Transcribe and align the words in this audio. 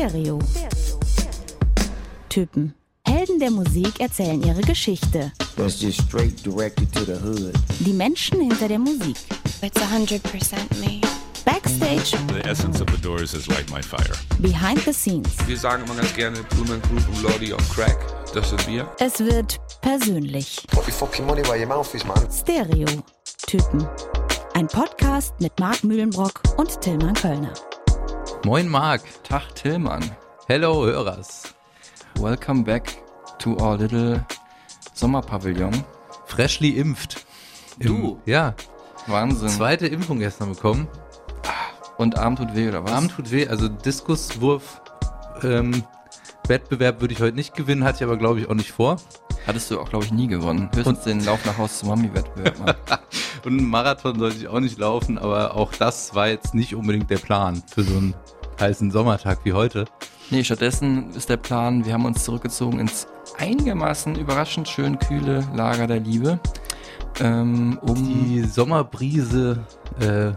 Stereo. 0.00 0.38
Typen. 2.30 2.74
Helden 3.06 3.38
der 3.38 3.50
Musik 3.50 4.00
erzählen 4.00 4.42
ihre 4.42 4.62
Geschichte. 4.62 5.30
That's 5.56 5.78
just 5.82 6.00
straight 6.00 6.42
directed 6.42 6.90
to 6.94 7.04
the 7.04 7.20
hood. 7.22 7.52
Die 7.80 7.92
Menschen 7.92 8.40
hinter 8.40 8.66
der 8.66 8.78
Musik. 8.78 9.18
It's 9.60 9.78
100% 9.78 10.22
me. 10.80 11.02
Backstage, 11.44 12.16
The 12.28 12.48
essence 12.48 12.80
of 12.80 12.88
the 12.90 12.96
Doors 13.02 13.34
is 13.34 13.46
like 13.48 13.70
my 13.70 13.82
fire. 13.82 14.16
behind 14.38 14.80
the 14.86 14.92
scenes. 14.94 15.28
Wir 15.46 15.58
sagen 15.58 15.84
immer 15.84 15.96
ganz 15.96 16.14
gerne 16.14 16.38
Blumen 16.44 16.80
Group 16.80 17.06
und 17.06 17.52
on 17.52 17.68
Crack. 17.68 17.98
Das 18.32 18.48
sind 18.48 18.66
wir. 18.68 18.88
Es 19.00 19.20
wird 19.20 19.60
persönlich. 19.82 20.66
Put 20.70 20.86
your 20.86 20.94
fucking 20.94 21.26
money 21.26 21.42
where 21.42 21.58
your 21.60 21.66
mouth 21.66 21.94
is, 21.94 22.06
man. 22.06 22.26
Stereo. 22.32 22.86
Typen. 23.46 23.86
Ein 24.54 24.66
Podcast 24.66 25.34
mit 25.40 25.60
Marc 25.60 25.84
Mühlenbrock 25.84 26.40
und 26.56 26.80
Tillmann 26.80 27.12
Kölner. 27.12 27.52
Moin 28.44 28.68
Marc, 28.68 29.02
Tag 29.22 29.54
Tillmann. 29.54 30.02
hello 30.48 30.84
Hörers. 30.84 31.54
Welcome 32.18 32.64
back 32.64 33.02
to 33.38 33.56
our 33.58 33.76
little 33.76 34.24
Sommerpavillon. 34.94 35.84
Freshly 36.26 36.78
impft. 36.78 37.26
Du? 37.78 38.20
Ja, 38.24 38.54
Wahnsinn. 39.06 39.48
zweite 39.50 39.86
Impfung 39.86 40.18
gestern 40.18 40.54
bekommen. 40.54 40.88
Und 41.98 42.18
Arm 42.18 42.36
tut 42.36 42.54
weh, 42.54 42.68
oder 42.68 42.82
was? 42.82 42.92
Arm 42.92 43.08
tut 43.08 43.30
weh, 43.30 43.46
also 43.46 43.68
Diskuswurf, 43.68 44.80
ähm, 45.42 45.84
Wettbewerb 46.46 47.00
würde 47.00 47.12
ich 47.12 47.20
heute 47.20 47.36
nicht 47.36 47.54
gewinnen, 47.54 47.84
hatte 47.84 47.98
ich 47.98 48.04
aber 48.04 48.16
glaube 48.16 48.40
ich 48.40 48.48
auch 48.48 48.54
nicht 48.54 48.72
vor. 48.72 48.96
Hattest 49.46 49.70
du 49.70 49.80
auch, 49.80 49.88
glaube 49.88 50.04
ich, 50.04 50.12
nie 50.12 50.28
gewonnen. 50.28 50.70
Höchstens 50.74 51.00
den 51.04 51.24
Lauf 51.24 51.44
nach 51.44 51.58
Haus 51.58 51.78
zum 51.78 51.88
Mami-Wettbewerb. 51.88 52.76
Und 53.44 53.58
einen 53.58 53.68
Marathon 53.68 54.18
sollte 54.18 54.36
ich 54.36 54.48
auch 54.48 54.60
nicht 54.60 54.78
laufen, 54.78 55.18
aber 55.18 55.56
auch 55.56 55.72
das 55.72 56.14
war 56.14 56.28
jetzt 56.28 56.54
nicht 56.54 56.74
unbedingt 56.74 57.10
der 57.10 57.18
Plan 57.18 57.62
für 57.66 57.82
so 57.82 57.96
einen 57.96 58.14
heißen 58.58 58.90
Sommertag 58.90 59.38
wie 59.44 59.52
heute. 59.52 59.86
nee, 60.30 60.44
stattdessen 60.44 61.10
ist 61.14 61.28
der 61.28 61.38
Plan, 61.38 61.84
wir 61.84 61.94
haben 61.94 62.04
uns 62.04 62.24
zurückgezogen 62.24 62.78
ins 62.78 63.06
einigermaßen 63.38 64.16
überraschend 64.16 64.68
schön 64.68 64.98
kühle 64.98 65.46
Lager 65.54 65.86
der 65.86 66.00
Liebe. 66.00 66.38
Ähm, 67.20 67.78
um 67.82 67.94
Die 67.94 68.42
Sommerbrise 68.42 69.64
äh, 70.00 70.32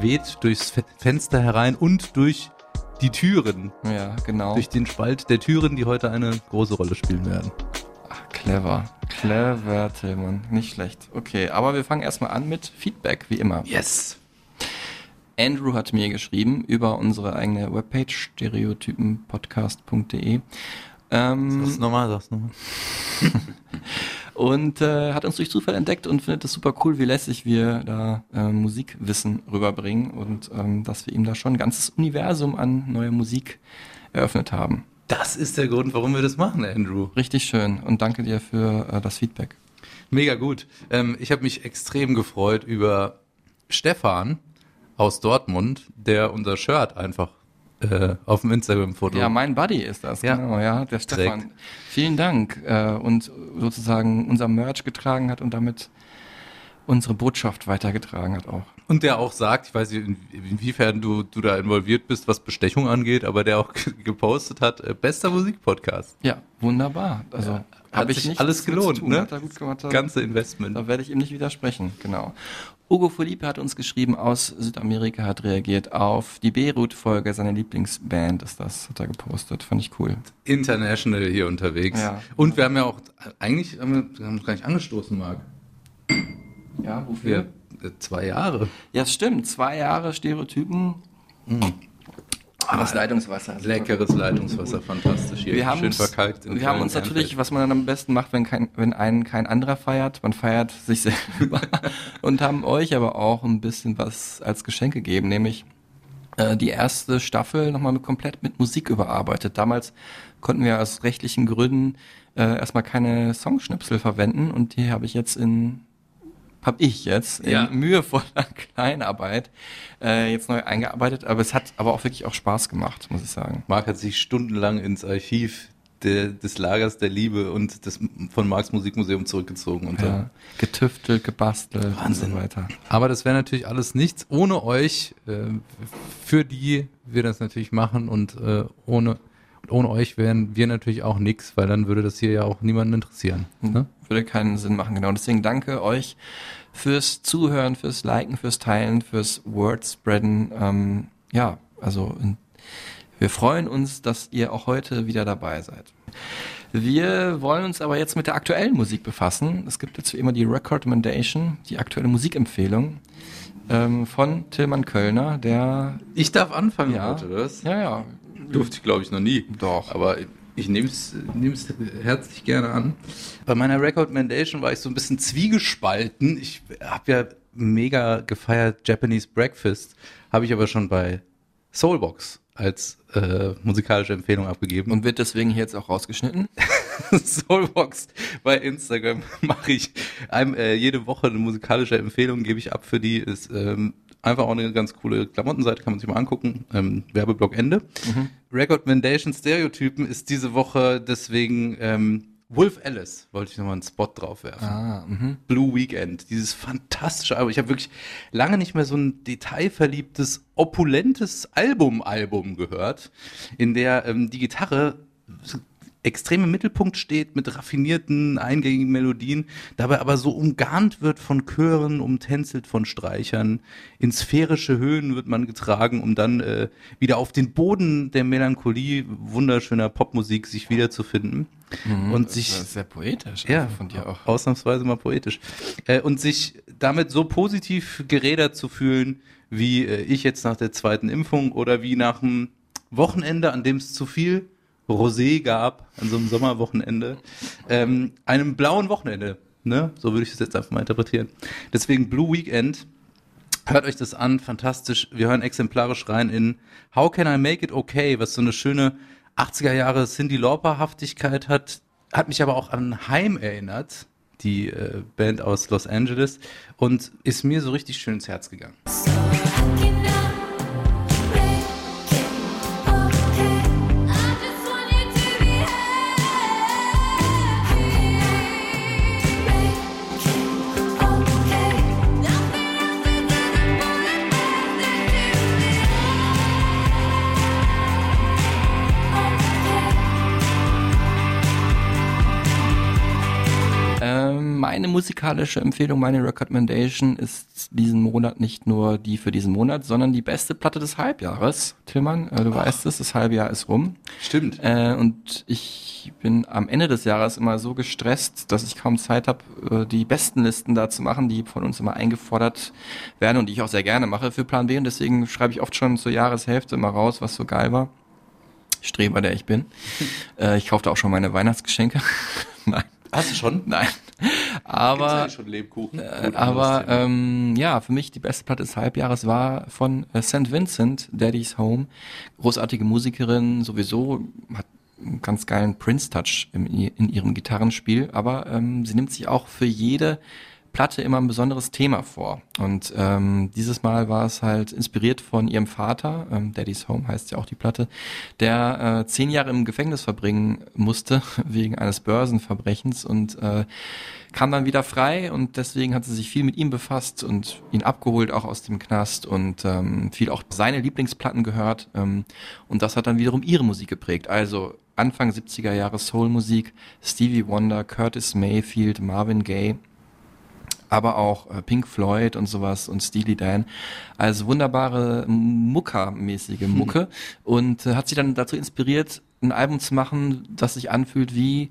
weht 0.00 0.38
durchs 0.40 0.70
Fe 0.70 0.84
Fenster 0.98 1.40
herein 1.40 1.76
und 1.76 2.16
durch 2.16 2.50
die 3.02 3.10
Türen, 3.10 3.72
ja, 3.84 4.16
genau. 4.24 4.54
durch 4.54 4.68
den 4.68 4.86
Spalt 4.86 5.28
der 5.28 5.38
Türen, 5.38 5.76
die 5.76 5.84
heute 5.84 6.10
eine 6.10 6.32
große 6.50 6.74
Rolle 6.74 6.94
spielen 6.94 7.26
werden. 7.26 7.52
Clever. 8.42 8.90
Clever, 9.08 9.92
Tillmann. 9.92 10.42
Nicht 10.50 10.74
schlecht. 10.74 11.08
Okay, 11.12 11.48
aber 11.48 11.74
wir 11.74 11.84
fangen 11.84 12.02
erstmal 12.02 12.30
an 12.30 12.48
mit 12.48 12.66
Feedback, 12.66 13.26
wie 13.28 13.36
immer. 13.36 13.62
Yes. 13.64 14.16
Andrew 15.38 15.74
hat 15.74 15.92
mir 15.92 16.08
geschrieben 16.08 16.64
über 16.64 16.98
unsere 16.98 17.36
eigene 17.36 17.72
Webpage 17.72 18.30
stereotypenpodcast.de 18.34 20.40
ähm, 21.10 21.64
Sag's 21.64 21.78
nochmal, 21.78 22.08
sag's 22.08 22.30
nochmal. 22.30 22.50
und 24.34 24.80
äh, 24.80 25.12
hat 25.12 25.24
uns 25.24 25.36
durch 25.36 25.50
Zufall 25.50 25.74
entdeckt 25.74 26.06
und 26.06 26.20
findet 26.20 26.44
es 26.44 26.52
super 26.52 26.74
cool, 26.84 26.98
wie 26.98 27.04
lässig 27.04 27.46
wir 27.46 27.84
da 27.84 28.24
äh, 28.34 28.48
Musikwissen 28.48 29.42
rüberbringen 29.50 30.10
und 30.10 30.50
ähm, 30.52 30.84
dass 30.84 31.06
wir 31.06 31.14
ihm 31.14 31.24
da 31.24 31.34
schon 31.34 31.54
ein 31.54 31.58
ganzes 31.58 31.90
Universum 31.90 32.56
an 32.56 32.92
neuer 32.92 33.12
Musik 33.12 33.60
eröffnet 34.12 34.52
haben. 34.52 34.84
Das 35.08 35.36
ist 35.36 35.56
der 35.56 35.68
Grund, 35.68 35.94
warum 35.94 36.14
wir 36.14 36.22
das 36.22 36.36
machen, 36.36 36.64
Andrew. 36.64 37.10
Richtig 37.16 37.44
schön 37.44 37.78
und 37.80 38.02
danke 38.02 38.22
dir 38.22 38.40
für 38.40 38.88
äh, 38.92 39.00
das 39.00 39.18
Feedback. 39.18 39.54
Mega 40.10 40.34
gut. 40.34 40.66
Ähm, 40.90 41.16
ich 41.20 41.30
habe 41.32 41.42
mich 41.42 41.64
extrem 41.64 42.14
gefreut 42.14 42.64
über 42.64 43.20
Stefan 43.68 44.38
aus 44.96 45.20
Dortmund, 45.20 45.86
der 45.96 46.32
unser 46.32 46.56
Shirt 46.56 46.96
einfach 46.96 47.28
äh, 47.80 48.14
auf 48.24 48.40
dem 48.40 48.52
Instagram-Foto. 48.52 49.18
Ja, 49.18 49.28
mein 49.28 49.54
Buddy 49.54 49.82
ist 49.82 50.02
das, 50.04 50.22
Ja. 50.22 50.36
genau, 50.36 50.58
ja, 50.58 50.84
der 50.86 50.98
Stefan. 50.98 51.40
Trägt. 51.40 51.52
Vielen 51.88 52.16
Dank 52.16 52.62
äh, 52.64 52.92
und 52.92 53.30
sozusagen 53.58 54.28
unser 54.28 54.48
Merch 54.48 54.82
getragen 54.84 55.30
hat 55.30 55.40
und 55.40 55.52
damit 55.52 55.90
unsere 56.86 57.14
Botschaft 57.14 57.66
weitergetragen 57.66 58.34
hat 58.36 58.48
auch. 58.48 58.62
Und 58.88 59.02
der 59.02 59.18
auch 59.18 59.32
sagt, 59.32 59.66
ich 59.68 59.74
weiß 59.74 59.90
nicht, 59.90 60.06
in- 60.06 60.16
inwiefern 60.32 61.00
du, 61.00 61.22
du 61.24 61.40
da 61.40 61.56
involviert 61.56 62.06
bist, 62.06 62.28
was 62.28 62.40
Bestechung 62.40 62.88
angeht, 62.88 63.24
aber 63.24 63.42
der 63.44 63.58
auch 63.58 63.72
gepostet 64.04 64.60
hat, 64.60 64.80
äh, 64.80 64.94
bester 64.94 65.30
Musikpodcast. 65.30 66.16
Ja, 66.22 66.40
wunderbar. 66.60 67.24
Also 67.32 67.54
Hat 67.54 67.64
habe 67.92 68.12
ich 68.12 68.18
sich 68.18 68.28
nicht 68.28 68.40
alles 68.40 68.64
gelohnt, 68.64 68.98
tun. 68.98 69.08
ne? 69.08 69.26
Gemacht. 69.58 69.82
Das 69.84 69.92
ganze 69.92 70.20
Investment. 70.22 70.76
Da 70.76 70.86
werde 70.86 71.02
ich 71.02 71.10
ihm 71.10 71.18
nicht 71.18 71.32
widersprechen, 71.32 71.92
genau. 72.02 72.32
Ugo 72.88 73.08
Felipe 73.08 73.44
hat 73.48 73.58
uns 73.58 73.74
geschrieben 73.74 74.14
aus 74.14 74.46
Südamerika, 74.46 75.24
hat 75.24 75.42
reagiert 75.42 75.90
auf 75.90 76.38
die 76.40 76.52
Beirut-Folge, 76.52 77.34
seine 77.34 77.50
Lieblingsband 77.50 78.44
ist 78.44 78.60
das, 78.60 78.88
hat 78.88 79.00
er 79.00 79.08
gepostet, 79.08 79.64
fand 79.64 79.80
ich 79.80 79.98
cool. 79.98 80.16
International 80.44 81.24
hier 81.24 81.48
unterwegs. 81.48 82.00
Ja. 82.00 82.22
Und 82.36 82.56
wir 82.56 82.62
haben 82.62 82.76
ja 82.76 82.84
auch, 82.84 83.00
eigentlich 83.40 83.80
haben 83.80 83.92
wir, 84.12 84.18
wir 84.20 84.26
haben 84.26 84.36
uns 84.36 84.46
gar 84.46 84.52
nicht 84.52 84.64
angestoßen, 84.64 85.18
Marc. 85.18 85.38
Ja, 86.82 87.06
Wir, 87.22 87.46
äh, 87.82 87.90
zwei 87.98 88.26
Jahre. 88.26 88.68
Ja, 88.92 89.06
stimmt. 89.06 89.46
Zwei 89.46 89.78
Jahre 89.78 90.12
Stereotypen. 90.12 90.96
Ah, 92.68 92.78
das 92.78 92.94
Leitungswasser. 92.94 93.58
Leckeres 93.60 94.10
Leitungswasser, 94.10 94.80
fantastisch 94.80 95.44
hier. 95.44 95.54
Wir 95.54 95.66
haben, 95.66 95.78
Schön 95.80 95.92
verkalkt. 95.92 96.44
wir 96.46 96.66
haben 96.66 96.80
uns 96.80 96.94
natürlich, 96.94 97.36
was 97.36 97.52
man 97.52 97.62
dann 97.62 97.70
am 97.70 97.86
besten 97.86 98.12
macht, 98.12 98.32
wenn, 98.32 98.44
kein, 98.44 98.68
wenn 98.74 98.92
einen 98.92 99.22
kein 99.22 99.46
anderer 99.46 99.76
feiert, 99.76 100.22
man 100.24 100.32
feiert 100.32 100.72
sich 100.72 101.02
selber 101.38 101.60
und 102.22 102.40
haben 102.40 102.64
euch 102.64 102.96
aber 102.96 103.14
auch 103.14 103.44
ein 103.44 103.60
bisschen 103.60 103.98
was 103.98 104.42
als 104.42 104.64
Geschenk 104.64 104.94
gegeben, 104.94 105.28
nämlich 105.28 105.64
äh, 106.36 106.56
die 106.56 106.68
erste 106.68 107.20
Staffel 107.20 107.70
nochmal 107.70 107.92
mit, 107.92 108.02
komplett 108.02 108.42
mit 108.42 108.58
Musik 108.58 108.90
überarbeitet. 108.90 109.58
Damals 109.58 109.92
konnten 110.40 110.64
wir 110.64 110.80
aus 110.80 111.04
rechtlichen 111.04 111.46
Gründen 111.46 111.94
äh, 112.34 112.58
erstmal 112.58 112.82
keine 112.82 113.32
Songschnipsel 113.32 114.00
verwenden 114.00 114.50
und 114.50 114.76
die 114.76 114.90
habe 114.90 115.06
ich 115.06 115.14
jetzt 115.14 115.36
in 115.36 115.82
habe 116.66 116.82
ich 116.82 117.04
jetzt 117.04 117.40
in 117.40 117.50
Ja. 117.52 117.68
mühevoller 117.70 118.24
Kleinarbeit 118.74 119.50
äh, 120.02 120.30
jetzt 120.32 120.48
neu 120.48 120.62
eingearbeitet, 120.62 121.24
aber 121.24 121.40
es 121.40 121.54
hat 121.54 121.72
aber 121.76 121.94
auch 121.94 122.04
wirklich 122.04 122.26
auch 122.26 122.34
Spaß 122.34 122.68
gemacht, 122.68 123.10
muss 123.10 123.22
ich 123.22 123.30
sagen. 123.30 123.62
Marc 123.68 123.86
hat 123.86 123.96
sich 123.96 124.18
stundenlang 124.18 124.78
ins 124.78 125.04
Archiv 125.04 125.68
der, 126.02 126.28
des 126.28 126.58
Lagers 126.58 126.98
der 126.98 127.08
Liebe 127.08 127.50
und 127.52 127.86
des, 127.86 127.98
von 128.30 128.46
Marx 128.46 128.70
Musikmuseum 128.72 129.24
zurückgezogen. 129.24 129.88
Und. 129.88 130.02
Ja, 130.02 130.28
getüftelt, 130.58 131.24
gebastelt 131.24 131.96
Wahnsinn. 131.96 132.32
und 132.32 132.36
so 132.36 132.42
weiter. 132.42 132.68
Aber 132.90 133.08
das 133.08 133.24
wäre 133.24 133.34
natürlich 133.34 133.66
alles 133.66 133.94
nichts 133.94 134.26
ohne 134.28 134.62
euch, 134.62 135.14
äh, 135.26 135.44
für 136.24 136.44
die 136.44 136.88
wir 137.06 137.22
das 137.22 137.40
natürlich 137.40 137.72
machen 137.72 138.08
und 138.10 138.36
äh, 138.36 138.64
ohne, 138.84 139.16
ohne 139.70 139.88
euch 139.90 140.16
wären 140.18 140.56
wir 140.56 140.66
natürlich 140.66 141.02
auch 141.02 141.18
nichts, 141.18 141.56
weil 141.56 141.66
dann 141.66 141.86
würde 141.86 142.02
das 142.02 142.18
hier 142.18 142.30
ja 142.32 142.42
auch 142.44 142.60
niemanden 142.62 142.94
interessieren. 142.94 143.46
Ne? 143.60 143.86
Würde 144.08 144.24
keinen 144.24 144.58
Sinn 144.58 144.76
machen, 144.76 144.94
genau. 144.94 145.10
Deswegen 145.12 145.42
danke 145.42 145.82
euch 145.82 146.16
fürs 146.72 147.22
Zuhören, 147.22 147.74
fürs 147.76 148.04
Liken, 148.04 148.36
fürs 148.36 148.58
Teilen, 148.58 149.02
fürs 149.02 149.42
Wordspreaden. 149.44 150.52
Ähm, 150.58 151.06
ja, 151.32 151.58
also 151.80 152.14
wir 153.18 153.30
freuen 153.30 153.66
uns, 153.68 154.02
dass 154.02 154.28
ihr 154.30 154.52
auch 154.52 154.66
heute 154.66 155.06
wieder 155.06 155.24
dabei 155.24 155.62
seid. 155.62 155.92
Wir 156.72 157.40
wollen 157.40 157.64
uns 157.64 157.80
aber 157.80 157.96
jetzt 157.96 158.16
mit 158.16 158.26
der 158.26 158.34
aktuellen 158.34 158.74
Musik 158.74 159.02
befassen. 159.02 159.64
Es 159.66 159.78
gibt 159.78 159.96
jetzt 159.96 160.12
wie 160.12 160.18
immer 160.18 160.32
die 160.32 160.44
Recommendation, 160.44 161.58
die 161.68 161.78
aktuelle 161.78 162.08
Musikempfehlung 162.08 162.98
ähm, 163.70 164.06
von 164.06 164.50
Tillmann 164.50 164.84
Kölner, 164.84 165.38
der 165.38 165.98
Ich 166.14 166.32
darf 166.32 166.52
anfangen 166.52 166.94
Ja. 166.94 167.10
heute, 167.14 167.30
was? 167.30 167.62
ja 167.62 167.80
ja 167.80 168.04
Durfte 168.52 168.76
ich, 168.76 168.82
glaube 168.82 169.02
ich, 169.02 169.10
noch 169.10 169.20
nie. 169.20 169.44
Doch. 169.58 169.94
Aber 169.94 170.18
ich 170.56 170.68
nehme 170.68 170.88
es 170.88 171.14
herzlich 172.02 172.44
gerne 172.44 172.70
an. 172.70 172.94
Bei 173.44 173.54
meiner 173.54 173.80
Recommendation 173.80 174.62
war 174.62 174.72
ich 174.72 174.78
so 174.78 174.88
ein 174.88 174.94
bisschen 174.94 175.18
zwiegespalten. 175.18 176.38
Ich 176.40 176.62
habe 176.80 177.12
ja 177.12 177.28
mega 177.52 178.20
gefeiert 178.20 178.86
Japanese 178.86 179.28
Breakfast, 179.32 179.94
habe 180.32 180.44
ich 180.44 180.52
aber 180.52 180.66
schon 180.66 180.88
bei 180.88 181.20
Soulbox 181.72 182.40
als 182.54 182.98
äh, 183.14 183.52
musikalische 183.62 184.14
Empfehlung 184.14 184.46
abgegeben. 184.46 184.90
und 184.90 185.04
wird 185.04 185.18
deswegen 185.18 185.50
hier 185.50 185.62
jetzt 185.62 185.76
auch 185.76 185.90
rausgeschnitten. 185.90 186.48
Soulbox 187.12 188.08
bei 188.42 188.56
Instagram 188.56 189.22
mache 189.42 189.72
ich 189.72 189.92
einem, 190.28 190.54
äh, 190.54 190.74
jede 190.74 191.06
Woche 191.06 191.26
eine 191.26 191.38
musikalische 191.38 191.98
Empfehlung, 191.98 192.42
gebe 192.42 192.58
ich 192.58 192.72
ab 192.72 192.84
für 192.84 192.98
die. 192.98 193.18
Ist 193.18 193.50
ähm, 193.50 193.92
einfach 194.26 194.44
auch 194.44 194.52
eine 194.52 194.72
ganz 194.72 194.94
coole 194.94 195.26
Klamottenseite, 195.26 195.82
kann 195.82 195.94
man 195.94 196.00
sich 196.00 196.08
mal 196.08 196.16
angucken. 196.16 196.64
Ähm, 196.72 197.04
Werbeblock 197.12 197.56
Ende. 197.56 197.82
Recommendation 198.52 199.32
Stereotypen 199.32 200.06
ist 200.06 200.30
diese 200.30 200.54
Woche 200.54 201.00
deswegen 201.00 201.76
ähm, 201.80 202.24
Wolf 202.48 202.78
Alice, 202.84 203.26
wollte 203.32 203.50
ich 203.50 203.58
nochmal 203.58 203.72
einen 203.72 203.82
Spot 203.82 204.06
drauf 204.06 204.44
werfen. 204.44 204.68
Ah, 204.68 205.04
mhm. 205.06 205.36
Blue 205.48 205.74
Weekend, 205.74 206.30
dieses 206.30 206.52
fantastische 206.52 207.36
Album. 207.36 207.50
Ich 207.50 207.58
habe 207.58 207.68
wirklich 207.68 207.90
lange 208.30 208.56
nicht 208.56 208.74
mehr 208.74 208.84
so 208.84 208.96
ein 208.96 209.24
detailverliebtes, 209.24 210.44
opulentes 210.54 211.48
Album-Album 211.54 212.56
gehört, 212.56 213.10
in 213.58 213.74
der 213.74 214.04
ähm, 214.06 214.30
die 214.30 214.38
Gitarre 214.38 214.96
extrem 216.06 216.44
im 216.44 216.50
Mittelpunkt 216.50 216.96
steht 216.96 217.34
mit 217.34 217.54
raffinierten, 217.56 218.38
eingängigen 218.38 218.90
Melodien, 218.90 219.46
dabei 219.76 220.00
aber 220.00 220.16
so 220.16 220.30
umgarnt 220.30 221.02
wird 221.02 221.18
von 221.18 221.46
Chören, 221.46 222.00
umtänzelt 222.00 222.66
von 222.66 222.84
Streichern. 222.84 223.60
In 223.98 224.12
sphärische 224.12 224.78
Höhen 224.78 225.16
wird 225.16 225.26
man 225.26 225.46
getragen, 225.46 226.02
um 226.02 226.14
dann 226.14 226.40
äh, 226.40 226.68
wieder 227.00 227.18
auf 227.18 227.32
den 227.32 227.52
Boden 227.52 228.12
der 228.12 228.22
Melancholie 228.22 229.04
wunderschöner 229.08 229.88
Popmusik 229.88 230.46
sich 230.46 230.70
wiederzufinden. 230.70 231.46
und 232.12 232.30
sich 232.30 232.50
Das 232.50 232.60
ist 232.60 232.72
sehr 232.74 232.84
poetisch 232.84 233.44
ja, 233.46 233.62
einfach 233.62 233.76
von 233.76 233.88
dir 233.88 234.06
auch. 234.06 234.24
Ausnahmsweise 234.26 234.84
mal 234.84 234.96
poetisch. 234.96 235.40
Äh, 235.86 236.00
und 236.00 236.20
sich 236.20 236.54
damit 236.78 237.10
so 237.10 237.24
positiv 237.24 238.04
gerädert 238.06 238.54
zu 238.54 238.68
fühlen, 238.68 239.20
wie 239.50 239.84
äh, 239.84 240.02
ich 240.02 240.22
jetzt 240.22 240.44
nach 240.44 240.56
der 240.56 240.70
zweiten 240.70 241.08
Impfung 241.08 241.50
oder 241.50 241.82
wie 241.82 241.96
nach 241.96 242.22
einem 242.22 242.50
Wochenende, 242.92 243.52
an 243.52 243.64
dem 243.64 243.78
es 243.78 243.92
zu 243.92 244.06
viel 244.06 244.48
Rosé 244.88 245.40
gab, 245.40 245.88
an 246.00 246.08
so 246.08 246.16
einem 246.16 246.28
Sommerwochenende, 246.28 247.16
ähm, 247.68 248.12
einem 248.24 248.56
blauen 248.56 248.88
Wochenende. 248.88 249.38
Ne? 249.64 249.90
So 249.98 250.12
würde 250.12 250.22
ich 250.22 250.30
das 250.30 250.38
jetzt 250.38 250.54
einfach 250.54 250.70
mal 250.70 250.80
interpretieren. 250.80 251.28
Deswegen 251.72 252.08
Blue 252.08 252.32
Weekend. 252.32 252.86
Hört 253.68 253.84
euch 253.84 253.96
das 253.96 254.14
an, 254.14 254.38
fantastisch. 254.38 255.08
Wir 255.10 255.26
hören 255.26 255.42
exemplarisch 255.42 256.08
rein 256.08 256.30
in 256.30 256.58
How 256.94 257.10
Can 257.10 257.26
I 257.26 257.36
Make 257.36 257.64
It 257.64 257.72
Okay, 257.72 258.16
was 258.20 258.34
so 258.34 258.40
eine 258.40 258.52
schöne 258.52 258.96
80er 259.36 259.72
Jahre 259.72 260.06
Cindy 260.06 260.36
Lauper-Haftigkeit 260.36 261.48
hat, 261.48 261.80
hat 262.12 262.28
mich 262.28 262.42
aber 262.42 262.56
auch 262.56 262.70
an 262.70 263.08
Heim 263.08 263.36
erinnert, 263.36 264.06
die 264.40 264.68
äh, 264.68 265.02
Band 265.16 265.42
aus 265.42 265.68
Los 265.70 265.88
Angeles, 265.88 266.38
und 266.76 267.10
ist 267.24 267.42
mir 267.42 267.60
so 267.60 267.72
richtig 267.72 267.98
schön 267.98 268.14
ins 268.14 268.28
Herz 268.28 268.50
gegangen. 268.50 268.74
Ähm, 268.86 269.25
meine 294.76 294.88
musikalische 294.88 295.58
Empfehlung, 295.58 295.98
meine 295.98 296.22
Recommendation 296.22 297.16
ist 297.16 297.70
diesen 297.70 298.02
Monat 298.02 298.40
nicht 298.40 298.66
nur 298.66 298.98
die 298.98 299.16
für 299.16 299.32
diesen 299.32 299.54
Monat, 299.54 299.86
sondern 299.86 300.12
die 300.12 300.20
beste 300.20 300.54
Platte 300.54 300.78
des 300.78 300.98
Halbjahres. 300.98 301.76
Tillmann, 301.86 302.28
äh, 302.28 302.44
du 302.44 302.54
weißt 302.54 302.84
es, 302.84 302.98
das 302.98 303.14
Halbjahr 303.14 303.48
ist 303.48 303.70
rum. 303.70 303.96
Stimmt. 304.20 304.58
Äh, 304.62 304.92
und 304.92 305.44
ich 305.46 306.12
bin 306.20 306.46
am 306.46 306.68
Ende 306.68 306.88
des 306.88 307.04
Jahres 307.04 307.38
immer 307.38 307.58
so 307.58 307.72
gestresst, 307.72 308.52
dass 308.52 308.64
ich 308.64 308.76
kaum 308.76 308.98
Zeit 308.98 309.28
habe, 309.28 309.38
äh, 309.70 309.86
die 309.86 310.04
besten 310.04 310.42
Listen 310.42 310.74
da 310.74 310.90
zu 310.90 311.00
machen, 311.00 311.30
die 311.30 311.44
von 311.44 311.64
uns 311.64 311.80
immer 311.80 311.94
eingefordert 311.94 312.74
werden 313.18 313.38
und 313.38 313.46
die 313.46 313.54
ich 313.54 313.62
auch 313.62 313.68
sehr 313.68 313.82
gerne 313.82 314.06
mache 314.06 314.30
für 314.30 314.44
Plan 314.44 314.66
B. 314.66 314.76
Und 314.76 314.84
deswegen 314.84 315.26
schreibe 315.26 315.54
ich 315.54 315.62
oft 315.62 315.74
schon 315.74 315.96
zur 315.96 316.12
Jahreshälfte 316.12 316.74
immer 316.74 316.90
raus, 316.90 317.22
was 317.22 317.34
so 317.34 317.46
geil 317.46 317.72
war. 317.72 317.88
Streber, 318.82 319.22
der 319.22 319.32
ich 319.32 319.46
bin. 319.46 319.64
äh, 320.38 320.58
ich 320.58 320.66
kaufte 320.66 320.90
auch 320.90 320.98
schon 320.98 321.10
meine 321.10 321.32
Weihnachtsgeschenke. 321.32 322.02
Nein. 322.66 322.84
Hast 323.10 323.30
du 323.30 323.34
schon? 323.34 323.62
Nein. 323.64 323.88
Aber, 324.64 325.28
schon 325.28 325.46
Lebkuchen? 325.46 325.98
äh, 325.98 326.32
aber 326.34 326.86
ähm, 326.88 327.54
ja, 327.56 327.80
für 327.80 327.92
mich 327.92 328.10
die 328.10 328.18
beste 328.18 328.44
Platte 328.44 328.62
des 328.62 328.76
Halbjahres 328.76 329.26
war 329.26 329.68
von 329.68 330.06
äh, 330.12 330.22
St. 330.22 330.50
Vincent, 330.50 331.08
Daddy's 331.12 331.58
Home. 331.58 331.86
Großartige 332.40 332.84
Musikerin, 332.84 333.62
sowieso 333.62 334.22
hat 334.54 334.66
einen 335.04 335.20
ganz 335.20 335.44
geilen 335.46 335.74
Prince-Touch 335.78 336.48
im- 336.52 336.66
in 336.66 337.10
ihrem 337.10 337.34
Gitarrenspiel, 337.34 338.08
aber 338.12 338.46
ähm, 338.46 338.86
sie 338.86 338.94
nimmt 338.94 339.12
sich 339.12 339.28
auch 339.28 339.46
für 339.46 339.66
jede 339.66 340.18
Platte 340.76 341.00
immer 341.00 341.16
ein 341.16 341.26
besonderes 341.26 341.70
Thema 341.70 342.02
vor. 342.02 342.42
Und 342.58 342.92
ähm, 342.98 343.50
dieses 343.56 343.82
Mal 343.82 344.10
war 344.10 344.26
es 344.26 344.42
halt 344.42 344.72
inspiriert 344.72 345.22
von 345.22 345.48
ihrem 345.48 345.66
Vater, 345.66 346.26
ähm, 346.30 346.52
Daddy's 346.52 346.86
Home 346.86 347.08
heißt 347.08 347.30
ja 347.30 347.38
auch 347.38 347.46
die 347.46 347.54
Platte, 347.54 347.88
der 348.40 349.00
äh, 349.00 349.06
zehn 349.06 349.30
Jahre 349.30 349.48
im 349.48 349.64
Gefängnis 349.64 350.02
verbringen 350.02 350.64
musste 350.74 351.22
wegen 351.46 351.76
eines 351.78 352.00
Börsenverbrechens 352.00 353.06
und 353.06 353.38
äh, 353.38 353.64
kam 354.32 354.50
dann 354.50 354.66
wieder 354.66 354.82
frei 354.82 355.32
und 355.32 355.56
deswegen 355.56 355.94
hat 355.94 356.04
sie 356.04 356.14
sich 356.14 356.28
viel 356.28 356.44
mit 356.44 356.58
ihm 356.58 356.68
befasst 356.68 357.24
und 357.24 357.62
ihn 357.72 357.82
abgeholt 357.82 358.30
auch 358.30 358.44
aus 358.44 358.60
dem 358.60 358.78
Knast 358.78 359.24
und 359.24 359.64
ähm, 359.64 360.12
viel 360.12 360.28
auch 360.28 360.42
seine 360.50 360.80
Lieblingsplatten 360.80 361.42
gehört 361.42 361.88
ähm, 361.94 362.26
und 362.68 362.82
das 362.82 362.96
hat 362.98 363.06
dann 363.06 363.16
wiederum 363.16 363.42
ihre 363.42 363.64
Musik 363.64 363.88
geprägt. 363.88 364.28
Also 364.28 364.74
Anfang 364.94 365.30
70er 365.30 365.72
Jahre 365.72 365.98
Soulmusik, 365.98 366.74
Stevie 367.02 367.46
Wonder, 367.46 367.82
Curtis 367.82 368.34
Mayfield, 368.34 369.00
Marvin 369.00 369.42
Gaye, 369.42 369.76
aber 370.88 371.16
auch 371.16 371.50
äh, 371.50 371.62
Pink 371.62 371.86
Floyd 371.86 372.36
und 372.36 372.46
sowas 372.46 372.88
und 372.88 373.02
Steely 373.02 373.36
Dan. 373.36 373.66
Also 374.16 374.46
wunderbare 374.46 375.24
Mucker-mäßige 375.28 376.68
Mucke 376.68 377.08
und 377.44 377.86
äh, 377.86 377.94
hat 377.94 378.08
sie 378.08 378.14
dann 378.14 378.34
dazu 378.34 378.56
inspiriert, 378.56 379.22
ein 379.42 379.52
Album 379.52 379.80
zu 379.80 379.94
machen, 379.94 380.46
das 380.50 380.74
sich 380.74 380.90
anfühlt 380.90 381.34
wie 381.34 381.70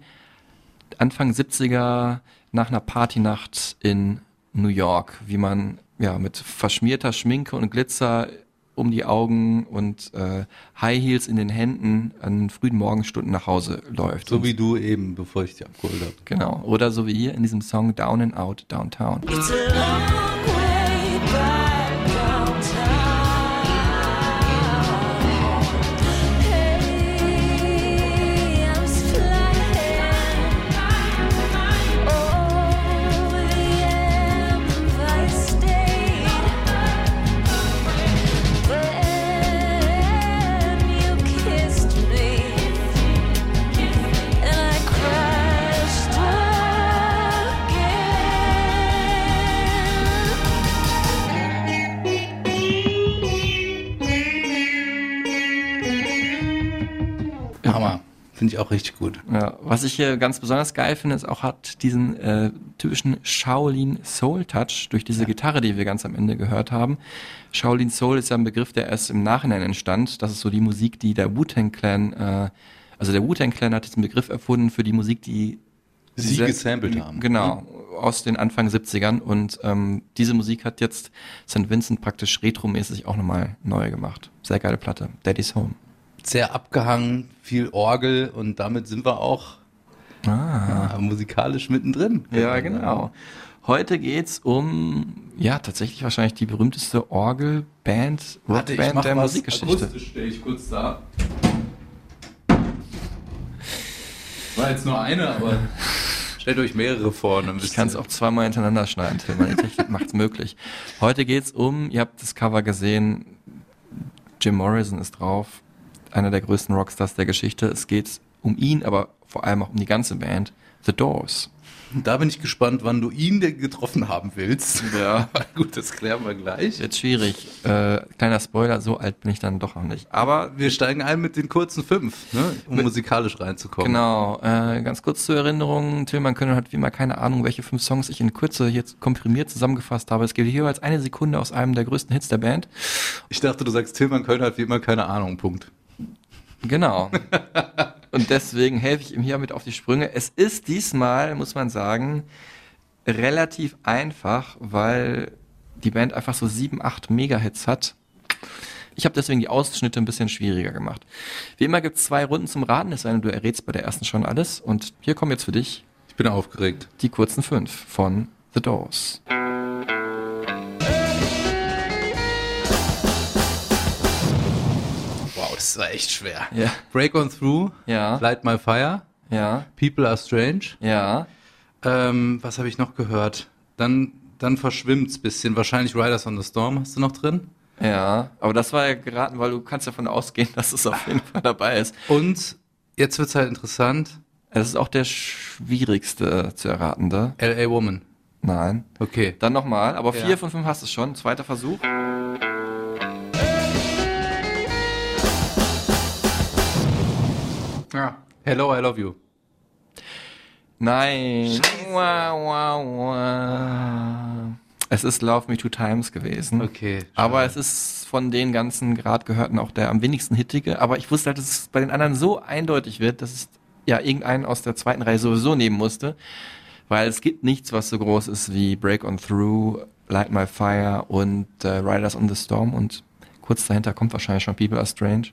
Anfang 0.98 1.32
70er 1.32 2.20
nach 2.52 2.70
einer 2.70 2.80
Partynacht 2.80 3.76
in 3.82 4.22
New 4.54 4.70
York, 4.70 5.20
wie 5.26 5.38
man 5.38 5.80
ja 6.00 6.18
mit 6.20 6.38
verschmierter 6.38 7.14
Schminke 7.14 7.56
und 7.56 7.70
Glitzer 7.70 8.28
um 8.76 8.92
die 8.92 9.06
Augen 9.06 9.64
und 9.66 10.14
äh, 10.14 10.46
High 10.82 11.02
Heels 11.02 11.28
in 11.28 11.36
den 11.38 11.50
Händen 11.50 12.14
an 12.22 12.50
frühen 12.50 12.76
Morgenstunden 12.78 13.32
nach 13.32 13.48
Hause 13.48 13.82
läuft. 13.90 14.30
So 14.30 14.36
Und- 14.38 14.44
wie 14.44 14.54
du 14.54 14.78
eben, 14.78 15.16
bevor 15.16 15.44
ich 15.44 15.56
dich 15.56 15.66
abgeholt 15.66 16.02
habe. 16.02 16.14
Genau. 16.26 16.62
Oder 16.66 16.92
so 16.92 17.08
wie 17.08 17.14
hier 17.14 17.34
in 17.34 17.42
diesem 17.44 17.62
Song 17.62 17.96
Down 17.96 18.22
and 18.22 18.38
Out 18.38 18.66
Downtown. 18.68 19.22
Hammer. 19.28 20.55
Ich 58.56 58.60
auch 58.60 58.72
richtig 58.72 58.98
gut. 58.98 59.20
Ja, 59.32 59.58
was 59.62 59.84
ich 59.84 59.94
hier 59.94 60.18
ganz 60.18 60.40
besonders 60.40 60.74
geil 60.74 60.96
finde, 60.96 61.16
ist 61.16 61.28
auch 61.28 61.44
hat 61.44 61.84
diesen 61.84 62.18
äh, 62.20 62.52
typischen 62.78 63.18
Shaolin 63.24 64.00
Soul 64.04 64.46
Touch 64.46 64.88
durch 64.90 65.04
diese 65.04 65.26
Gitarre, 65.26 65.62
die 65.62 65.78
wir 65.78 65.86
ganz 65.86 66.06
am 66.06 66.16
Ende 66.16 66.36
gehört 66.36 66.72
haben. 66.72 66.98
Shaolin 67.52 67.90
Soul 67.90 68.18
ist 68.18 68.30
ja 68.30 68.38
ein 68.38 68.44
Begriff, 68.44 68.74
der 68.74 68.88
erst 68.88 69.10
im 69.10 69.24
Nachhinein 69.24 69.62
entstand. 69.62 70.22
Das 70.22 70.32
ist 70.32 70.42
so 70.42 70.50
die 70.50 70.62
Musik, 70.62 71.00
die 71.00 71.14
der 71.14 71.36
Wu-Tang 71.36 71.72
Clan, 71.72 72.14
äh, 72.14 72.50
also 72.98 73.12
der 73.12 73.24
Wu-Tang 73.24 73.52
Clan 73.52 73.74
hat 73.74 73.86
diesen 73.86 74.02
Begriff 74.02 74.30
erfunden 74.30 74.70
für 74.70 74.84
die 74.84 74.94
Musik, 74.94 75.22
die 75.22 75.60
Sie 76.18 76.38
gesampelt 76.38 77.00
haben. 77.00 77.20
Genau, 77.20 77.66
aus 78.00 78.24
den 78.24 78.38
Anfang 78.38 78.70
70ern 78.70 79.20
und 79.20 79.60
ähm, 79.64 80.04
diese 80.18 80.34
Musik 80.34 80.64
hat 80.64 80.80
jetzt 80.80 81.12
St. 81.48 81.70
Vincent 81.70 82.00
praktisch 82.02 82.42
retromäßig 82.42 83.06
auch 83.06 83.18
nochmal 83.18 83.58
neu 83.64 83.92
gemacht. 83.92 84.32
Sehr 84.42 84.60
geile 84.60 84.78
Platte. 84.78 85.10
Daddy's 85.24 85.56
Home. 85.56 85.76
Sehr 86.26 86.54
abgehangen, 86.56 87.30
viel 87.42 87.70
Orgel 87.72 88.30
und 88.30 88.60
damit 88.60 88.88
sind 88.88 89.06
wir 89.06 89.20
auch 89.20 89.58
Ah. 90.28 90.96
äh, 90.96 91.00
musikalisch 91.00 91.70
mittendrin. 91.70 92.26
Ja, 92.32 92.60
genau. 92.60 93.12
Heute 93.68 94.00
geht's 94.00 94.40
um, 94.40 95.14
ja, 95.38 95.60
tatsächlich 95.60 96.02
wahrscheinlich 96.04 96.34
die 96.34 96.48
berühmteste 96.48 97.12
Orgelband, 97.12 98.40
Rockband 98.50 99.06
der 99.06 99.16
Musikgeschichte. 99.16 99.68
akustisch, 99.86 100.08
stell 100.12 100.28
ich 100.28 100.42
kurz 100.44 100.70
da. 100.70 101.02
War 104.56 104.72
jetzt 104.72 104.86
nur 104.86 105.00
eine, 105.00 105.30
aber 105.30 105.58
stellt 106.40 106.58
euch 106.58 106.74
mehrere 106.76 107.12
vor. 107.12 107.44
Dann 107.44 107.58
Ich 107.58 107.74
kann 107.74 107.88
es 107.88 107.96
auch 107.96 108.08
zweimal 108.08 108.46
hintereinander 108.46 108.88
schneiden, 108.88 109.20
Till. 109.20 109.36
Meine 109.36 109.56
Technik 109.58 109.90
macht's 109.92 110.14
möglich. 110.14 110.56
Heute 111.02 111.26
geht's 111.26 111.52
um, 111.52 111.92
ihr 111.92 112.02
habt 112.02 112.22
das 112.22 112.34
Cover 112.34 112.62
gesehen, 112.64 113.26
Jim 114.42 114.56
Morrison 114.56 115.00
ist 115.00 115.12
drauf, 115.20 115.62
einer 116.16 116.32
der 116.32 116.42
größten 116.42 116.74
Rockstars 116.76 117.16
der 117.16 117.26
Geschichte. 117.26 117.68
Es 117.68 117.88
geht 117.88 118.20
um 118.42 118.58
ihn, 118.58 118.84
aber 118.84 119.10
vor 119.28 119.44
allem 119.44 119.64
auch 119.64 119.70
um 119.70 119.78
die 119.78 119.86
ganze 119.86 120.16
Band, 120.16 120.54
The 120.84 120.94
Doors. 120.94 121.50
Da 122.04 122.18
bin 122.18 122.28
ich 122.28 122.42
gespannt, 122.42 122.82
wann 122.84 123.00
du 123.00 123.10
ihn 123.10 123.40
denn 123.40 123.58
getroffen 123.58 124.10
haben 124.10 124.32
willst. 124.36 124.84
Ja. 125.00 125.30
Gut, 125.56 125.78
das 125.78 125.92
klären 125.92 126.26
wir 126.26 126.34
gleich. 126.34 126.80
Wird 126.80 126.96
schwierig. 126.96 127.48
Äh, 127.64 128.02
kleiner 128.18 128.40
Spoiler, 128.40 128.82
so 128.82 128.98
alt 128.98 129.22
bin 129.22 129.32
ich 129.32 129.40
dann 129.40 129.60
doch 129.60 129.76
noch 129.76 129.84
nicht. 129.84 130.12
Aber 130.12 130.52
Wir 130.58 130.72
steigen 130.72 131.02
ein 131.02 131.22
mit 131.22 131.38
den 131.38 131.48
kurzen 131.48 131.84
fünf, 131.84 132.34
ne, 132.34 132.54
um 132.68 132.82
musikalisch 132.82 133.40
reinzukommen. 133.40 133.94
Genau, 133.94 134.40
äh, 134.42 134.82
ganz 134.82 135.02
kurz 135.02 135.26
zur 135.26 135.38
Erinnerung, 135.38 136.06
Tillmann 136.06 136.34
Könner 136.34 136.56
hat 136.56 136.72
wie 136.72 136.76
immer 136.76 136.92
keine 136.92 137.18
Ahnung, 137.18 137.44
welche 137.44 137.64
fünf 137.64 137.82
Songs 137.82 138.10
ich 138.10 138.20
in 138.20 138.34
Kürze 138.34 138.68
jetzt 138.68 139.00
komprimiert 139.00 139.50
zusammengefasst 139.50 140.12
habe. 140.12 140.26
Es 140.26 140.34
gibt 140.34 140.50
jeweils 140.50 140.80
eine 140.80 141.00
Sekunde 141.00 141.40
aus 141.40 141.52
einem 141.52 141.76
der 141.76 141.86
größten 141.86 142.14
Hits 142.14 142.28
der 142.28 142.40
Band. 142.40 142.68
Ich 143.30 143.40
dachte, 143.40 143.64
du 143.64 143.72
sagst, 143.72 143.96
Tillmann 143.96 144.24
Köln 144.24 144.42
hat 144.42 144.58
wie 144.58 144.64
immer 144.64 144.80
keine 144.80 145.06
Ahnung, 145.06 145.38
Punkt. 145.38 145.72
Genau. 146.68 147.12
Und 148.12 148.30
deswegen 148.30 148.78
helfe 148.78 149.04
ich 149.04 149.14
ihm 149.14 149.22
hiermit 149.24 149.52
auf 149.52 149.64
die 149.64 149.72
Sprünge. 149.74 150.12
Es 150.14 150.30
ist 150.30 150.68
diesmal, 150.68 151.36
muss 151.36 151.54
man 151.56 151.70
sagen, 151.70 152.24
relativ 153.06 153.76
einfach, 153.84 154.56
weil 154.60 155.34
die 155.84 155.92
Band 155.92 156.14
einfach 156.14 156.34
so 156.34 156.48
sieben, 156.48 156.82
acht 156.82 157.10
Mega-Hits 157.10 157.68
hat. 157.68 157.96
Ich 158.96 159.04
habe 159.04 159.14
deswegen 159.14 159.42
die 159.42 159.50
Ausschnitte 159.50 160.00
ein 160.00 160.06
bisschen 160.06 160.30
schwieriger 160.30 160.72
gemacht. 160.72 161.06
Wie 161.58 161.66
immer 161.66 161.82
gibt 161.82 161.98
es 161.98 162.06
zwei 162.06 162.24
Runden 162.24 162.48
zum 162.48 162.64
Raten, 162.64 162.94
es 162.94 163.02
sei 163.02 163.12
denn, 163.12 163.22
du 163.22 163.30
errätst 163.30 163.66
bei 163.66 163.74
der 163.74 163.84
ersten 163.84 164.06
schon 164.06 164.26
alles. 164.26 164.62
Und 164.62 164.94
hier 165.02 165.16
kommen 165.16 165.32
jetzt 165.32 165.44
für 165.44 165.52
dich 165.52 165.84
Ich 166.08 166.16
bin 166.16 166.28
aufgeregt. 166.28 166.88
die 167.02 167.10
kurzen 167.10 167.44
fünf 167.44 167.72
von 167.72 168.30
The 168.54 168.62
Doors. 168.62 169.22
Das 175.66 175.78
war 175.80 175.92
echt 175.92 176.12
schwer. 176.12 176.42
Ja. 176.54 176.72
Break 176.94 177.16
on 177.16 177.30
Through, 177.30 177.72
Ja. 177.86 178.18
Light 178.20 178.44
My 178.44 178.58
Fire, 178.58 179.02
Ja, 179.30 179.66
People 179.80 180.08
Are 180.08 180.18
Strange. 180.18 180.62
ja. 180.80 181.28
Ähm, 181.84 182.40
was 182.42 182.58
habe 182.58 182.68
ich 182.68 182.78
noch 182.78 182.96
gehört? 182.96 183.48
Dann, 183.78 184.14
dann 184.40 184.58
verschwimmt's 184.58 185.18
bisschen. 185.20 185.56
Wahrscheinlich 185.56 185.96
Riders 185.96 186.26
on 186.26 186.36
the 186.42 186.44
Storm 186.48 186.80
hast 186.80 186.96
du 186.96 187.00
noch 187.00 187.12
drin. 187.12 187.50
Ja, 187.80 188.32
aber 188.40 188.54
das 188.54 188.74
war 188.74 188.88
ja 188.88 188.94
geraten, 188.96 189.38
weil 189.38 189.52
du 189.52 189.60
kannst 189.62 189.86
davon 189.86 190.08
ausgehen, 190.08 190.48
dass 190.56 190.72
es 190.74 190.88
auf 190.88 191.06
jeden 191.08 191.20
Fall 191.22 191.42
dabei 191.42 191.78
ist. 191.80 191.94
Und 192.08 192.56
jetzt 192.98 193.20
wird's 193.20 193.36
halt 193.36 193.50
interessant. 193.50 194.20
Es 194.50 194.68
ist 194.70 194.76
auch 194.78 194.88
der 194.88 195.04
schwierigste 195.04 196.54
zu 196.56 196.70
erratende. 196.70 197.34
L.A. 197.38 197.70
Woman. 197.70 198.02
Nein. 198.42 198.86
Okay. 199.00 199.36
Dann 199.40 199.54
nochmal, 199.54 199.96
aber 199.96 200.14
vier 200.14 200.30
Ja. 200.30 200.38
von 200.38 200.50
fünf 200.52 200.66
hast 200.66 200.84
du 200.84 200.88
schon. 200.88 201.16
Zweiter 201.16 201.44
Versuch. 201.44 201.80
Ja. 207.96 208.18
Hello, 208.44 208.76
I 208.76 208.82
love 208.82 209.00
you. 209.00 209.14
Nein. 210.80 211.62
Wow, 211.92 212.44
wow, 212.44 212.86
wow. 212.86 214.54
Es 214.90 215.06
ist 215.06 215.22
Love 215.22 215.46
Me 215.48 215.56
Two 215.56 215.70
Times 215.70 216.12
gewesen. 216.12 216.62
Okay. 216.62 217.06
Aber 217.16 217.46
es 217.46 217.56
ist 217.56 218.06
von 218.10 218.32
den 218.32 218.52
ganzen 218.52 218.96
gerade 218.96 219.24
gehörten 219.24 219.58
auch 219.60 219.72
der 219.72 219.90
am 219.90 220.02
wenigsten 220.02 220.36
hittige. 220.36 220.82
Aber 220.82 220.98
ich 220.98 221.10
wusste 221.10 221.28
halt, 221.28 221.38
dass 221.38 221.50
es 221.50 221.68
bei 221.70 221.80
den 221.80 221.90
anderen 221.90 222.16
so 222.16 222.42
eindeutig 222.42 223.00
wird, 223.00 223.22
dass 223.22 223.34
es 223.34 223.50
ja 223.86 224.02
irgendeinen 224.02 224.46
aus 224.46 224.62
der 224.62 224.76
zweiten 224.76 225.02
Reihe 225.02 225.18
sowieso 225.18 225.56
nehmen 225.56 225.78
musste. 225.78 226.18
Weil 226.90 227.08
es 227.08 227.22
gibt 227.22 227.46
nichts, 227.46 227.72
was 227.72 227.90
so 227.90 227.98
groß 227.98 228.28
ist 228.28 228.54
wie 228.54 228.76
Break 228.76 229.06
on 229.06 229.16
Through, 229.16 229.86
Light 230.10 230.32
My 230.32 230.46
Fire 230.46 231.06
und 231.08 231.48
äh, 231.64 231.78
Riders 231.78 232.18
on 232.18 232.28
the 232.28 232.36
Storm. 232.36 232.74
Und 232.74 233.04
kurz 233.42 233.66
dahinter 233.66 233.94
kommt 233.94 234.12
wahrscheinlich 234.12 234.44
schon 234.44 234.56
People 234.56 234.78
Are 234.78 234.86
Strange. 234.86 235.28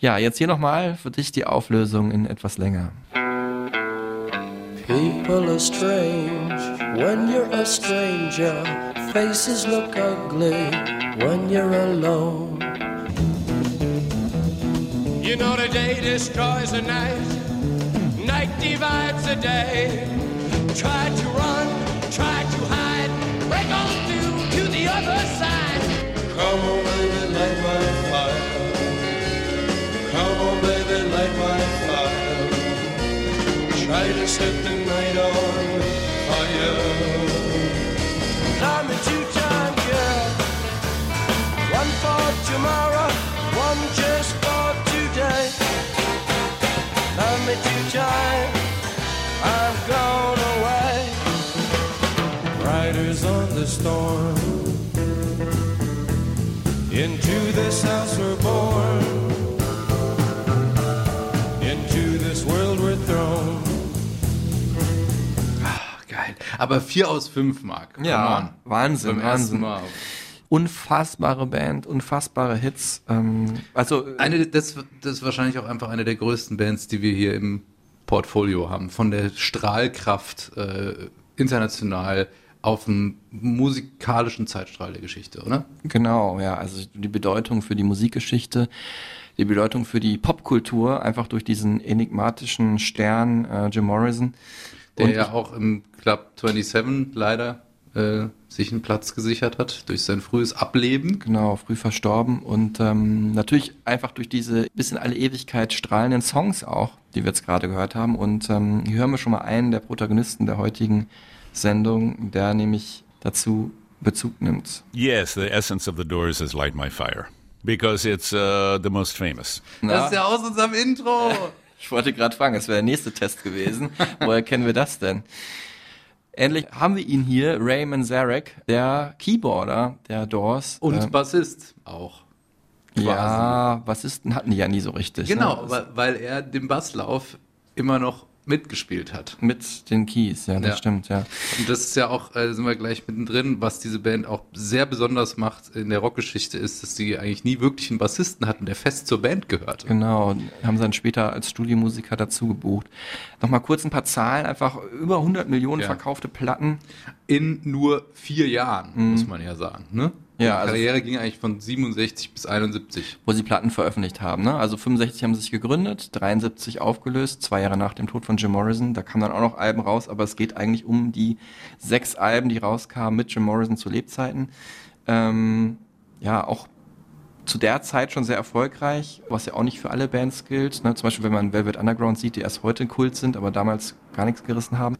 Ja, 0.00 0.16
jetzt 0.16 0.38
hier 0.38 0.46
nochmal 0.46 0.94
für 0.94 1.10
dich 1.10 1.32
die 1.32 1.44
Auflösung 1.44 2.12
in 2.12 2.24
etwas 2.24 2.56
länger. 2.56 2.92
People 4.86 5.50
are 5.50 5.58
strange 5.58 6.54
when 6.96 7.28
you're 7.28 7.52
a 7.52 7.66
stranger. 7.66 8.62
Faces 9.12 9.66
look 9.66 9.96
ugly 9.96 10.70
when 11.18 11.50
you're 11.50 11.74
alone. 11.74 12.60
You 15.20 15.34
know 15.36 15.56
the 15.56 15.68
day 15.68 16.00
destroys 16.00 16.70
the 16.70 16.80
night, 16.80 17.18
night 18.24 18.50
divides 18.60 19.26
the 19.26 19.34
day. 19.34 20.06
Try 20.76 21.10
to 21.10 21.28
run, 21.36 21.66
try 22.12 22.44
to 22.44 22.60
hide, 22.70 23.10
break 23.48 23.66
on 23.66 23.90
through 24.06 24.62
to 24.62 24.68
the 24.70 24.86
other 24.86 25.18
side. 25.40 25.82
Come 26.36 26.60
on, 26.60 26.84
baby, 26.84 27.34
light 27.34 27.58
my 27.64 28.10
fire. 28.10 28.57
Try 34.08 34.16
to 34.16 34.26
set 34.26 34.64
the 34.64 34.70
night 34.70 35.16
on 35.18 35.80
fire. 36.28 36.76
Love 38.62 38.84
me 38.88 38.96
two 39.04 39.24
times, 39.38 39.80
girl. 39.88 40.28
One 41.80 41.92
for 42.00 42.24
tomorrow, 42.50 43.10
one 43.66 43.82
just 44.00 44.32
for 44.40 44.66
today. 44.92 45.44
Love 47.18 47.40
me 47.46 47.54
two 47.68 47.84
times, 47.98 48.56
I've 49.44 49.80
gone 49.92 50.40
away. 50.54 50.94
Riders 52.64 53.24
on 53.26 53.46
the 53.54 53.66
storm. 53.66 54.36
Into 56.90 57.36
this 57.52 57.82
house 57.82 58.16
we're 58.18 58.36
born. 58.36 58.87
Aber 66.58 66.80
vier 66.80 67.08
aus 67.08 67.28
fünf, 67.28 67.62
Marc. 67.62 67.94
Come 67.94 68.08
Ja. 68.08 68.54
Wahnsinn, 68.64 69.16
Beim 69.16 69.24
Wahnsinn. 69.24 69.60
Mal. 69.60 69.82
Unfassbare 70.50 71.46
Band, 71.46 71.86
unfassbare 71.86 72.56
Hits. 72.56 73.02
Ähm, 73.08 73.54
also 73.74 74.06
Eine, 74.18 74.46
das, 74.46 74.76
das 75.02 75.12
ist 75.14 75.22
wahrscheinlich 75.22 75.58
auch 75.58 75.66
einfach 75.66 75.88
eine 75.90 76.04
der 76.04 76.16
größten 76.16 76.56
Bands, 76.56 76.88
die 76.88 77.02
wir 77.02 77.12
hier 77.12 77.34
im 77.34 77.62
Portfolio 78.06 78.70
haben. 78.70 78.88
Von 78.90 79.10
der 79.10 79.30
Strahlkraft 79.34 80.52
äh, 80.56 80.94
international 81.36 82.28
auf 82.62 82.84
dem 82.86 83.16
musikalischen 83.30 84.46
Zeitstrahl 84.46 84.92
der 84.92 85.00
Geschichte, 85.00 85.42
oder? 85.42 85.64
Genau, 85.84 86.40
ja, 86.40 86.54
also 86.56 86.82
die 86.94 87.08
Bedeutung 87.08 87.62
für 87.62 87.76
die 87.76 87.84
Musikgeschichte, 87.84 88.68
die 89.36 89.44
Bedeutung 89.44 89.84
für 89.84 90.00
die 90.00 90.18
Popkultur, 90.18 91.02
einfach 91.02 91.28
durch 91.28 91.44
diesen 91.44 91.80
enigmatischen 91.80 92.78
Stern 92.78 93.44
äh, 93.44 93.68
Jim 93.68 93.84
Morrison. 93.84 94.34
Der 94.98 95.06
Und 95.06 95.12
ja 95.12 95.32
auch 95.32 95.52
im 95.52 95.82
Club 96.00 96.32
27 96.36 97.14
leider 97.14 97.62
äh, 97.94 98.26
sich 98.48 98.72
einen 98.72 98.82
Platz 98.82 99.14
gesichert 99.14 99.58
hat 99.58 99.88
durch 99.88 100.02
sein 100.02 100.20
frühes 100.20 100.52
Ableben. 100.52 101.18
Genau, 101.18 101.56
früh 101.56 101.76
verstorben 101.76 102.40
und 102.40 102.80
ähm, 102.80 103.32
natürlich 103.32 103.72
einfach 103.84 104.12
durch 104.12 104.28
diese 104.28 104.66
bis 104.74 104.90
in 104.90 104.98
alle 104.98 105.14
Ewigkeit 105.14 105.72
strahlenden 105.72 106.22
Songs 106.22 106.64
auch, 106.64 106.92
die 107.14 107.22
wir 107.22 107.28
jetzt 107.28 107.44
gerade 107.44 107.68
gehört 107.68 107.94
haben. 107.94 108.16
Und 108.16 108.50
ähm, 108.50 108.84
hier 108.86 108.98
hören 108.98 109.10
wir 109.10 109.18
schon 109.18 109.32
mal 109.32 109.38
einen 109.38 109.70
der 109.70 109.80
Protagonisten 109.80 110.46
der 110.46 110.58
heutigen 110.58 111.08
Sendung, 111.52 112.30
der 112.30 112.54
nämlich 112.54 113.04
dazu 113.20 113.70
Bezug 114.00 114.40
nimmt. 114.40 114.84
Yes, 114.92 115.34
the 115.34 115.48
essence 115.48 115.88
of 115.88 115.96
the 115.96 116.06
Doors 116.06 116.40
is 116.40 116.52
Light 116.52 116.74
My 116.74 116.88
Fire 116.88 117.26
because 117.64 118.08
it's 118.08 118.32
uh, 118.32 118.78
the 118.80 118.90
most 118.90 119.16
famous. 119.16 119.60
Das 119.82 120.06
ist 120.06 120.12
ja 120.12 120.24
aus 120.24 120.46
unserem 120.46 120.74
Intro. 120.74 121.32
Ich 121.80 121.90
wollte 121.90 122.12
gerade 122.12 122.34
fragen, 122.36 122.54
das 122.54 122.68
wäre 122.68 122.76
der 122.76 122.82
nächste 122.82 123.12
Test 123.12 123.42
gewesen. 123.44 123.90
Woher 124.20 124.42
kennen 124.42 124.66
wir 124.66 124.72
das 124.72 124.98
denn? 124.98 125.22
Endlich 126.32 126.66
haben 126.70 126.96
wir 126.96 127.04
ihn 127.06 127.24
hier, 127.24 127.58
Ray 127.60 127.84
Manzarek, 127.84 128.54
der 128.68 129.14
Keyboarder 129.18 129.98
der 130.08 130.26
Doors. 130.26 130.78
Und 130.80 131.02
Ähm, 131.02 131.10
Bassist 131.10 131.74
auch. 131.84 132.22
ja, 132.94 133.82
Bassisten 133.84 134.34
hatten 134.34 134.50
die 134.50 134.56
ja 134.56 134.68
nie 134.68 134.80
so 134.80 134.90
richtig. 134.90 135.28
Genau, 135.28 135.62
ne? 135.64 135.70
weil, 135.70 135.86
weil 135.94 136.16
er 136.16 136.42
den 136.42 136.68
Basslauf 136.68 137.38
immer 137.74 137.98
noch 137.98 138.26
mitgespielt 138.48 139.12
hat. 139.12 139.36
Mit 139.40 139.90
den 139.90 140.06
Keys, 140.06 140.46
ja, 140.46 140.58
das 140.60 140.70
Ja. 140.70 140.76
stimmt, 140.76 141.08
ja. 141.08 141.24
Und 141.58 141.68
das 141.68 141.80
ist 141.80 141.96
ja 141.96 142.08
auch, 142.08 142.34
äh, 142.34 142.52
sind 142.54 142.64
wir 142.66 142.74
gleich 142.76 143.04
mittendrin, 143.06 143.60
was 143.60 143.80
diese 143.80 143.98
Band 143.98 144.26
auch 144.26 144.42
sehr 144.52 144.86
besonders 144.86 145.36
macht 145.36 145.74
in 145.76 145.90
der 145.90 145.98
Rockgeschichte, 146.00 146.58
ist, 146.58 146.82
dass 146.82 146.96
sie 146.96 147.18
eigentlich 147.18 147.44
nie 147.44 147.60
wirklich 147.60 147.90
einen 147.90 147.98
Bassisten 147.98 148.46
hatten, 148.46 148.66
der 148.66 148.74
fest 148.74 149.06
zur 149.06 149.22
Band 149.22 149.48
gehörte. 149.48 149.86
Genau, 149.86 150.34
haben 150.62 150.76
sie 150.76 150.82
dann 150.82 150.92
später 150.92 151.32
als 151.32 151.50
Studiomusiker 151.50 152.16
dazu 152.16 152.48
gebucht. 152.48 152.86
Nochmal 153.40 153.60
kurz 153.60 153.84
ein 153.84 153.90
paar 153.90 154.04
Zahlen, 154.04 154.46
einfach 154.46 154.76
über 155.00 155.18
100 155.20 155.48
Millionen 155.48 155.80
Ja. 155.82 155.86
verkaufte 155.86 156.28
Platten. 156.28 156.78
In 157.26 157.60
nur 157.64 158.06
vier 158.14 158.48
Jahren, 158.48 158.92
muss 159.12 159.26
man 159.26 159.42
ja 159.42 159.54
sagen. 159.54 159.84
Ne? 159.92 160.12
Ja, 160.38 160.58
also- 160.58 160.72
Karriere 160.72 161.02
ging 161.02 161.18
eigentlich 161.18 161.38
von 161.38 161.60
67 161.60 162.32
bis 162.32 162.46
71. 162.46 163.18
wo 163.26 163.32
sie 163.32 163.42
Platten 163.42 163.70
veröffentlicht 163.70 164.20
haben. 164.20 164.44
Ne? 164.44 164.54
Also 164.54 164.76
65 164.76 165.24
haben 165.24 165.34
sie 165.34 165.40
sich 165.40 165.50
gegründet, 165.50 166.10
73 166.12 166.80
aufgelöst, 166.80 167.42
zwei 167.42 167.60
Jahre 167.60 167.76
nach 167.76 167.92
dem 167.92 168.06
Tod 168.06 168.24
von 168.24 168.36
Jim 168.36 168.52
Morrison. 168.52 168.94
Da 168.94 169.02
kamen 169.02 169.22
dann 169.22 169.32
auch 169.32 169.40
noch 169.40 169.58
Alben 169.58 169.80
raus, 169.80 170.08
aber 170.08 170.22
es 170.24 170.36
geht 170.36 170.56
eigentlich 170.56 170.84
um 170.84 171.10
die 171.10 171.38
sechs 171.78 172.14
Alben, 172.14 172.48
die 172.48 172.58
rauskamen 172.58 173.16
mit 173.16 173.32
Jim 173.34 173.42
Morrison 173.42 173.76
zu 173.76 173.90
Lebzeiten. 173.90 174.50
Ähm, 175.08 175.78
ja, 176.20 176.46
auch 176.46 176.68
zu 177.44 177.58
der 177.58 177.82
Zeit 177.82 178.12
schon 178.12 178.24
sehr 178.24 178.36
erfolgreich, 178.36 179.22
was 179.28 179.46
ja 179.46 179.54
auch 179.54 179.62
nicht 179.62 179.80
für 179.80 179.90
alle 179.90 180.06
Bands 180.06 180.44
gilt. 180.44 180.84
Ne? 180.84 180.94
Zum 180.94 181.06
Beispiel, 181.06 181.24
wenn 181.24 181.32
man 181.32 181.52
Velvet 181.52 181.76
Underground 181.76 182.18
sieht, 182.18 182.36
die 182.36 182.40
erst 182.42 182.62
heute 182.62 182.86
Kult 182.86 183.16
sind, 183.16 183.36
aber 183.36 183.50
damals 183.50 183.96
gar 184.14 184.26
nichts 184.26 184.44
gerissen 184.44 184.78
haben. 184.78 184.96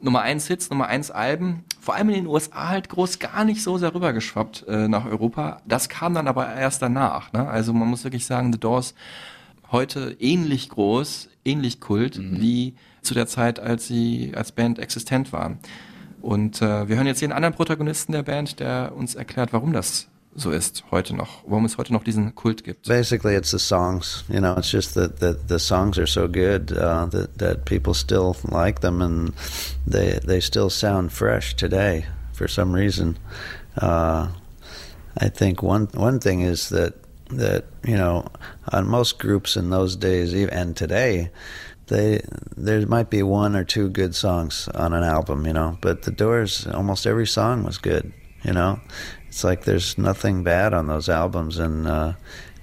Nummer 0.00 0.22
eins 0.22 0.46
Hits, 0.46 0.70
Nummer 0.70 0.86
eins 0.86 1.10
Alben, 1.10 1.64
vor 1.80 1.94
allem 1.94 2.10
in 2.10 2.14
den 2.16 2.26
USA 2.26 2.68
halt 2.68 2.88
groß 2.88 3.18
gar 3.18 3.44
nicht 3.44 3.62
so 3.62 3.78
sehr 3.78 3.94
rübergeschwappt 3.94 4.66
äh, 4.68 4.88
nach 4.88 5.06
Europa. 5.06 5.62
Das 5.66 5.88
kam 5.88 6.14
dann 6.14 6.28
aber 6.28 6.52
erst 6.54 6.82
danach. 6.82 7.32
Ne? 7.32 7.48
Also 7.48 7.72
man 7.72 7.88
muss 7.88 8.04
wirklich 8.04 8.26
sagen, 8.26 8.52
The 8.52 8.60
Doors 8.60 8.94
heute 9.72 10.16
ähnlich 10.20 10.68
groß, 10.68 11.28
ähnlich 11.44 11.80
kult 11.80 12.20
wie 12.20 12.74
zu 13.02 13.14
der 13.14 13.26
Zeit, 13.26 13.58
als 13.58 13.86
sie 13.86 14.32
als 14.36 14.52
Band 14.52 14.78
existent 14.78 15.32
waren. 15.32 15.58
Und 16.20 16.60
äh, 16.60 16.88
wir 16.88 16.96
hören 16.96 17.06
jetzt 17.06 17.20
hier 17.20 17.26
einen 17.26 17.36
anderen 17.36 17.54
Protagonisten 17.54 18.12
der 18.12 18.22
Band, 18.22 18.60
der 18.60 18.92
uns 18.96 19.14
erklärt, 19.14 19.52
warum 19.52 19.72
das 19.72 20.08
so 20.36 20.50
ist 20.50 20.84
heute 20.90 21.16
noch, 21.16 21.42
warum 21.46 21.64
es 21.64 21.78
heute 21.78 21.92
noch 21.92 22.04
diesen 22.04 22.34
Kult 22.34 22.62
gibt. 22.62 22.86
Basically, 22.86 23.34
it's 23.34 23.50
the 23.50 23.58
songs. 23.58 24.24
You 24.28 24.40
know, 24.40 24.54
it's 24.56 24.70
just 24.70 24.94
that 24.94 25.18
the, 25.20 25.32
the 25.46 25.58
songs 25.58 25.98
are 25.98 26.06
so 26.06 26.28
good 26.28 26.72
uh, 26.72 27.06
that 27.06 27.38
that 27.38 27.64
people 27.64 27.94
still 27.94 28.36
like 28.44 28.80
them, 28.80 29.00
and 29.02 29.32
they 29.86 30.18
they 30.24 30.40
still 30.40 30.70
sound 30.70 31.12
fresh 31.12 31.56
today 31.56 32.06
for 32.32 32.48
some 32.48 32.72
reason. 32.72 33.18
Uh, 33.80 34.28
I 35.18 35.28
think 35.28 35.62
one 35.62 35.88
one 35.94 36.20
thing 36.20 36.42
is 36.42 36.68
that 36.68 36.94
that 37.30 37.64
you 37.84 37.96
know 37.96 38.26
on 38.72 38.88
most 38.88 39.18
groups 39.18 39.56
in 39.56 39.70
those 39.70 39.96
days 39.96 40.34
even 40.34 40.54
and 40.54 40.76
today 40.76 41.30
they 41.88 42.20
there 42.56 42.86
might 42.86 43.10
be 43.10 43.22
one 43.22 43.56
or 43.56 43.64
two 43.64 43.88
good 43.88 44.14
songs 44.14 44.68
on 44.74 44.92
an 44.92 45.02
album 45.02 45.44
you 45.46 45.52
know 45.52 45.76
but 45.80 46.02
the 46.02 46.12
doors 46.12 46.66
almost 46.68 47.06
every 47.06 47.26
song 47.26 47.64
was 47.64 47.78
good 47.78 48.12
you 48.44 48.52
know 48.52 48.78
it's 49.36 49.44
like 49.44 49.64
there's 49.64 49.98
nothing 49.98 50.42
bad 50.42 50.72
on 50.72 50.86
those 50.86 51.10
albums 51.10 51.58
and 51.58 51.86
uh, 51.86 52.14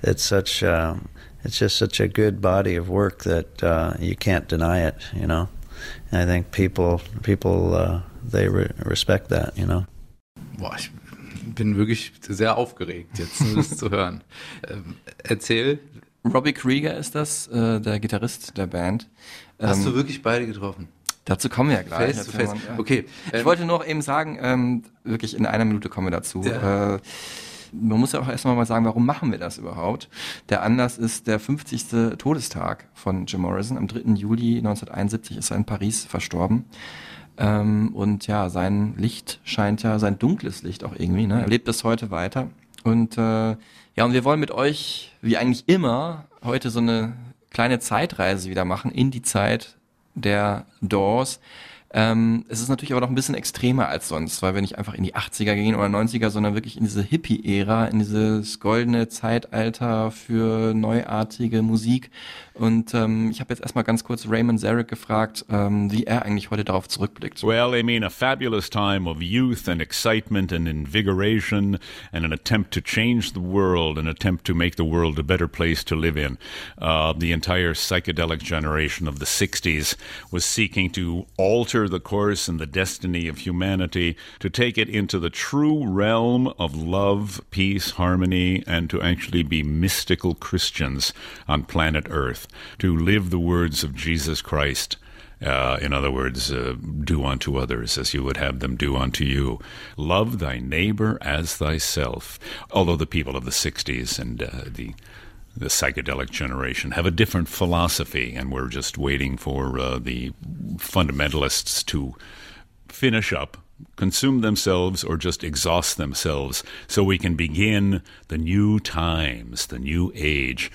it's 0.01 0.23
such 0.23 0.63
uh, 0.63 0.95
it's 1.43 1.59
just 1.59 1.77
such 1.77 1.99
a 1.99 2.07
good 2.07 2.41
body 2.41 2.75
of 2.75 2.89
work 2.89 3.25
that 3.25 3.61
uh, 3.61 3.93
you 3.99 4.15
can't 4.15 4.47
deny 4.47 4.79
it 4.81 4.95
you 5.13 5.27
know 5.27 5.49
and 6.11 6.19
I 6.21 6.25
think 6.25 6.49
people 6.51 6.99
people 7.21 7.75
uh, 7.75 8.01
they 8.27 8.47
re- 8.47 8.71
respect 8.85 9.29
that 9.29 9.55
you 9.55 9.67
know 9.67 9.85
Boah, 10.57 10.75
ich 10.75 10.89
bin 11.55 11.77
wirklich 11.77 12.11
sehr 12.27 12.57
aufgeregt, 12.57 13.19
jetzt 13.19 13.41
das 13.55 13.77
zu 13.77 13.91
hören. 13.91 14.23
Ähm, 14.67 14.95
erzähl, 15.23 15.79
Robbie 16.25 16.53
Krieger 16.53 16.95
ist 16.95 17.13
das, 17.15 17.47
äh, 17.47 17.81
der 17.81 17.99
Gitarrist 17.99 18.57
der 18.57 18.67
Band. 18.67 19.09
hast 19.59 19.79
Ähm, 19.79 19.85
du 19.85 19.95
wirklich 19.95 20.21
beide 20.21 20.47
getroffen? 20.47 20.87
Dazu 21.25 21.49
kommen 21.49 21.69
wir 21.69 21.77
ja 21.77 21.83
gleich. 21.83 22.15
Face 22.15 22.27
face. 22.27 22.53
Okay. 22.77 23.05
Ich 23.27 23.33
ähm, 23.33 23.45
wollte 23.45 23.65
noch 23.65 23.85
eben 23.85 24.01
sagen, 24.01 24.37
ähm, 24.41 24.83
wirklich 25.03 25.37
in 25.37 25.45
einer 25.45 25.65
Minute 25.65 25.89
kommen 25.89 26.07
wir 26.07 26.11
dazu. 26.11 26.41
Ja. 26.43 26.95
Äh, 26.95 26.99
man 27.71 27.99
muss 27.99 28.11
ja 28.11 28.19
auch 28.19 28.27
erstmal 28.27 28.55
mal 28.55 28.65
sagen, 28.65 28.85
warum 28.85 29.05
machen 29.05 29.31
wir 29.31 29.39
das 29.39 29.57
überhaupt? 29.57 30.09
Der 30.49 30.61
Anlass 30.61 30.97
ist 30.97 31.27
der 31.27 31.39
50. 31.39 32.17
Todestag 32.17 32.85
von 32.93 33.25
Jim 33.25 33.41
Morrison. 33.41 33.77
Am 33.77 33.87
3. 33.87 34.01
Juli 34.13 34.57
1971 34.57 35.37
ist 35.37 35.51
er 35.51 35.57
in 35.57 35.65
Paris 35.65 36.05
verstorben. 36.05 36.65
Ähm, 37.37 37.89
und 37.95 38.27
ja, 38.27 38.49
sein 38.49 38.93
Licht 38.97 39.39
scheint 39.43 39.81
ja, 39.81 39.97
sein 39.97 40.19
dunkles 40.19 40.61
Licht 40.61 40.83
auch 40.83 40.93
irgendwie, 40.95 41.25
ne? 41.25 41.41
Er 41.41 41.47
lebt 41.47 41.65
bis 41.65 41.83
heute 41.83 42.11
weiter. 42.11 42.49
Und 42.83 43.17
äh, 43.17 43.55
ja, 43.95 44.05
und 44.05 44.13
wir 44.13 44.23
wollen 44.23 44.39
mit 44.39 44.51
euch, 44.51 45.15
wie 45.21 45.37
eigentlich 45.37 45.63
immer, 45.67 46.25
heute 46.43 46.69
so 46.69 46.79
eine 46.79 47.13
kleine 47.49 47.79
Zeitreise 47.79 48.49
wieder 48.49 48.65
machen 48.65 48.91
in 48.91 49.09
die 49.09 49.21
Zeit 49.21 49.77
der 50.15 50.65
Doors. 50.81 51.39
Ähm, 51.95 52.45
es 52.49 52.59
ist 52.59 52.69
natürlich 52.69 52.91
aber 52.91 53.01
noch 53.01 53.09
ein 53.09 53.15
bisschen 53.15 53.35
extremer 53.35 53.87
als 53.87 54.07
sonst, 54.07 54.41
weil 54.41 54.55
wir 54.55 54.61
nicht 54.61 54.79
einfach 54.79 54.95
in 54.95 55.03
die 55.03 55.13
80er 55.13 55.53
gehen 55.53 55.75
oder 55.75 55.85
90er, 55.85 56.31
sondern 56.31 56.55
wirklich 56.55 56.75
in 56.75 56.85
diese 56.85 57.03
Hippie-Ära, 57.03 57.85
in 57.85 57.99
dieses 57.99 58.59
goldene 58.59 59.09
Zeitalter 59.09 60.09
für 60.09 60.73
neuartige 60.73 61.61
Musik. 61.61 62.09
Und 62.55 62.93
ähm, 62.93 63.31
ich 63.31 63.39
habe 63.39 63.51
jetzt 63.51 63.61
erstmal 63.61 63.83
ganz 63.83 64.03
kurz 64.03 64.27
Raymond 64.29 64.59
Zarek 64.59 64.87
gefragt, 64.87 65.43
ähm, 65.49 65.91
wie 65.91 66.03
er 66.03 66.23
eigentlich 66.23 66.51
heute 66.51 66.63
darauf 66.63 66.87
zurückblickt. 66.87 67.41
Well, 67.43 67.73
I 67.73 67.81
mean, 67.81 68.03
a 68.03 68.09
fabulous 68.09 68.69
time 68.69 69.09
of 69.09 69.21
youth 69.21 69.67
and 69.67 69.81
excitement 69.81 70.51
and 70.51 70.67
invigoration 70.67 71.79
and 72.11 72.25
an 72.25 72.31
attempt 72.31 72.71
to 72.75 72.81
change 72.81 73.33
the 73.33 73.39
world, 73.39 73.97
an 73.97 74.07
attempt 74.07 74.45
to 74.45 74.53
make 74.53 74.75
the 74.75 74.85
world 74.85 75.17
a 75.17 75.23
better 75.23 75.47
place 75.47 75.83
to 75.85 75.95
live 75.95 76.15
in. 76.15 76.37
Uh, 76.77 77.13
the 77.13 77.31
entire 77.31 77.73
psychedelic 77.73 78.39
generation 78.39 79.07
of 79.07 79.17
the 79.17 79.25
60s 79.25 79.95
was 80.31 80.45
seeking 80.45 80.91
to 80.91 81.25
alter 81.37 81.89
the 81.89 81.99
course 81.99 82.47
and 82.47 82.59
the 82.59 82.67
destiny 82.67 83.27
of 83.27 83.39
humanity, 83.39 84.15
to 84.39 84.49
take 84.49 84.77
it 84.77 84.89
into 84.89 85.17
the 85.17 85.31
true 85.31 85.87
realm 85.87 86.53
of 86.59 86.75
love, 86.75 87.41
peace, 87.49 87.91
harmony, 87.91 88.63
and 88.67 88.89
to 88.91 89.01
actually 89.01 89.43
be 89.43 89.63
mystical 89.63 90.35
Christians 90.35 91.13
on 91.47 91.63
planet 91.63 92.05
Earth, 92.09 92.42
to 92.79 92.95
live 92.95 93.29
the 93.29 93.39
words 93.39 93.83
of 93.83 93.95
Jesus 93.95 94.41
Christ. 94.41 94.97
Uh, 95.41 95.77
in 95.81 95.91
other 95.91 96.11
words, 96.11 96.51
uh, 96.51 96.75
do 97.03 97.25
unto 97.25 97.57
others 97.57 97.97
as 97.97 98.13
you 98.13 98.23
would 98.23 98.37
have 98.37 98.59
them 98.59 98.77
do 98.77 98.95
unto 98.95 99.25
you. 99.25 99.59
Love 99.97 100.39
thy 100.39 100.57
neighbor 100.59 101.17
as 101.21 101.57
thyself. 101.57 102.39
Although 102.71 102.95
the 102.95 103.05
people 103.05 103.35
of 103.35 103.43
the 103.43 103.51
60s 103.51 104.19
and 104.19 104.41
uh, 104.41 104.49
the 104.65 104.93
the 105.55 105.67
psychedelic 105.67 106.31
generation 106.31 106.91
have 106.91 107.05
a 107.05 107.11
different 107.11 107.47
philosophy, 107.47 108.33
and 108.35 108.51
we're 108.51 108.67
just 108.67 108.97
waiting 108.97 109.37
for 109.37 109.77
uh, 109.79 109.99
the 109.99 110.31
fundamentalists 110.77 111.85
to 111.85 112.15
finish 112.87 113.31
up, 113.31 113.57
consume 113.95 114.41
themselves, 114.41 115.03
or 115.03 115.15
just 115.15 115.43
exhaust 115.43 115.97
themselves 115.97 116.63
so 116.87 117.03
we 117.03 117.17
can 117.17 117.35
begin 117.35 118.01
the 118.29 118.37
new 118.37 118.79
times, 118.79 119.67
the 119.67 119.79
new 119.79 120.11
age. 120.15 120.71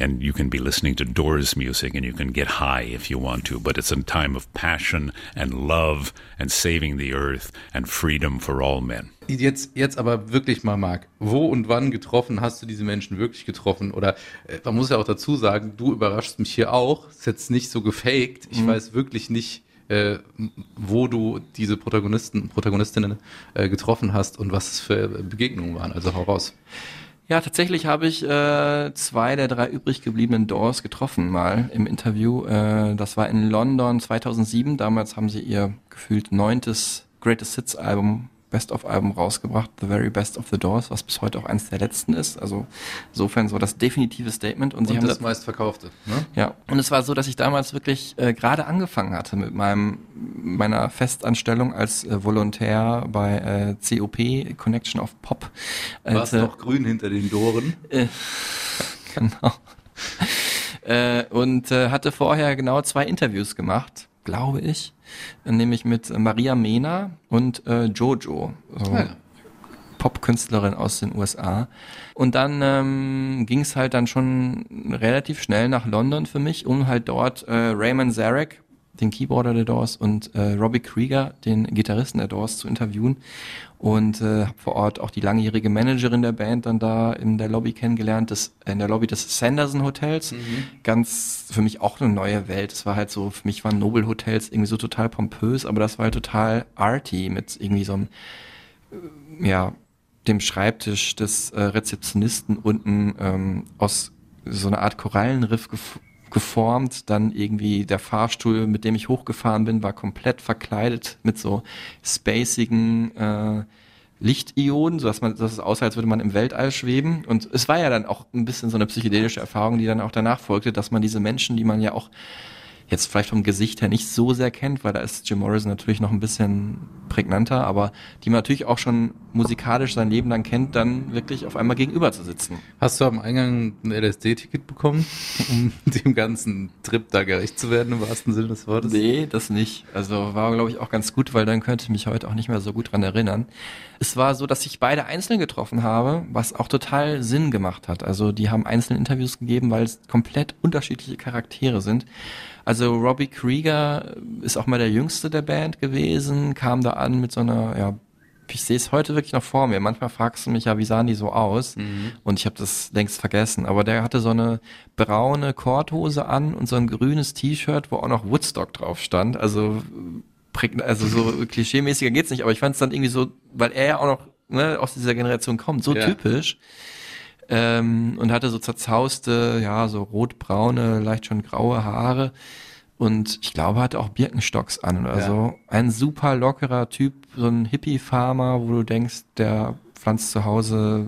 And 0.00 0.22
you 0.22 0.32
can 0.32 0.48
be 0.48 0.58
listening 0.58 0.96
to 0.96 1.04
Doors 1.04 1.56
music 1.56 1.94
and 1.94 2.06
you 2.06 2.14
can 2.14 2.32
get 2.32 2.58
high 2.58 2.84
if 2.84 3.10
you 3.10 3.18
want 3.18 3.44
to, 3.48 3.60
but 3.60 3.76
it's 3.76 3.92
a 3.92 4.02
time 4.02 4.34
of 4.34 4.50
passion 4.54 5.12
and 5.36 5.52
love 5.52 6.14
and 6.38 6.50
saving 6.50 6.96
the 6.96 7.12
earth 7.12 7.52
and 7.74 7.86
freedom 7.86 8.40
for 8.40 8.62
all 8.62 8.80
men. 8.80 9.10
Jetzt, 9.28 9.72
jetzt 9.76 9.98
aber 9.98 10.32
wirklich 10.32 10.64
mal, 10.64 10.78
Marc, 10.78 11.06
wo 11.18 11.46
und 11.46 11.68
wann 11.68 11.90
getroffen 11.90 12.40
hast 12.40 12.62
du 12.62 12.66
diese 12.66 12.82
Menschen 12.82 13.18
wirklich 13.18 13.44
getroffen? 13.44 13.92
Oder 13.92 14.16
äh, 14.48 14.58
man 14.64 14.74
muss 14.74 14.88
ja 14.88 14.96
auch 14.96 15.04
dazu 15.04 15.36
sagen, 15.36 15.74
du 15.76 15.92
überraschst 15.92 16.38
mich 16.38 16.54
hier 16.54 16.72
auch. 16.72 17.10
Ist 17.10 17.26
jetzt 17.26 17.50
nicht 17.50 17.70
so 17.70 17.82
gefaked. 17.82 18.48
Ich 18.50 18.66
weiß 18.66 18.94
wirklich 18.94 19.28
nicht, 19.28 19.62
äh, 19.88 20.18
wo 20.76 21.08
du 21.08 21.40
diese 21.56 21.76
Protagonisten, 21.76 22.48
Protagonistinnen 22.48 23.16
äh, 23.54 23.68
getroffen 23.68 24.14
hast 24.14 24.38
und 24.38 24.50
was 24.50 24.72
es 24.72 24.80
für 24.80 25.08
Begegnungen 25.08 25.74
waren. 25.74 25.92
Also 25.92 26.14
hau 26.14 26.22
raus. 26.22 26.54
Ja, 27.30 27.40
tatsächlich 27.40 27.86
habe 27.86 28.08
ich 28.08 28.24
äh, 28.24 28.92
zwei 28.94 29.36
der 29.36 29.46
drei 29.46 29.68
übrig 29.68 30.02
gebliebenen 30.02 30.48
Doors 30.48 30.82
getroffen 30.82 31.30
mal 31.30 31.70
im 31.72 31.86
Interview. 31.86 32.44
Äh, 32.44 32.96
das 32.96 33.16
war 33.16 33.28
in 33.28 33.48
London 33.48 34.00
2007. 34.00 34.76
Damals 34.76 35.14
haben 35.14 35.28
sie 35.28 35.38
ihr 35.38 35.72
gefühlt 35.90 36.32
neuntes 36.32 37.06
Greatest 37.20 37.54
Hits 37.54 37.76
Album, 37.76 38.30
Best 38.50 38.72
of 38.72 38.84
Album 38.84 39.12
rausgebracht, 39.12 39.70
The 39.80 39.86
Very 39.86 40.10
Best 40.10 40.36
of 40.36 40.46
the 40.50 40.58
Doors, 40.58 40.90
was 40.90 41.02
bis 41.04 41.20
heute 41.20 41.38
auch 41.38 41.44
eines 41.44 41.70
der 41.70 41.78
letzten 41.78 42.14
ist. 42.14 42.36
Also 42.40 42.66
insofern 43.12 43.48
so 43.48 43.58
das 43.58 43.76
definitive 43.76 44.30
Statement. 44.32 44.74
Und 44.74 44.86
sie 44.86 44.94
Und 44.94 44.98
haben 45.00 45.06
das 45.08 45.18
da- 45.18 45.22
meistverkaufte. 45.24 45.90
Ne? 46.06 46.26
ja, 46.34 46.54
und 46.68 46.78
es 46.78 46.90
war 46.90 47.02
so, 47.02 47.14
dass 47.14 47.28
ich 47.28 47.36
damals 47.36 47.72
wirklich 47.72 48.14
äh, 48.18 48.32
gerade 48.34 48.66
angefangen 48.66 49.12
hatte 49.14 49.36
mit 49.36 49.54
meinem 49.54 49.98
meiner 50.14 50.90
Festanstellung 50.90 51.72
als 51.72 52.04
äh, 52.04 52.24
Volontär 52.24 53.06
bei 53.10 53.76
äh, 53.90 53.96
COP 53.98 54.56
Connection 54.56 55.00
of 55.00 55.14
Pop. 55.22 55.50
Warst 56.04 56.16
Als, 56.16 56.32
äh, 56.34 56.38
noch 56.40 56.58
grün 56.58 56.84
hinter 56.84 57.08
den 57.08 57.30
Doren. 57.30 57.74
äh, 57.88 58.06
genau. 59.14 59.52
äh, 60.82 61.24
und 61.30 61.70
hatte 61.70 62.12
vorher 62.12 62.56
genau 62.56 62.82
zwei 62.82 63.04
Interviews 63.04 63.54
gemacht, 63.56 64.08
glaube 64.24 64.60
ich, 64.60 64.92
nämlich 65.44 65.84
mit 65.84 66.16
Maria 66.16 66.54
Mena 66.54 67.10
und 67.28 67.66
äh, 67.66 67.84
Jojo, 67.84 68.52
so 68.76 68.92
Ah 68.92 69.00
ja. 69.00 69.16
Popkünstlerin 69.98 70.74
aus 70.74 71.00
den 71.00 71.14
USA. 71.14 71.68
Und 72.14 72.34
dann 72.34 72.60
ähm, 72.62 73.44
ging 73.46 73.60
es 73.60 73.76
halt 73.76 73.94
dann 73.94 74.06
schon 74.06 74.64
relativ 74.90 75.42
schnell 75.42 75.68
nach 75.68 75.86
London 75.86 76.26
für 76.26 76.38
mich, 76.38 76.66
um 76.66 76.86
halt 76.86 77.08
dort 77.08 77.42
äh, 77.46 77.52
Raymond 77.52 78.14
Zarek, 78.14 78.62
den 79.00 79.10
Keyboarder 79.10 79.54
der 79.54 79.64
Doors, 79.64 79.96
und 79.96 80.34
äh, 80.34 80.54
Robbie 80.54 80.80
Krieger, 80.80 81.34
den 81.44 81.64
Gitarristen 81.64 82.18
der 82.18 82.28
Doors, 82.28 82.58
zu 82.58 82.68
interviewen. 82.68 83.16
Und 83.78 84.20
äh, 84.20 84.44
habe 84.44 84.58
vor 84.58 84.76
Ort 84.76 85.00
auch 85.00 85.10
die 85.10 85.20
langjährige 85.20 85.70
Managerin 85.70 86.20
der 86.20 86.32
Band 86.32 86.66
dann 86.66 86.78
da 86.78 87.12
in 87.12 87.38
der 87.38 87.48
Lobby 87.48 87.72
kennengelernt, 87.72 88.30
des, 88.30 88.52
in 88.66 88.78
der 88.78 88.88
Lobby 88.88 89.06
des 89.06 89.38
Sanderson 89.38 89.82
Hotels. 89.82 90.34
Ganz 90.82 91.46
für 91.50 91.62
mich 91.62 91.80
auch 91.80 92.00
eine 92.00 92.12
neue 92.12 92.46
Welt. 92.46 92.72
Es 92.72 92.84
war 92.84 92.96
halt 92.96 93.10
so, 93.10 93.30
für 93.30 93.48
mich 93.48 93.64
waren 93.64 93.78
Nobel 93.78 94.06
Hotels 94.06 94.50
irgendwie 94.50 94.66
so 94.68 94.76
total 94.76 95.08
pompös, 95.08 95.64
aber 95.64 95.80
das 95.80 95.98
war 95.98 96.04
halt 96.04 96.14
total 96.14 96.66
arty 96.74 97.30
mit 97.30 97.56
irgendwie 97.58 97.84
so 97.84 97.94
einem 97.94 98.08
ja, 99.40 99.72
dem 100.26 100.40
Schreibtisch 100.40 101.16
des 101.16 101.50
äh, 101.50 101.60
Rezeptionisten 101.60 102.56
unten 102.56 103.14
ähm, 103.18 103.64
aus 103.78 104.12
so 104.44 104.68
einer 104.68 104.80
Art 104.80 104.98
Korallenriff 104.98 105.68
gef 105.68 105.98
geformt. 106.30 107.10
Dann 107.10 107.32
irgendwie 107.32 107.86
der 107.86 107.98
Fahrstuhl, 107.98 108.66
mit 108.66 108.84
dem 108.84 108.94
ich 108.94 109.08
hochgefahren 109.08 109.64
bin, 109.64 109.82
war 109.82 109.92
komplett 109.92 110.40
verkleidet 110.40 111.18
mit 111.22 111.38
so 111.38 111.62
spacigen 112.02 113.16
äh, 113.16 113.64
Lichtionen, 114.20 114.98
so 114.98 115.06
dass 115.06 115.22
man, 115.22 115.34
dass 115.36 115.52
es 115.52 115.60
aussah, 115.60 115.86
als 115.86 115.96
würde 115.96 116.08
man 116.08 116.20
im 116.20 116.34
Weltall 116.34 116.70
schweben. 116.70 117.24
Und 117.26 117.48
es 117.52 117.68
war 117.68 117.78
ja 117.78 117.88
dann 117.88 118.04
auch 118.04 118.26
ein 118.34 118.44
bisschen 118.44 118.70
so 118.70 118.76
eine 118.76 118.86
psychedelische 118.86 119.40
Erfahrung, 119.40 119.78
die 119.78 119.86
dann 119.86 120.00
auch 120.00 120.12
danach 120.12 120.40
folgte, 120.40 120.72
dass 120.72 120.90
man 120.90 121.02
diese 121.02 121.20
Menschen, 121.20 121.56
die 121.56 121.64
man 121.64 121.80
ja 121.80 121.92
auch 121.92 122.10
jetzt 122.90 123.06
vielleicht 123.06 123.30
vom 123.30 123.42
Gesicht 123.42 123.80
her 123.80 123.88
nicht 123.88 124.08
so 124.08 124.34
sehr 124.34 124.50
kennt, 124.50 124.84
weil 124.84 124.92
da 124.92 125.00
ist 125.00 125.28
Jim 125.28 125.38
Morrison 125.38 125.70
natürlich 125.70 126.00
noch 126.00 126.10
ein 126.10 126.20
bisschen 126.20 126.78
prägnanter, 127.08 127.66
aber 127.66 127.92
die 128.24 128.30
man 128.30 128.38
natürlich 128.38 128.64
auch 128.64 128.78
schon 128.78 129.12
musikalisch 129.32 129.94
sein 129.94 130.10
Leben 130.10 130.28
lang 130.30 130.42
kennt, 130.42 130.74
dann 130.74 131.12
wirklich 131.12 131.46
auf 131.46 131.56
einmal 131.56 131.76
gegenüber 131.76 132.10
zu 132.12 132.24
sitzen. 132.24 132.58
Hast 132.80 133.00
du 133.00 133.04
am 133.04 133.18
Eingang 133.18 133.74
ein 133.84 133.92
LSD-Ticket 133.92 134.66
bekommen, 134.66 135.06
um 135.50 135.72
dem 135.84 136.14
ganzen 136.14 136.70
Trip 136.82 137.08
da 137.10 137.24
gerecht 137.24 137.58
zu 137.58 137.70
werden, 137.70 137.92
im 137.92 138.00
wahrsten 138.00 138.32
Sinne 138.32 138.48
des 138.48 138.66
Wortes? 138.66 138.92
Nee, 138.92 139.26
das 139.30 139.50
nicht. 139.50 139.84
Also 139.94 140.34
war, 140.34 140.52
glaube 140.54 140.70
ich, 140.70 140.78
auch 140.78 140.88
ganz 140.88 141.12
gut, 141.12 141.32
weil 141.34 141.44
dann 141.46 141.60
könnte 141.60 141.84
ich 141.84 141.90
mich 141.90 142.06
heute 142.06 142.28
auch 142.28 142.34
nicht 142.34 142.48
mehr 142.48 142.60
so 142.60 142.72
gut 142.72 142.92
dran 142.92 143.02
erinnern. 143.02 143.46
Es 143.98 144.16
war 144.16 144.34
so, 144.34 144.46
dass 144.46 144.64
ich 144.66 144.80
beide 144.80 145.04
einzeln 145.04 145.38
getroffen 145.38 145.82
habe, 145.82 146.24
was 146.32 146.54
auch 146.54 146.68
total 146.68 147.22
Sinn 147.22 147.50
gemacht 147.50 147.86
hat. 147.86 148.02
Also 148.02 148.32
die 148.32 148.50
haben 148.50 148.66
einzelne 148.66 148.98
Interviews 148.98 149.38
gegeben, 149.38 149.70
weil 149.70 149.84
es 149.84 150.00
komplett 150.08 150.54
unterschiedliche 150.62 151.16
Charaktere 151.16 151.80
sind. 151.80 152.06
Also 152.70 152.94
Robbie 152.94 153.26
Krieger 153.26 154.14
ist 154.42 154.56
auch 154.56 154.68
mal 154.68 154.78
der 154.78 154.92
jüngste 154.92 155.28
der 155.28 155.42
Band 155.42 155.80
gewesen, 155.80 156.54
kam 156.54 156.82
da 156.84 156.90
an 156.90 157.20
mit 157.20 157.32
so 157.32 157.40
einer, 157.40 157.76
ja, 157.76 157.98
ich 158.48 158.62
sehe 158.62 158.76
es 158.76 158.92
heute 158.92 159.16
wirklich 159.16 159.32
noch 159.32 159.42
vor 159.42 159.66
mir. 159.66 159.80
Manchmal 159.80 160.08
fragst 160.08 160.46
du 160.46 160.50
mich 160.50 160.66
ja, 160.66 160.78
wie 160.78 160.84
sahen 160.84 161.08
die 161.08 161.16
so 161.16 161.32
aus? 161.32 161.74
Mhm. 161.74 162.12
Und 162.22 162.38
ich 162.38 162.46
habe 162.46 162.54
das 162.56 162.92
längst 162.92 163.18
vergessen. 163.20 163.66
Aber 163.66 163.82
der 163.82 164.04
hatte 164.04 164.20
so 164.20 164.30
eine 164.30 164.60
braune 164.94 165.52
Korthose 165.52 166.26
an 166.26 166.54
und 166.54 166.68
so 166.68 166.76
ein 166.76 166.86
grünes 166.86 167.34
T-Shirt, 167.34 167.90
wo 167.90 167.96
auch 167.96 168.06
noch 168.06 168.24
Woodstock 168.24 168.72
drauf 168.72 169.00
stand. 169.00 169.36
Also, 169.36 169.82
also 170.84 171.06
so 171.08 171.44
klischeemäßiger 171.48 172.12
geht's 172.12 172.30
nicht. 172.30 172.42
Aber 172.42 172.52
ich 172.52 172.60
fand 172.60 172.74
es 172.74 172.78
dann 172.78 172.92
irgendwie 172.92 173.10
so, 173.10 173.32
weil 173.52 173.72
er 173.72 173.86
ja 173.86 173.98
auch 173.98 174.06
noch 174.06 174.28
ne, 174.46 174.78
aus 174.78 174.94
dieser 174.94 175.16
Generation 175.16 175.56
kommt, 175.56 175.82
so 175.82 175.92
Ja. 175.92 176.06
typisch. 176.06 176.56
Ähm, 177.50 178.16
und 178.18 178.30
hatte 178.32 178.48
so 178.48 178.58
zerzauste, 178.58 179.60
ja, 179.62 179.88
so 179.88 180.02
rotbraune, 180.02 181.00
leicht 181.00 181.26
schon 181.26 181.42
graue 181.42 181.84
Haare. 181.84 182.32
Und 182.96 183.38
ich 183.42 183.52
glaube, 183.54 183.80
hatte 183.80 183.98
auch 183.98 184.10
Birkenstocks 184.10 184.78
an 184.84 185.00
oder 185.04 185.18
Ja. 185.18 185.26
so. 185.26 185.54
Ein 185.68 185.90
super 185.90 186.36
lockerer 186.36 186.88
Typ, 186.90 187.14
so 187.36 187.46
ein 187.48 187.64
Hippie-Farmer, 187.64 188.60
wo 188.60 188.66
du 188.68 188.82
denkst, 188.82 189.22
der 189.36 189.74
pflanzt 189.94 190.30
zu 190.30 190.44
Hause 190.44 191.06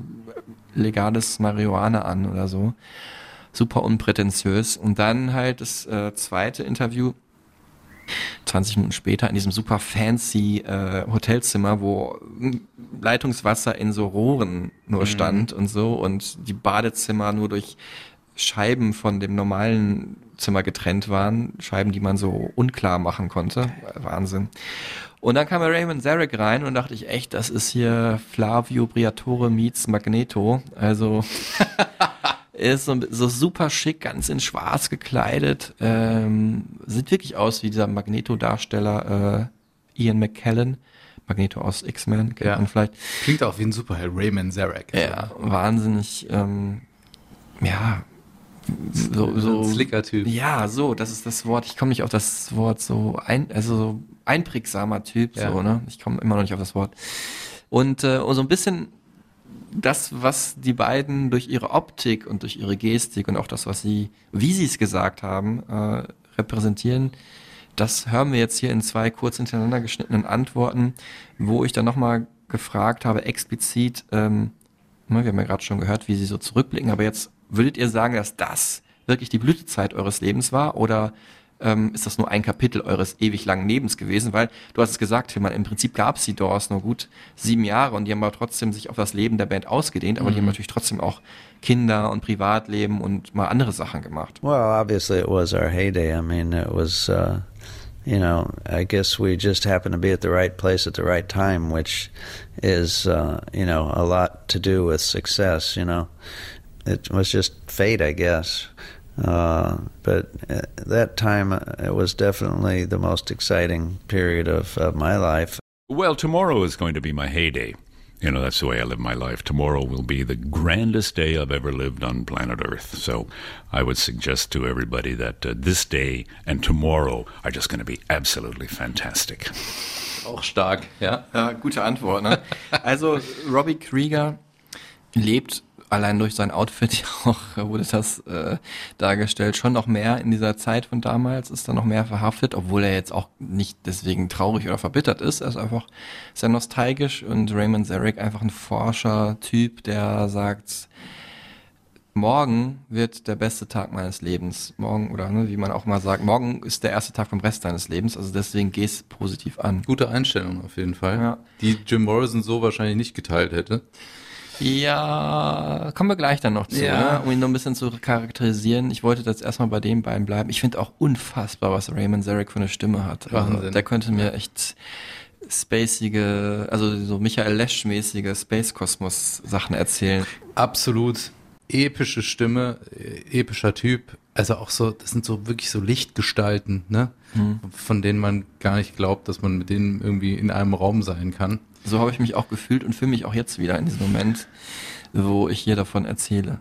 legales 0.75 1.39
Marihuana 1.39 2.03
an 2.03 2.27
oder 2.31 2.49
so. 2.49 2.73
Super 3.53 3.83
unprätentiös. 3.83 4.79
Und 4.79 4.99
dann 4.99 5.35
halt 5.35 5.61
das 5.61 5.85
äh, 5.87 6.15
zweite 6.15 6.63
Interview, 6.63 7.13
20 8.47 8.77
Minuten 8.77 8.93
später 8.93 9.29
in 9.29 9.35
diesem 9.35 9.53
super 9.53 9.79
fancy 9.79 10.59
äh, 10.67 11.05
Hotelzimmer, 11.11 11.81
wo 11.81 12.19
Leitungswasser 13.01 13.77
in 13.77 13.93
so 13.93 14.07
Rohren 14.07 14.73
nur 14.87 15.01
Mhm. 15.03 15.07
stand 15.07 15.53
und 15.53 15.69
so 15.69 15.95
und 15.95 16.47
die 16.49 16.53
Badezimmer 16.53 17.33
nur 17.33 17.49
durch 17.49 17.77
Scheiben 18.35 18.93
von 18.95 19.21
dem 19.21 19.35
normalen 19.35 20.17
Zimmer 20.39 20.63
getrennt 20.63 21.09
waren, 21.09 21.53
Scheiben, 21.59 21.93
die 21.93 22.01
man 22.01 22.17
so 22.17 22.51
unklar 22.55 22.99
machen 22.99 23.29
konnte. 23.29 23.71
Wahnsinn. 23.95 24.49
Und 25.21 25.37
dann 25.37 25.47
kam 25.47 25.63
Raymond 25.63 26.03
Zarek 26.03 26.37
rein 26.37 26.65
und 26.65 26.75
dachte 26.75 26.95
ich 26.95 27.09
echt, 27.09 27.33
das 27.35 27.49
ist 27.51 27.69
hier 27.69 28.19
Flavio 28.33 28.87
Briatore 28.89 29.51
meets 29.51 29.87
Magneto. 29.87 30.63
Also 30.75 31.23
ist 32.53 32.85
so, 32.85 32.97
so 33.11 33.29
super 33.29 33.71
schick, 33.71 34.01
ganz 34.01 34.29
in 34.29 34.41
schwarz 34.41 34.91
gekleidet. 34.91 35.75
Ähm, 35.81 36.65
sieht 36.87 37.11
wirklich 37.11 37.37
aus 37.37 37.63
wie 37.63 37.71
dieser 37.71 37.87
Magneto-Darsteller 37.87 39.51
äh, 39.97 40.03
Ian 40.03 40.19
McKellen. 40.19 40.77
Magneto 41.27 41.61
aus 41.61 41.83
X-Men, 41.83 42.35
kennt 42.35 42.41
Ja. 42.51 42.57
man 42.57 42.67
vielleicht. 42.67 42.95
Klingt 43.23 43.43
auch 43.43 43.59
wie 43.59 43.63
ein 43.63 43.73
Superheld, 43.73 44.13
Raymond 44.15 44.53
Zarek. 44.53 44.93
Ja, 44.95 45.31
wahnsinnig, 45.39 46.27
ähm, 46.31 46.83
ja, 47.61 48.03
so, 48.93 49.33
So 49.39 49.41
so 49.41 49.63
ein 49.63 49.73
slicker 49.73 50.03
Typ. 50.03 50.27
Ja, 50.27 50.69
so, 50.69 50.95
das 50.95 51.11
ist 51.11 51.25
das 51.27 51.47
Wort. 51.47 51.65
Ich 51.67 51.77
komme 51.77 51.89
nicht 51.91 52.03
auf 52.03 52.11
das 52.11 52.55
Wort 52.55 52.81
so 52.81 53.19
ein, 53.25 53.47
also 53.53 53.77
so 53.77 54.03
einprägsamer 54.25 55.05
Typ, 55.05 55.37
Ja. 55.37 55.53
so, 55.53 55.63
ne? 55.63 55.81
Ich 55.89 56.01
komme 56.01 56.21
immer 56.21 56.35
noch 56.35 56.43
nicht 56.43 56.53
auf 56.55 56.61
das 56.61 56.75
Wort. 56.75 56.95
Und, 57.71 58.05
äh, 58.05 58.19
und 58.19 58.35
so 58.35 58.41
ein 58.43 58.49
bisschen 58.49 58.89
das, 59.75 60.23
was 60.23 60.55
die 60.59 60.73
beiden 60.73 61.31
durch 61.31 61.49
ihre 61.49 61.71
Optik 61.71 62.27
und 62.27 62.43
durch 62.43 62.57
ihre 62.57 62.77
Gestik 62.77 63.29
und 63.29 63.37
auch 63.37 63.47
das, 63.47 63.67
was 63.67 63.83
sie, 63.83 64.11
wie 64.33 64.53
sie 64.53 64.65
es 64.65 64.79
gesagt 64.79 65.23
haben, 65.23 65.63
äh, 65.69 66.05
repräsentieren, 66.39 67.13
das 67.77 68.11
hören 68.11 68.33
wir 68.33 68.39
jetzt 68.39 68.59
hier 68.59 68.71
in 68.71 68.83
zwei 68.83 69.11
kurz 69.11 69.39
hintereinander 69.39 69.81
geschnittenen 69.81 70.27
Antworten, 70.27 70.95
wo 71.39 71.65
ich 71.65 71.73
dann 71.73 71.85
nochmal 71.85 72.27
gefragt 72.49 73.05
habe, 73.05 73.25
explizit, 73.25 74.05
ähm, 74.13 74.51
wir 75.09 75.25
haben 75.25 75.39
ja 75.39 75.45
gerade 75.45 75.63
schon 75.63 75.81
gehört, 75.81 76.09
wie 76.09 76.15
sie 76.15 76.27
so 76.27 76.39
zurückblicken, 76.39 76.91
aber 76.91 77.03
jetzt 77.03 77.31
würdet 77.49 77.77
ihr 77.77 77.89
sagen, 77.89 78.15
dass 78.15 78.37
das 78.37 78.83
wirklich 79.07 79.29
die 79.29 79.39
Blütezeit 79.39 79.95
eures 79.95 80.21
Lebens 80.21 80.53
war 80.53 80.77
oder 80.77 81.13
ähm, 81.63 81.93
ist 81.95 82.07
das 82.07 82.19
nur 82.19 82.31
ein 82.31 82.43
Kapitel 82.43 82.81
eures 82.83 83.17
ewig 83.21 83.45
langen 83.45 83.69
Lebens 83.69 83.97
gewesen? 83.97 84.33
Weil 84.33 84.51
du 84.75 84.83
hast 84.83 84.91
es 84.91 84.99
gesagt, 84.99 85.31
Tilman, 85.33 85.53
im 85.53 85.65
Prinzip 85.65 85.95
gab 85.95 86.17
es 86.17 86.25
die 86.25 86.35
Doors 86.35 86.71
nur 86.71 86.81
gut 86.81 87.09
sieben 87.37 87.65
Jahre 87.65 87.97
und 87.97 88.05
die 88.05 88.13
haben 88.13 88.23
aber 88.23 88.37
trotzdem 88.37 88.73
sich 88.73 88.91
auf 88.91 88.97
das 88.97 89.15
Leben 89.15 89.39
der 89.39 89.47
Band 89.47 89.67
ausgedehnt, 89.67 90.21
aber 90.21 90.31
die 90.31 90.39
haben 90.39 90.47
natürlich 90.47 90.67
trotzdem 90.67 91.01
auch 91.01 91.21
Kinder 91.63 92.11
und 92.11 92.21
Privatleben 92.21 93.01
und 93.01 93.35
mal 93.35 93.47
andere 93.47 93.73
Sachen 93.73 94.03
gemacht. 94.03 94.41
Well, 94.43 94.81
obviously 94.81 95.21
it 95.21 95.29
was 95.29 95.55
our 95.55 95.69
heyday. 95.69 96.17
I 96.17 96.21
mean, 96.21 96.53
it 96.53 96.69
was, 96.71 97.09
uh, 97.09 97.41
you 98.05 98.19
know, 98.19 98.51
I 98.69 98.85
guess 98.85 99.19
we 99.19 99.37
just 99.37 99.65
happened 99.65 99.95
to 99.95 100.01
be 100.01 100.13
at 100.13 100.23
the 100.23 100.31
right 100.31 100.57
place 100.57 100.87
at 100.87 100.95
the 100.95 101.05
right 101.05 101.29
time, 101.29 101.73
which 101.73 102.11
is, 102.63 103.07
uh, 103.07 103.41
you 103.53 103.65
know, 103.65 103.91
a 103.95 104.05
lot 104.05 104.49
to 104.49 104.59
do 104.59 104.85
with 104.85 105.01
success. 105.01 105.77
You 105.77 105.85
know, 105.85 106.09
it 106.85 107.11
was 107.11 107.31
just 107.31 107.55
fate, 107.71 108.03
I 108.03 108.13
guess. 108.13 108.69
Uh, 109.19 109.79
but 110.03 110.31
at 110.49 110.77
that 110.77 111.17
time, 111.17 111.53
uh, 111.53 111.61
it 111.79 111.95
was 111.95 112.15
definitely 112.15 112.85
the 112.85 112.99
most 112.99 113.31
exciting 113.31 113.99
period 114.09 114.49
of, 114.49 114.79
of 114.79 114.95
my 114.95 115.17
life. 115.17 115.61
Well, 115.89 116.15
tomorrow 116.15 116.63
is 116.63 116.77
going 116.77 116.95
to 116.95 117.01
be 117.01 117.13
my 117.13 117.29
heyday. 117.29 117.75
You 118.23 118.31
know, 118.31 118.41
that's 118.41 118.61
the 118.61 118.67
way 118.67 118.81
I 118.81 118.85
live 118.85 119.01
my 119.01 119.15
life. 119.15 119.43
Tomorrow 119.43 119.85
will 119.85 120.03
be 120.05 120.23
the 120.23 120.37
grandest 120.37 121.17
day 121.17 121.37
I've 121.37 121.51
ever 121.51 121.73
lived 121.73 122.05
on 122.05 122.25
planet 122.25 122.61
Earth. 122.65 122.97
So 122.97 123.27
I 123.73 123.83
would 123.83 123.99
suggest 123.99 124.53
to 124.53 124.67
everybody 124.67 125.13
that 125.15 125.45
uh, 125.45 125.55
this 125.57 125.85
day 125.85 126.25
and 126.47 126.63
tomorrow 126.63 127.27
are 127.45 127.51
just 127.51 127.69
going 127.69 127.81
to 127.81 127.85
be 127.85 127.99
absolutely 128.09 128.69
fantastic. 128.69 129.51
Auch 130.25 130.45
stark, 130.45 130.87
ja. 131.01 131.25
Ja, 131.35 131.53
gute 131.53 131.83
Antwort. 131.83 132.23
Ne? 132.23 132.41
Also 132.85 133.19
Robbie 133.49 133.75
Krieger 133.75 134.39
lebt 135.17 135.63
allein 135.93 136.19
durch 136.19 136.35
sein 136.35 136.51
Outfit 136.51 137.05
auch 137.25 137.39
wurde 137.57 137.85
das 137.85 138.21
äh, 138.21 138.57
dargestellt 138.99 139.57
schon 139.57 139.75
noch 139.75 139.87
mehr 139.87 140.21
in 140.21 140.31
dieser 140.31 140.57
Zeit 140.57 140.87
von 140.87 141.01
damals 141.01 141.51
ist 141.51 141.69
da 141.69 141.73
noch 141.73 141.85
mehr 141.85 142.05
verhaftet, 142.05 142.55
obwohl 142.55 142.85
er 142.85 142.95
jetzt 142.95 143.13
auch 143.13 143.29
nicht 143.39 143.79
deswegen 143.85 144.29
traurig 144.29 144.67
oder 144.67 144.79
verbittert 144.79 145.21
ist. 145.21 145.43
Er 145.43 145.49
ist 145.49 145.57
einfach 145.57 145.87
sehr 146.35 146.49
nostalgisch 146.49 147.23
und 147.23 147.53
Raymond 147.55 147.87
Zarek 147.87 148.19
einfach 148.19 148.41
ein 148.41 148.51
Forscher-Typ, 148.51 149.83
der 149.85 150.29
sagt 150.29 150.89
Morgen 152.15 152.81
wird 152.91 153.27
der 153.27 153.37
beste 153.37 153.69
Tag 153.69 153.91
meines 153.91 154.21
Lebens. 154.21 154.75
Morgen, 154.77 155.13
oder 155.13 155.31
ne, 155.31 155.49
wie 155.49 155.57
man 155.57 155.73
auch 155.73 155.87
mal 155.87 155.99
sagt, 155.99 156.23
morgen 156.23 156.63
ist 156.63 156.85
der 156.85 156.91
erste 156.91 157.15
Tag 157.15 157.29
vom 157.29 157.41
Rest 157.41 157.65
deines 157.65 157.89
Lebens. 157.89 158.19
Also 158.19 158.35
deswegen 158.35 158.71
geh's 158.71 159.03
positiv 159.03 159.59
an. 159.59 159.83
Gute 159.87 160.11
Einstellung 160.11 160.63
auf 160.63 160.77
jeden 160.77 160.95
Fall. 160.95 161.19
Ja. 161.19 161.39
Die 161.63 161.79
Jim 161.87 162.03
Morrison 162.05 162.43
so 162.43 162.61
wahrscheinlich 162.61 162.97
nicht 162.97 163.15
geteilt 163.15 163.53
hätte. 163.53 163.81
Ja, 164.63 165.91
kommen 165.95 166.09
wir 166.11 166.17
gleich 166.17 166.41
dann 166.41 166.53
noch 166.55 166.67
zu, 166.67 166.85
Ja. 166.85 167.15
ne? 167.15 167.21
um 167.25 167.31
ihn 167.33 167.39
noch 167.41 167.49
ein 167.49 167.53
bisschen 167.53 167.75
zu 167.75 167.91
charakterisieren. 167.91 168.91
Ich 168.91 169.03
wollte 169.03 169.23
jetzt 169.23 169.43
erstmal 169.43 169.69
bei 169.69 169.81
den 169.81 170.03
beiden 170.03 170.27
bleiben. 170.27 170.51
Ich 170.51 170.61
finde 170.61 170.79
auch 170.81 170.93
unfassbar, 170.99 171.73
was 171.73 171.91
Raymond 171.93 172.25
Zarek 172.25 172.51
für 172.53 172.57
eine 172.61 172.69
Stimme 172.69 173.05
hat. 173.05 173.33
Also, 173.33 173.55
Wahnsinn. 173.55 173.73
der 173.73 173.83
könnte 173.83 174.13
mir 174.13 174.33
echt 174.35 174.77
spacige, 175.49 176.69
also 176.71 176.97
so 177.05 177.19
Michael 177.19 177.55
Lesch-mäßige 177.55 178.39
Space-Kosmos-Sachen 178.39 179.75
erzählen. 179.75 180.25
Absolut 180.55 181.33
epische 181.69 182.23
Stimme, 182.23 182.79
äh, 182.97 183.41
epischer 183.41 183.75
Typ. 183.75 184.17
Also 184.35 184.57
auch 184.57 184.71
so, 184.71 184.91
das 184.93 185.11
sind 185.11 185.25
so 185.25 185.47
wirklich 185.47 185.71
so 185.71 185.81
Lichtgestalten, 185.81 186.85
ne? 186.89 187.11
Von 187.71 188.03
denen 188.03 188.19
man 188.19 188.45
gar 188.61 188.77
nicht 188.77 188.95
glaubt, 188.97 189.27
dass 189.27 189.41
man 189.41 189.57
mit 189.57 189.71
denen 189.71 190.03
irgendwie 190.03 190.35
in 190.35 190.51
einem 190.51 190.75
Raum 190.75 191.03
sein 191.03 191.33
kann. 191.33 191.61
So 191.85 191.99
habe 191.99 192.11
ich 192.11 192.19
mich 192.19 192.35
auch 192.35 192.49
gefühlt 192.49 192.85
und 192.85 192.95
fühle 192.95 193.11
mich 193.11 193.25
auch 193.25 193.35
jetzt 193.35 193.59
wieder 193.59 193.79
in 193.79 193.87
diesem 193.87 194.01
Moment, 194.01 194.49
wo 195.13 195.49
ich 195.49 195.61
hier 195.61 195.77
davon 195.77 196.05
erzähle. 196.05 196.61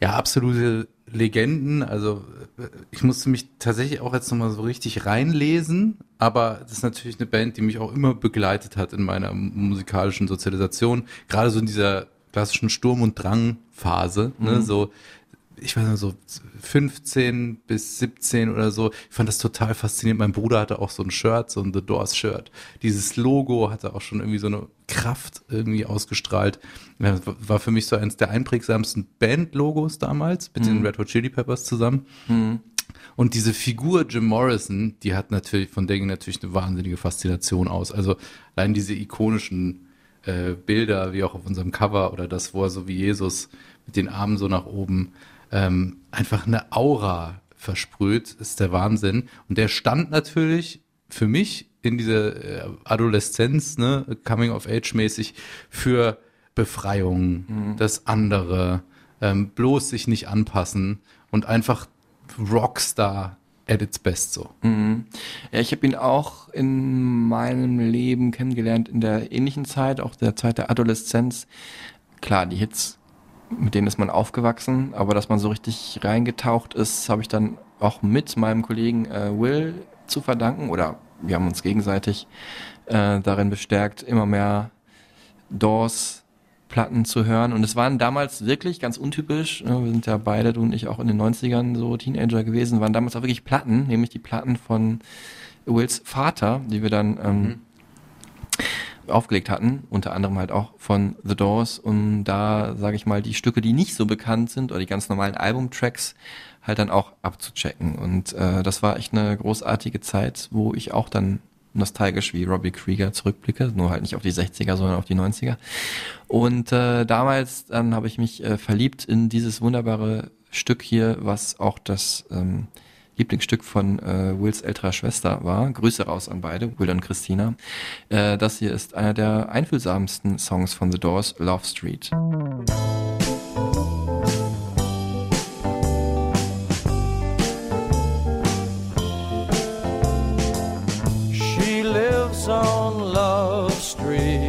Ja, 0.00 0.14
absolute 0.14 0.88
Legenden. 1.12 1.82
Also 1.82 2.24
äh, 2.58 2.68
ich 2.90 3.02
musste 3.02 3.30
mich 3.30 3.48
tatsächlich 3.58 4.00
auch 4.00 4.14
jetzt 4.14 4.30
nochmal 4.30 4.50
so 4.50 4.62
richtig 4.62 5.06
reinlesen, 5.06 5.98
aber 6.18 6.60
das 6.62 6.72
ist 6.72 6.82
natürlich 6.82 7.18
eine 7.18 7.26
Band, 7.26 7.56
die 7.56 7.62
mich 7.62 7.78
auch 7.78 7.92
immer 7.92 8.14
begleitet 8.14 8.76
hat 8.76 8.92
in 8.92 9.02
meiner 9.02 9.32
musikalischen 9.32 10.28
Sozialisation. 10.28 11.04
Gerade 11.28 11.50
so 11.50 11.58
in 11.58 11.66
dieser 11.66 12.06
klassischen 12.32 12.70
Sturm- 12.70 13.02
und 13.02 13.14
Drang-Phase, 13.14 14.32
ne? 14.38 14.62
so 14.62 14.92
ich 15.60 15.76
weiß 15.76 15.86
nicht, 15.86 15.98
so 15.98 16.14
15 16.60 17.56
bis 17.66 17.98
17 17.98 18.50
oder 18.50 18.70
so. 18.70 18.90
Ich 18.90 19.14
fand 19.14 19.28
das 19.28 19.38
total 19.38 19.74
faszinierend. 19.74 20.18
Mein 20.20 20.32
Bruder 20.32 20.60
hatte 20.60 20.78
auch 20.78 20.90
so 20.90 21.02
ein 21.02 21.10
Shirt, 21.10 21.50
so 21.50 21.60
ein 21.62 21.72
The 21.72 21.82
Doors 21.82 22.16
Shirt. 22.16 22.50
Dieses 22.82 23.16
Logo 23.16 23.70
hatte 23.70 23.94
auch 23.94 24.00
schon 24.00 24.20
irgendwie 24.20 24.38
so 24.38 24.46
eine 24.48 24.66
Kraft 24.86 25.42
irgendwie 25.48 25.84
ausgestrahlt. 25.84 26.58
War 26.98 27.58
für 27.58 27.70
mich 27.70 27.86
so 27.86 27.96
eins 27.96 28.16
der 28.16 28.30
einprägsamsten 28.30 29.06
Band-Logos 29.18 29.98
damals 29.98 30.50
mit 30.54 30.66
den 30.66 30.84
Red 30.86 30.98
Hot 30.98 31.08
Chili 31.08 31.30
Peppers 31.30 31.64
zusammen. 31.64 32.06
Und 33.16 33.34
diese 33.34 33.52
Figur 33.52 34.06
Jim 34.08 34.26
Morrison, 34.26 34.94
die 35.02 35.14
hat 35.14 35.30
natürlich 35.30 35.68
von 35.70 35.86
Dingen 35.86 36.06
natürlich 36.06 36.42
eine 36.42 36.54
wahnsinnige 36.54 36.96
Faszination 36.96 37.68
aus. 37.68 37.92
Also 37.92 38.16
allein 38.56 38.74
diese 38.74 38.94
ikonischen 38.94 39.88
äh, 40.24 40.52
Bilder, 40.52 41.12
wie 41.12 41.24
auch 41.24 41.34
auf 41.34 41.46
unserem 41.46 41.72
Cover 41.72 42.12
oder 42.12 42.28
das, 42.28 42.54
wo 42.54 42.62
er 42.64 42.70
so 42.70 42.86
wie 42.88 42.96
Jesus 42.96 43.48
mit 43.86 43.96
den 43.96 44.08
Armen 44.08 44.38
so 44.38 44.48
nach 44.48 44.66
oben 44.66 45.12
ähm, 45.52 45.98
einfach 46.10 46.46
eine 46.46 46.70
Aura 46.72 47.40
versprüht, 47.56 48.32
ist 48.32 48.60
der 48.60 48.72
Wahnsinn. 48.72 49.28
Und 49.48 49.58
der 49.58 49.68
stand 49.68 50.10
natürlich 50.10 50.82
für 51.08 51.26
mich 51.26 51.68
in 51.82 51.98
dieser 51.98 52.64
äh, 52.66 52.68
Adoleszenz, 52.84 53.78
ne, 53.78 54.04
Coming 54.24 54.50
of 54.50 54.66
Age 54.68 54.94
mäßig, 54.94 55.34
für 55.70 56.18
Befreiung, 56.54 57.44
Mhm. 57.48 57.76
das 57.76 58.06
andere, 58.06 58.82
ähm, 59.20 59.50
bloß 59.50 59.90
sich 59.90 60.06
nicht 60.08 60.28
anpassen 60.28 61.00
und 61.30 61.46
einfach 61.46 61.86
Rockstar 62.38 63.36
at 63.68 63.82
its 63.82 63.98
best 63.98 64.32
so. 64.32 64.50
Mhm. 64.62 65.04
Ja, 65.52 65.60
ich 65.60 65.72
habe 65.72 65.86
ihn 65.86 65.94
auch 65.94 66.48
in 66.50 67.28
meinem 67.28 67.78
Leben 67.78 68.30
kennengelernt 68.30 68.88
in 68.88 69.00
der 69.00 69.30
ähnlichen 69.32 69.64
Zeit, 69.64 70.00
auch 70.00 70.14
der 70.14 70.36
Zeit 70.36 70.58
der 70.58 70.70
Adoleszenz. 70.70 71.46
Klar, 72.20 72.46
die 72.46 72.56
Hits, 72.56 72.97
mit 73.50 73.74
denen 73.74 73.86
ist 73.86 73.98
man 73.98 74.10
aufgewachsen, 74.10 74.92
aber 74.94 75.14
dass 75.14 75.28
man 75.28 75.38
so 75.38 75.48
richtig 75.48 76.00
reingetaucht 76.02 76.74
ist, 76.74 77.08
habe 77.08 77.22
ich 77.22 77.28
dann 77.28 77.58
auch 77.80 78.02
mit 78.02 78.36
meinem 78.36 78.62
Kollegen 78.62 79.06
äh, 79.06 79.30
Will 79.38 79.74
zu 80.06 80.20
verdanken 80.20 80.70
oder 80.70 80.98
wir 81.22 81.34
haben 81.34 81.46
uns 81.46 81.62
gegenseitig 81.62 82.26
äh, 82.86 83.20
darin 83.20 83.50
bestärkt, 83.50 84.02
immer 84.02 84.26
mehr 84.26 84.70
Doors 85.50 86.24
Platten 86.68 87.04
zu 87.04 87.24
hören. 87.24 87.52
Und 87.52 87.64
es 87.64 87.76
waren 87.76 87.98
damals 87.98 88.44
wirklich 88.44 88.78
ganz 88.78 88.98
untypisch. 88.98 89.64
ne, 89.64 89.82
Wir 89.82 89.90
sind 89.90 90.06
ja 90.06 90.18
beide, 90.18 90.52
du 90.52 90.62
und 90.62 90.74
ich, 90.74 90.86
auch 90.86 90.98
in 90.98 91.08
den 91.08 91.20
90ern 91.20 91.76
so 91.76 91.96
Teenager 91.96 92.44
gewesen, 92.44 92.80
waren 92.80 92.92
damals 92.92 93.16
auch 93.16 93.22
wirklich 93.22 93.44
Platten, 93.44 93.86
nämlich 93.86 94.10
die 94.10 94.18
Platten 94.18 94.56
von 94.56 95.00
Wills 95.64 96.02
Vater, 96.04 96.60
die 96.66 96.82
wir 96.82 96.90
dann 96.90 97.18
ähm, 97.22 97.60
aufgelegt 99.10 99.50
hatten, 99.50 99.84
unter 99.90 100.12
anderem 100.12 100.38
halt 100.38 100.52
auch 100.52 100.72
von 100.78 101.16
The 101.24 101.36
Doors, 101.36 101.78
um 101.78 102.24
da, 102.24 102.74
sage 102.76 102.96
ich 102.96 103.06
mal, 103.06 103.22
die 103.22 103.34
Stücke, 103.34 103.60
die 103.60 103.72
nicht 103.72 103.94
so 103.94 104.06
bekannt 104.06 104.50
sind 104.50 104.70
oder 104.70 104.80
die 104.80 104.86
ganz 104.86 105.08
normalen 105.08 105.34
Albumtracks 105.34 106.14
halt 106.62 106.78
dann 106.78 106.90
auch 106.90 107.12
abzuchecken. 107.22 107.96
Und 107.96 108.32
äh, 108.34 108.62
das 108.62 108.82
war 108.82 108.96
echt 108.96 109.12
eine 109.12 109.36
großartige 109.36 110.00
Zeit, 110.00 110.48
wo 110.50 110.74
ich 110.74 110.92
auch 110.92 111.08
dann 111.08 111.40
nostalgisch 111.74 112.34
wie 112.34 112.44
Robbie 112.44 112.70
Krieger 112.70 113.12
zurückblicke, 113.12 113.72
nur 113.74 113.90
halt 113.90 114.02
nicht 114.02 114.16
auf 114.16 114.22
die 114.22 114.32
60er, 114.32 114.76
sondern 114.76 114.96
auf 114.96 115.04
die 115.04 115.14
90er. 115.14 115.56
Und 116.26 116.72
äh, 116.72 117.04
damals 117.04 117.66
dann 117.66 117.94
habe 117.94 118.06
ich 118.06 118.18
mich 118.18 118.42
äh, 118.44 118.58
verliebt 118.58 119.04
in 119.04 119.28
dieses 119.28 119.60
wunderbare 119.60 120.30
Stück 120.50 120.82
hier, 120.82 121.16
was 121.20 121.60
auch 121.60 121.78
das 121.78 122.24
ähm, 122.30 122.68
Lieblingsstück 123.18 123.64
von 123.64 123.98
äh, 123.98 124.34
Wills 124.40 124.62
älterer 124.62 124.92
Schwester 124.92 125.40
war. 125.42 125.70
Grüße 125.70 126.06
raus 126.06 126.28
an 126.28 126.40
beide, 126.40 126.78
Will 126.78 126.90
und 126.90 127.00
Christina. 127.00 127.54
Äh, 128.08 128.38
das 128.38 128.58
hier 128.58 128.72
ist 128.72 128.94
einer 128.94 129.12
der 129.12 129.50
einfühlsamsten 129.50 130.38
Songs 130.38 130.72
von 130.72 130.92
The 130.92 130.98
Doors, 130.98 131.34
Love 131.38 131.64
Street. 131.64 132.10
She 141.32 141.82
lives 141.82 142.48
on 142.48 143.12
Love 143.12 143.72
Street, 143.72 144.47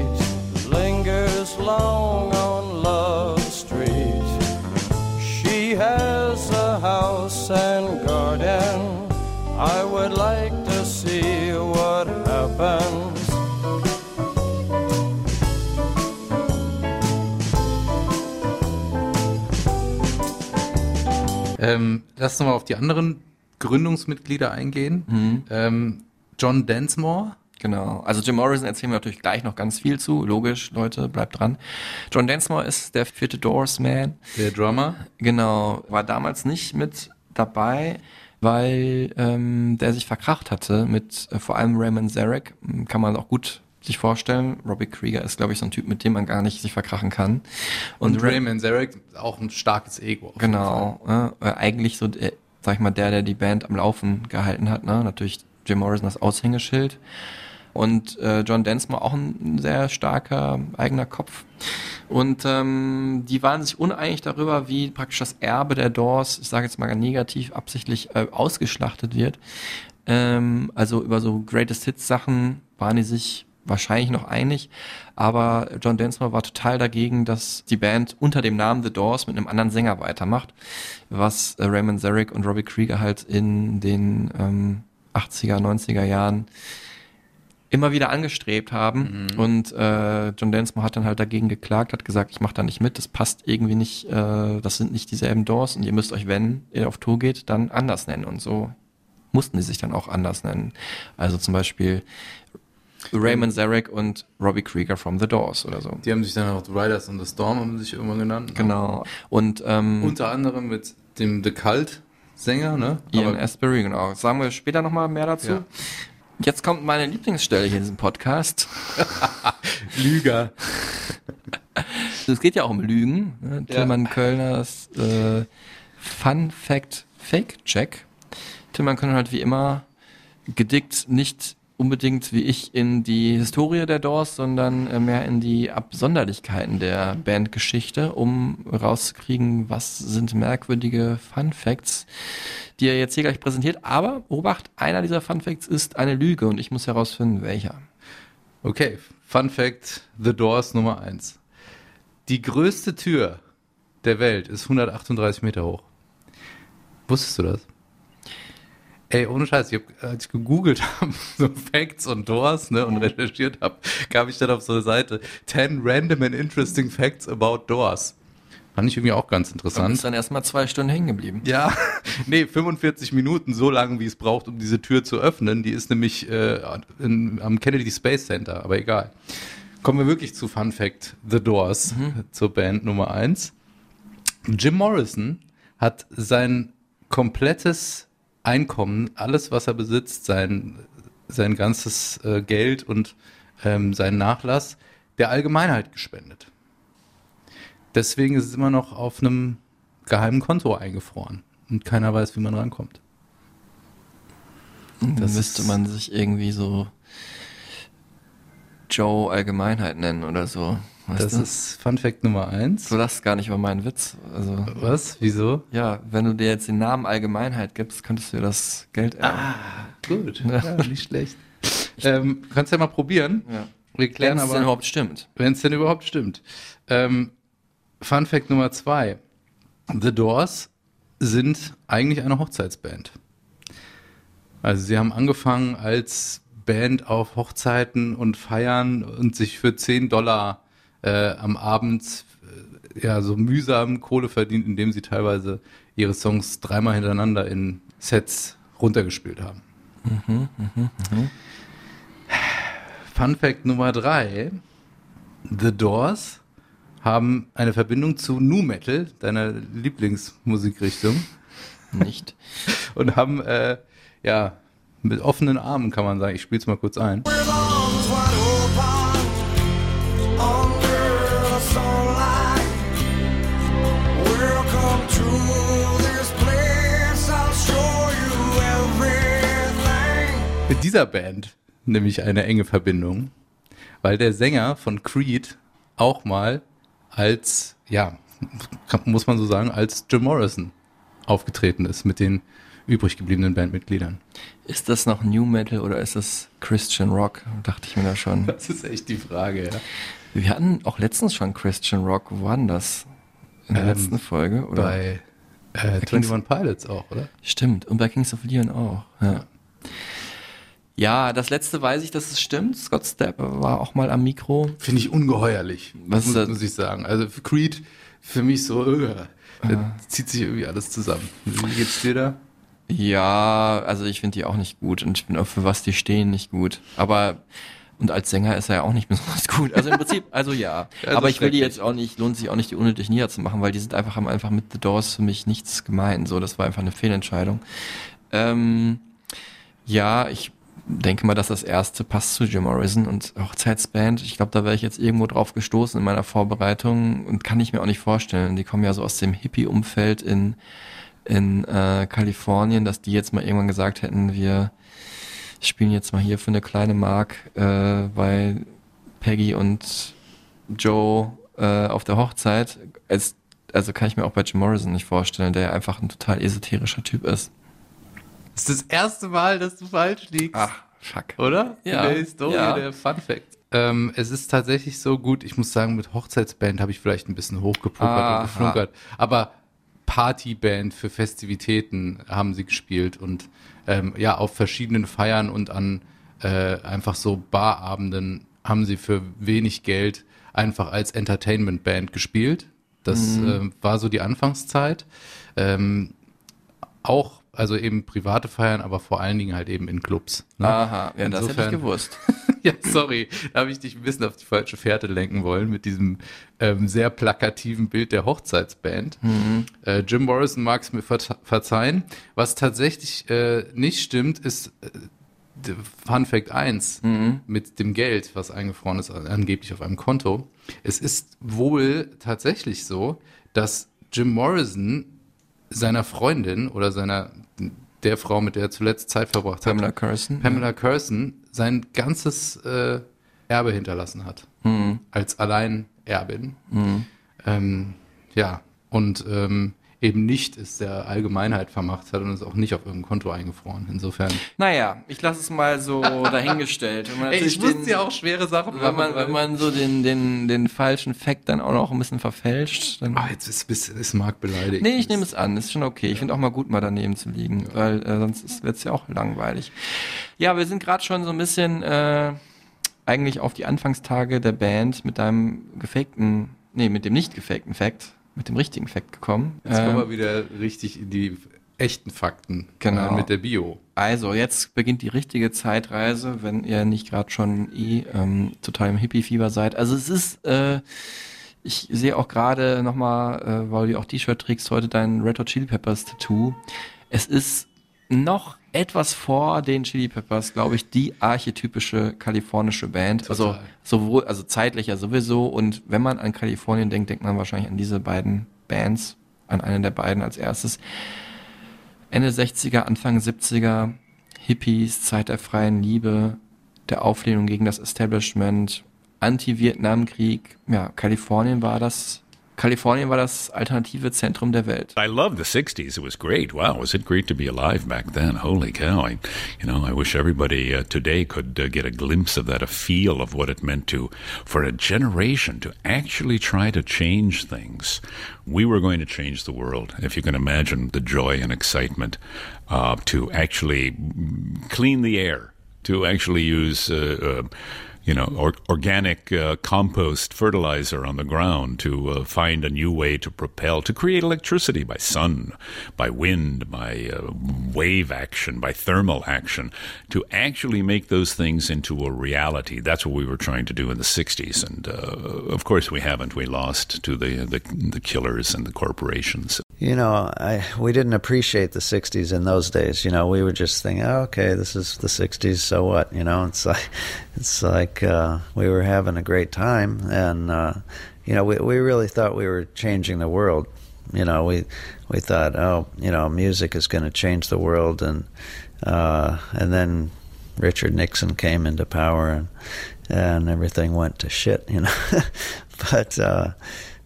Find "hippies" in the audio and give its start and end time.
504.40-505.04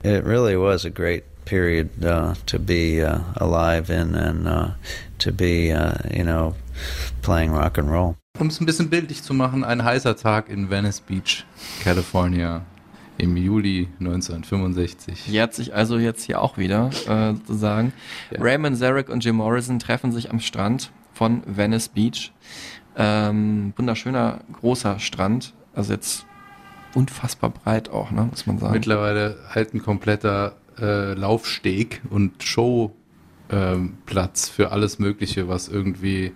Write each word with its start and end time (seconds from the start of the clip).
it 0.04 0.24
really 0.24 0.56
was 0.56 0.86
a 0.86 0.89
great 0.89 1.26
period 1.46 2.06
uh, 2.06 2.36
to 2.46 2.58
be 2.58 3.02
uh, 3.02 3.20
alive 3.38 3.89
in 3.89 4.16
and 4.16 4.76
to 5.20 5.32
be, 5.32 5.68
you 5.68 6.24
know, 6.24 6.56
playing 7.22 7.52
rock 7.52 7.78
and 7.78 7.91
roll. 7.91 8.18
Um 8.40 8.48
es 8.48 8.60
ein 8.60 8.66
bisschen 8.66 8.90
bildlich 8.90 9.22
zu 9.22 9.36
machen, 9.36 9.64
ein 9.64 9.84
heißer 9.84 10.16
Tag 10.16 10.50
in 10.50 10.72
Venice 10.72 11.02
Beach, 11.02 11.46
California, 11.84 12.66
im 13.20 13.38
Juli 13.38 13.90
1965. 14.00 15.28
Jährt 15.28 15.54
sich 15.54 15.76
also 15.76 16.00
jetzt 16.00 16.24
hier 16.24 16.42
auch 16.42 16.58
wieder, 16.58 16.90
äh, 17.08 17.36
sozusagen. 17.36 17.94
Ja. 18.32 18.42
Raymond 18.42 18.80
Zarek 18.80 19.10
und 19.10 19.24
Jim 19.24 19.36
Morrison 19.36 19.78
treffen 19.78 20.12
sich 20.12 20.32
am 20.32 20.40
Strand 20.40 20.90
von 21.14 21.44
Venice 21.46 21.90
Beach. 21.90 22.32
Ähm, 22.98 23.72
wunderschöner, 23.78 24.40
großer 24.52 24.98
Strand. 24.98 25.54
Also 25.76 25.94
jetzt 25.94 26.26
unfassbar 26.96 27.52
breit 27.52 27.90
auch, 27.90 28.10
ne, 28.10 28.24
muss 28.32 28.48
man 28.48 28.58
sagen. 28.58 28.74
Mittlerweile 28.74 29.38
halt 29.52 29.76
ein 29.76 29.84
kompletter 29.84 30.56
äh, 30.80 31.14
Laufsteg 31.14 32.02
und 32.10 32.42
Showplatz 32.42 32.96
ähm, 33.52 33.94
für 34.56 34.72
alles 34.72 34.98
Mögliche, 34.98 35.48
was 35.48 35.68
irgendwie 35.68 36.32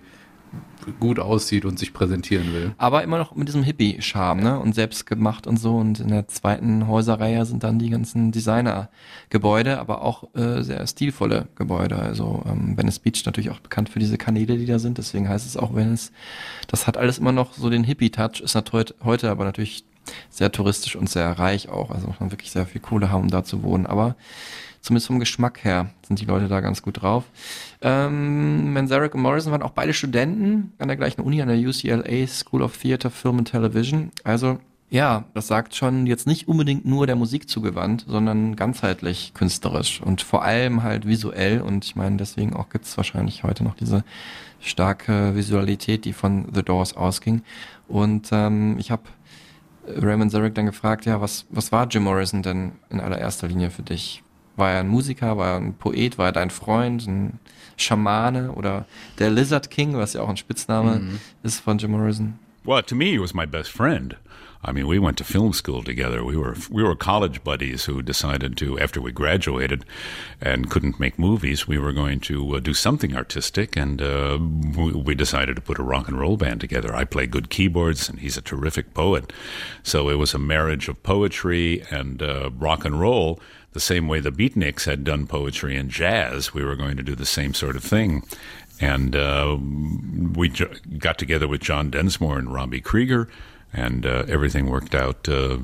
gut 1.00 1.18
aussieht 1.18 1.64
und 1.64 1.78
sich 1.78 1.92
präsentieren 1.92 2.52
will. 2.52 2.74
Aber 2.78 3.02
immer 3.02 3.18
noch 3.18 3.34
mit 3.34 3.48
diesem 3.48 3.62
Hippie-Charme, 3.62 4.42
ne? 4.42 4.58
Und 4.58 4.74
selbst 4.74 5.06
gemacht 5.06 5.46
und 5.46 5.58
so. 5.58 5.76
Und 5.76 6.00
in 6.00 6.08
der 6.08 6.28
zweiten 6.28 6.86
Häuserreihe 6.88 7.44
sind 7.44 7.62
dann 7.62 7.78
die 7.78 7.90
ganzen 7.90 8.32
Designer-Gebäude, 8.32 9.78
aber 9.78 10.02
auch 10.02 10.34
äh, 10.34 10.62
sehr 10.62 10.86
stilvolle 10.86 11.48
Gebäude. 11.56 11.96
Also 11.96 12.42
ähm, 12.46 12.76
Venice 12.76 12.98
Beach 12.98 13.22
natürlich 13.26 13.50
auch 13.50 13.60
bekannt 13.60 13.88
für 13.88 13.98
diese 13.98 14.18
Kanäle, 14.18 14.56
die 14.56 14.66
da 14.66 14.78
sind. 14.78 14.98
Deswegen 14.98 15.28
heißt 15.28 15.46
es 15.46 15.56
auch 15.56 15.74
Venice. 15.74 16.12
Das 16.68 16.86
hat 16.86 16.96
alles 16.96 17.18
immer 17.18 17.32
noch 17.32 17.54
so 17.54 17.70
den 17.70 17.84
Hippie-Touch. 17.84 18.40
Ist 18.40 18.54
natürlich 18.54 18.94
heute 19.02 19.30
aber 19.30 19.44
natürlich 19.44 19.84
sehr 20.30 20.50
touristisch 20.50 20.96
und 20.96 21.08
sehr 21.08 21.30
reich 21.38 21.68
auch. 21.68 21.90
Also 21.90 22.06
muss 22.06 22.20
man 22.20 22.30
wirklich 22.30 22.50
sehr 22.50 22.66
viel 22.66 22.80
Kohle 22.80 23.10
haben, 23.10 23.24
um 23.24 23.30
da 23.30 23.44
zu 23.44 23.62
wohnen. 23.62 23.86
Aber 23.86 24.16
zumindest 24.80 25.06
vom 25.06 25.18
Geschmack 25.18 25.64
her 25.64 25.90
sind 26.06 26.20
die 26.20 26.24
Leute 26.24 26.48
da 26.48 26.60
ganz 26.60 26.82
gut 26.82 27.02
drauf. 27.02 27.24
Ähm, 27.80 28.72
Manzarek 28.72 29.14
und 29.14 29.22
Morrison 29.22 29.52
waren 29.52 29.62
auch 29.62 29.70
beide 29.70 29.92
Studenten 29.92 30.72
an 30.78 30.88
der 30.88 30.96
gleichen 30.96 31.20
Uni, 31.20 31.42
an 31.42 31.48
der 31.48 31.58
UCLA 31.58 32.26
School 32.26 32.62
of 32.62 32.76
Theatre, 32.76 33.10
Film 33.10 33.38
and 33.38 33.50
Television. 33.50 34.10
Also 34.24 34.58
ja, 34.90 35.24
das 35.34 35.48
sagt 35.48 35.74
schon 35.74 36.06
jetzt 36.06 36.26
nicht 36.26 36.48
unbedingt 36.48 36.86
nur 36.86 37.06
der 37.06 37.16
Musik 37.16 37.48
zugewandt, 37.48 38.06
sondern 38.08 38.56
ganzheitlich 38.56 39.32
künstlerisch 39.34 40.00
und 40.00 40.22
vor 40.22 40.42
allem 40.42 40.82
halt 40.82 41.06
visuell. 41.06 41.60
Und 41.60 41.84
ich 41.84 41.94
meine, 41.94 42.16
deswegen 42.16 42.54
auch 42.54 42.70
gibt's 42.70 42.96
wahrscheinlich 42.96 43.44
heute 43.44 43.64
noch 43.64 43.74
diese 43.74 44.02
starke 44.60 45.34
Visualität, 45.34 46.06
die 46.06 46.14
von 46.14 46.46
The 46.54 46.62
Doors 46.62 46.96
ausging. 46.96 47.42
Und 47.86 48.30
ähm, 48.32 48.76
ich 48.78 48.90
habe 48.90 49.02
Raymond 49.86 50.32
Zarek 50.32 50.54
dann 50.54 50.66
gefragt, 50.66 51.04
ja, 51.04 51.20
was, 51.20 51.46
was 51.50 51.70
war 51.70 51.86
Jim 51.86 52.04
Morrison 52.04 52.42
denn 52.42 52.72
in 52.88 53.00
allererster 53.00 53.48
Linie 53.48 53.70
für 53.70 53.82
dich? 53.82 54.22
War 54.58 54.72
er 54.72 54.80
ein 54.80 54.88
Musiker, 54.88 55.36
war 55.38 55.52
er 55.52 55.56
ein 55.56 55.74
Poet, 55.74 56.18
war 56.18 56.26
er 56.26 56.32
dein 56.32 56.50
Freund, 56.50 57.06
ein 57.06 57.38
Schamane 57.76 58.52
oder 58.52 58.86
der 59.18 59.30
Lizard 59.30 59.70
King, 59.70 59.96
was 59.96 60.12
ja 60.14 60.20
auch 60.22 60.28
ein 60.28 60.36
Spitzname 60.36 60.96
Mhm. 60.98 61.20
ist 61.44 61.60
von 61.60 61.78
Jim 61.78 61.92
Morrison? 61.92 62.38
Well, 62.64 62.82
to 62.82 62.94
me, 62.94 63.06
he 63.12 63.18
was 63.20 63.32
my 63.32 63.46
best 63.46 63.70
friend. 63.70 64.16
I 64.64 64.72
mean, 64.72 64.88
we 64.88 64.98
went 64.98 65.16
to 65.18 65.24
film 65.24 65.52
school 65.52 65.84
together. 65.84 66.24
We 66.24 66.36
were 66.36 66.56
we 66.68 66.82
were 66.82 66.96
college 66.96 67.44
buddies 67.44 67.86
who 67.88 68.02
decided 68.02 68.56
to, 68.56 68.76
after 68.80 69.00
we 69.00 69.12
graduated 69.12 69.84
and 70.40 70.68
couldn't 70.68 70.98
make 70.98 71.16
movies, 71.16 71.68
we 71.68 71.78
were 71.78 71.92
going 71.92 72.18
to 72.22 72.56
uh, 72.56 72.60
do 72.60 72.74
something 72.74 73.14
artistic, 73.16 73.76
and 73.76 74.02
uh, 74.02 74.36
we, 74.76 74.90
we 74.92 75.14
decided 75.14 75.54
to 75.54 75.62
put 75.62 75.78
a 75.78 75.84
rock 75.84 76.08
and 76.08 76.18
roll 76.18 76.36
band 76.36 76.60
together. 76.60 76.92
I 76.92 77.04
play 77.04 77.28
good 77.28 77.48
keyboards, 77.50 78.08
and 78.08 78.18
he's 78.18 78.36
a 78.36 78.42
terrific 78.42 78.92
poet. 78.94 79.32
So 79.84 80.10
it 80.10 80.16
was 80.18 80.34
a 80.34 80.38
marriage 80.40 80.88
of 80.88 81.00
poetry 81.04 81.84
and 81.92 82.20
uh, 82.20 82.50
rock 82.58 82.84
and 82.84 82.98
roll. 83.00 83.38
The 83.78 83.82
same 83.82 84.08
way 84.08 84.18
the 84.18 84.32
Beatniks 84.32 84.86
had 84.86 85.04
done 85.04 85.28
poetry 85.28 85.76
and 85.76 85.88
jazz, 85.88 86.52
we 86.52 86.64
were 86.64 86.74
going 86.74 86.96
to 86.96 87.02
do 87.04 87.14
the 87.14 87.24
same 87.24 87.54
sort 87.54 87.76
of 87.76 87.84
thing. 87.84 88.24
And 88.80 89.14
uh, 89.14 89.56
we 89.56 90.48
got 90.48 91.16
together 91.16 91.46
with 91.46 91.60
John 91.60 91.88
Densmore 91.88 92.40
and 92.40 92.52
Robbie 92.52 92.80
Krieger, 92.80 93.28
and 93.72 94.04
uh, 94.04 94.24
everything 94.26 94.68
worked 94.68 94.96
out 94.96 95.28
uh, 95.28 95.58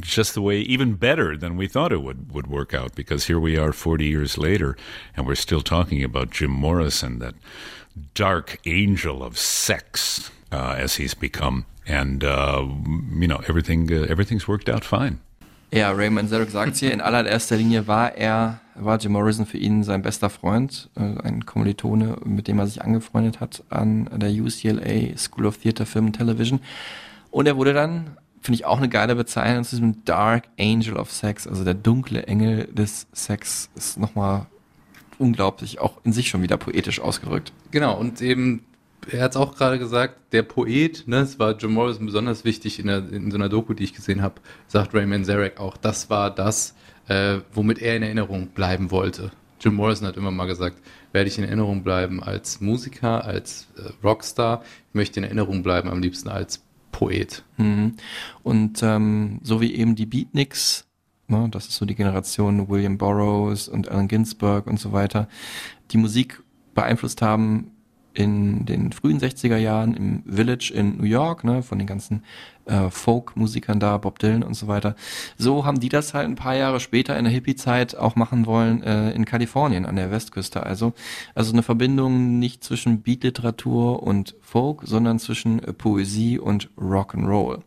just 0.00 0.32
the 0.32 0.40
way, 0.40 0.60
even 0.60 0.94
better 0.94 1.36
than 1.36 1.58
we 1.58 1.68
thought 1.68 1.92
it 1.92 2.00
would, 2.00 2.32
would 2.32 2.46
work 2.46 2.72
out. 2.72 2.94
Because 2.94 3.26
here 3.26 3.38
we 3.38 3.58
are 3.58 3.74
40 3.74 4.06
years 4.06 4.38
later, 4.38 4.74
and 5.14 5.26
we're 5.26 5.34
still 5.34 5.60
talking 5.60 6.02
about 6.02 6.30
Jim 6.30 6.50
Morrison, 6.50 7.18
that 7.18 7.34
dark 8.14 8.58
angel 8.64 9.22
of 9.22 9.36
sex, 9.36 10.30
uh, 10.50 10.76
as 10.78 10.94
he's 10.94 11.12
become. 11.12 11.66
And, 11.86 12.24
uh, 12.24 12.66
you 13.18 13.28
know, 13.28 13.42
everything, 13.48 13.92
uh, 13.92 14.06
everything's 14.08 14.48
worked 14.48 14.70
out 14.70 14.82
fine. 14.82 15.20
Ja, 15.72 15.92
Raymond 15.92 16.28
Zarek 16.28 16.50
sagt 16.50 16.76
hier, 16.76 16.92
in 16.92 17.00
allererster 17.00 17.56
Linie 17.56 17.86
war 17.86 18.16
er, 18.16 18.60
war 18.74 18.98
Jim 18.98 19.12
Morrison 19.12 19.46
für 19.46 19.58
ihn 19.58 19.84
sein 19.84 20.02
bester 20.02 20.28
Freund, 20.28 20.90
äh, 20.96 21.00
ein 21.00 21.46
Kommilitone, 21.46 22.16
mit 22.24 22.48
dem 22.48 22.58
er 22.58 22.66
sich 22.66 22.82
angefreundet 22.82 23.38
hat 23.38 23.62
an 23.70 24.10
der 24.16 24.30
UCLA 24.30 25.16
School 25.16 25.46
of 25.46 25.58
Theatre, 25.58 25.86
Film 25.86 26.06
and 26.06 26.16
Television. 26.16 26.58
Und 27.30 27.46
er 27.46 27.56
wurde 27.56 27.72
dann, 27.72 28.16
finde 28.40 28.56
ich 28.56 28.64
auch 28.64 28.78
eine 28.78 28.88
geile 28.88 29.14
Bezeichnung, 29.14 29.62
zu 29.62 29.76
diesem 29.76 30.04
Dark 30.04 30.48
Angel 30.58 30.96
of 30.96 31.12
Sex, 31.12 31.46
also 31.46 31.62
der 31.62 31.74
dunkle 31.74 32.24
Engel 32.24 32.66
des 32.72 33.06
Sex, 33.12 33.70
ist 33.76 33.96
nochmal 33.96 34.46
unglaublich, 35.18 35.78
auch 35.78 35.98
in 36.02 36.12
sich 36.12 36.28
schon 36.28 36.42
wieder 36.42 36.56
poetisch 36.56 36.98
ausgedrückt. 36.98 37.52
Genau, 37.70 37.96
und 37.96 38.20
eben, 38.22 38.64
er 39.08 39.22
hat 39.22 39.32
es 39.32 39.36
auch 39.36 39.56
gerade 39.56 39.78
gesagt, 39.78 40.32
der 40.32 40.42
Poet, 40.42 41.04
ne, 41.06 41.18
es 41.18 41.38
war 41.38 41.56
Jim 41.56 41.72
Morrison 41.72 42.06
besonders 42.06 42.44
wichtig 42.44 42.78
in, 42.78 42.86
der, 42.86 43.10
in 43.10 43.30
so 43.30 43.36
einer 43.36 43.48
Doku, 43.48 43.74
die 43.74 43.84
ich 43.84 43.94
gesehen 43.94 44.22
habe, 44.22 44.40
sagt 44.66 44.94
Raymond 44.94 45.26
Zarek 45.26 45.58
auch, 45.58 45.76
das 45.76 46.10
war 46.10 46.30
das, 46.34 46.74
äh, 47.08 47.38
womit 47.52 47.80
er 47.80 47.96
in 47.96 48.02
Erinnerung 48.02 48.48
bleiben 48.48 48.90
wollte. 48.90 49.30
Jim 49.60 49.74
Morrison 49.74 50.06
hat 50.06 50.16
immer 50.16 50.30
mal 50.30 50.46
gesagt, 50.46 50.78
werde 51.12 51.28
ich 51.28 51.38
in 51.38 51.44
Erinnerung 51.44 51.82
bleiben 51.82 52.22
als 52.22 52.60
Musiker, 52.60 53.24
als 53.24 53.68
äh, 53.76 53.90
Rockstar, 54.04 54.62
ich 54.88 54.94
möchte 54.94 55.20
in 55.20 55.24
Erinnerung 55.24 55.62
bleiben 55.62 55.88
am 55.88 56.00
liebsten 56.00 56.28
als 56.28 56.62
Poet. 56.92 57.44
Mhm. 57.56 57.94
Und 58.42 58.82
ähm, 58.82 59.40
so 59.42 59.60
wie 59.60 59.74
eben 59.74 59.96
die 59.96 60.06
Beatniks, 60.06 60.86
ne, 61.28 61.48
das 61.50 61.68
ist 61.68 61.76
so 61.76 61.84
die 61.84 61.94
Generation 61.94 62.68
William 62.68 62.98
Burroughs 62.98 63.68
und 63.68 63.88
Allen 63.88 64.08
Ginsberg 64.08 64.66
und 64.66 64.80
so 64.80 64.92
weiter, 64.92 65.28
die 65.90 65.98
Musik 65.98 66.42
beeinflusst 66.74 67.20
haben, 67.22 67.72
in 68.14 68.66
den 68.66 68.92
frühen 68.92 69.20
60er 69.20 69.56
Jahren 69.56 69.94
im 69.94 70.22
Village 70.26 70.72
in 70.74 70.96
New 70.98 71.04
York, 71.04 71.44
ne, 71.44 71.62
von 71.62 71.78
den 71.78 71.86
ganzen 71.86 72.22
äh, 72.66 72.90
Folk-Musikern 72.90 73.80
da, 73.80 73.98
Bob 73.98 74.18
Dylan 74.18 74.42
und 74.42 74.54
so 74.54 74.68
weiter. 74.68 74.94
So 75.36 75.64
haben 75.64 75.80
die 75.80 75.88
das 75.88 76.14
halt 76.14 76.28
ein 76.28 76.36
paar 76.36 76.54
Jahre 76.54 76.80
später 76.80 77.16
in 77.18 77.24
der 77.24 77.32
Hippie-Zeit 77.32 77.96
auch 77.96 78.16
machen 78.16 78.46
wollen 78.46 78.82
äh, 78.82 79.10
in 79.12 79.24
Kalifornien 79.24 79.86
an 79.86 79.96
der 79.96 80.10
Westküste. 80.10 80.62
Also, 80.62 80.92
also 81.34 81.52
eine 81.52 81.62
Verbindung 81.62 82.38
nicht 82.38 82.64
zwischen 82.64 83.02
Beat-Literatur 83.02 84.02
und 84.02 84.36
Folk, 84.40 84.82
sondern 84.84 85.18
zwischen 85.18 85.62
äh, 85.62 85.72
Poesie 85.72 86.38
und 86.38 86.70
Rock'n'Roll. 86.78 87.60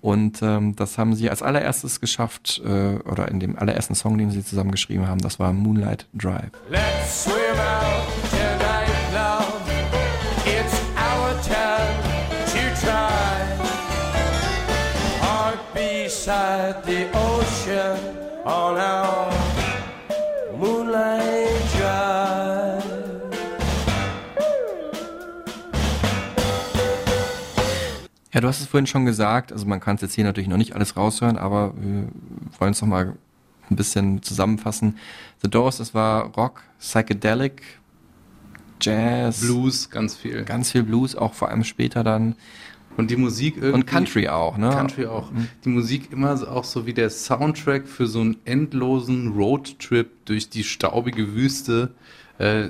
Und 0.00 0.40
ähm, 0.42 0.76
das 0.76 0.98
haben 0.98 1.14
sie 1.14 1.30
als 1.30 1.42
allererstes 1.42 2.00
geschafft, 2.00 2.60
äh, 2.64 2.96
oder 3.08 3.28
in 3.28 3.40
dem 3.40 3.58
allerersten 3.58 3.94
Song, 3.94 4.18
den 4.18 4.30
sie 4.30 4.44
zusammen 4.44 4.70
geschrieben 4.70 5.06
haben, 5.06 5.20
das 5.20 5.38
war 5.38 5.52
Moonlight 5.52 6.06
Drive. 6.14 6.50
Let's 6.70 7.24
swim 7.24 7.58
out 7.58 8.19
beside 16.30 16.76
the 16.86 17.06
ocean 17.12 17.98
on 18.44 18.76
our 18.76 19.32
moonlight 20.56 21.60
drive. 21.76 22.84
Ja, 28.32 28.40
du 28.40 28.46
hast 28.46 28.60
es 28.60 28.66
vorhin 28.66 28.86
schon 28.86 29.06
gesagt, 29.06 29.52
also 29.52 29.66
man 29.66 29.80
kann 29.80 29.96
es 29.96 30.02
jetzt 30.02 30.14
hier 30.14 30.22
natürlich 30.22 30.48
noch 30.48 30.56
nicht 30.56 30.76
alles 30.76 30.96
raushören, 30.96 31.36
aber 31.36 31.74
wir 31.76 32.08
wollen 32.60 32.72
es 32.72 32.80
nochmal 32.80 33.16
ein 33.68 33.76
bisschen 33.76 34.22
zusammenfassen. 34.22 34.98
The 35.42 35.50
Doors, 35.50 35.78
das 35.78 35.94
war 35.94 36.26
Rock, 36.36 36.62
Psychedelic, 36.78 37.62
Jazz, 38.80 39.40
Blues, 39.40 39.90
ganz 39.90 40.14
viel. 40.14 40.44
ganz 40.44 40.70
viel 40.70 40.84
Blues, 40.84 41.16
auch 41.16 41.34
vor 41.34 41.48
allem 41.48 41.64
später 41.64 42.04
dann. 42.04 42.36
Und 42.96 43.10
die 43.10 43.16
Musik 43.16 43.56
irgendwie. 43.56 43.74
Und 43.74 43.86
Country 43.86 44.28
auch, 44.28 44.58
ne? 44.58 44.70
Country 44.70 45.06
auch. 45.06 45.30
Die 45.64 45.68
Musik 45.68 46.12
immer 46.12 46.32
auch 46.48 46.64
so 46.64 46.86
wie 46.86 46.92
der 46.92 47.08
Soundtrack 47.08 47.88
für 47.88 48.06
so 48.06 48.20
einen 48.20 48.36
endlosen 48.44 49.32
Roadtrip 49.32 50.24
durch 50.26 50.50
die 50.50 50.64
staubige 50.64 51.34
Wüste, 51.34 51.94
äh, 52.38 52.68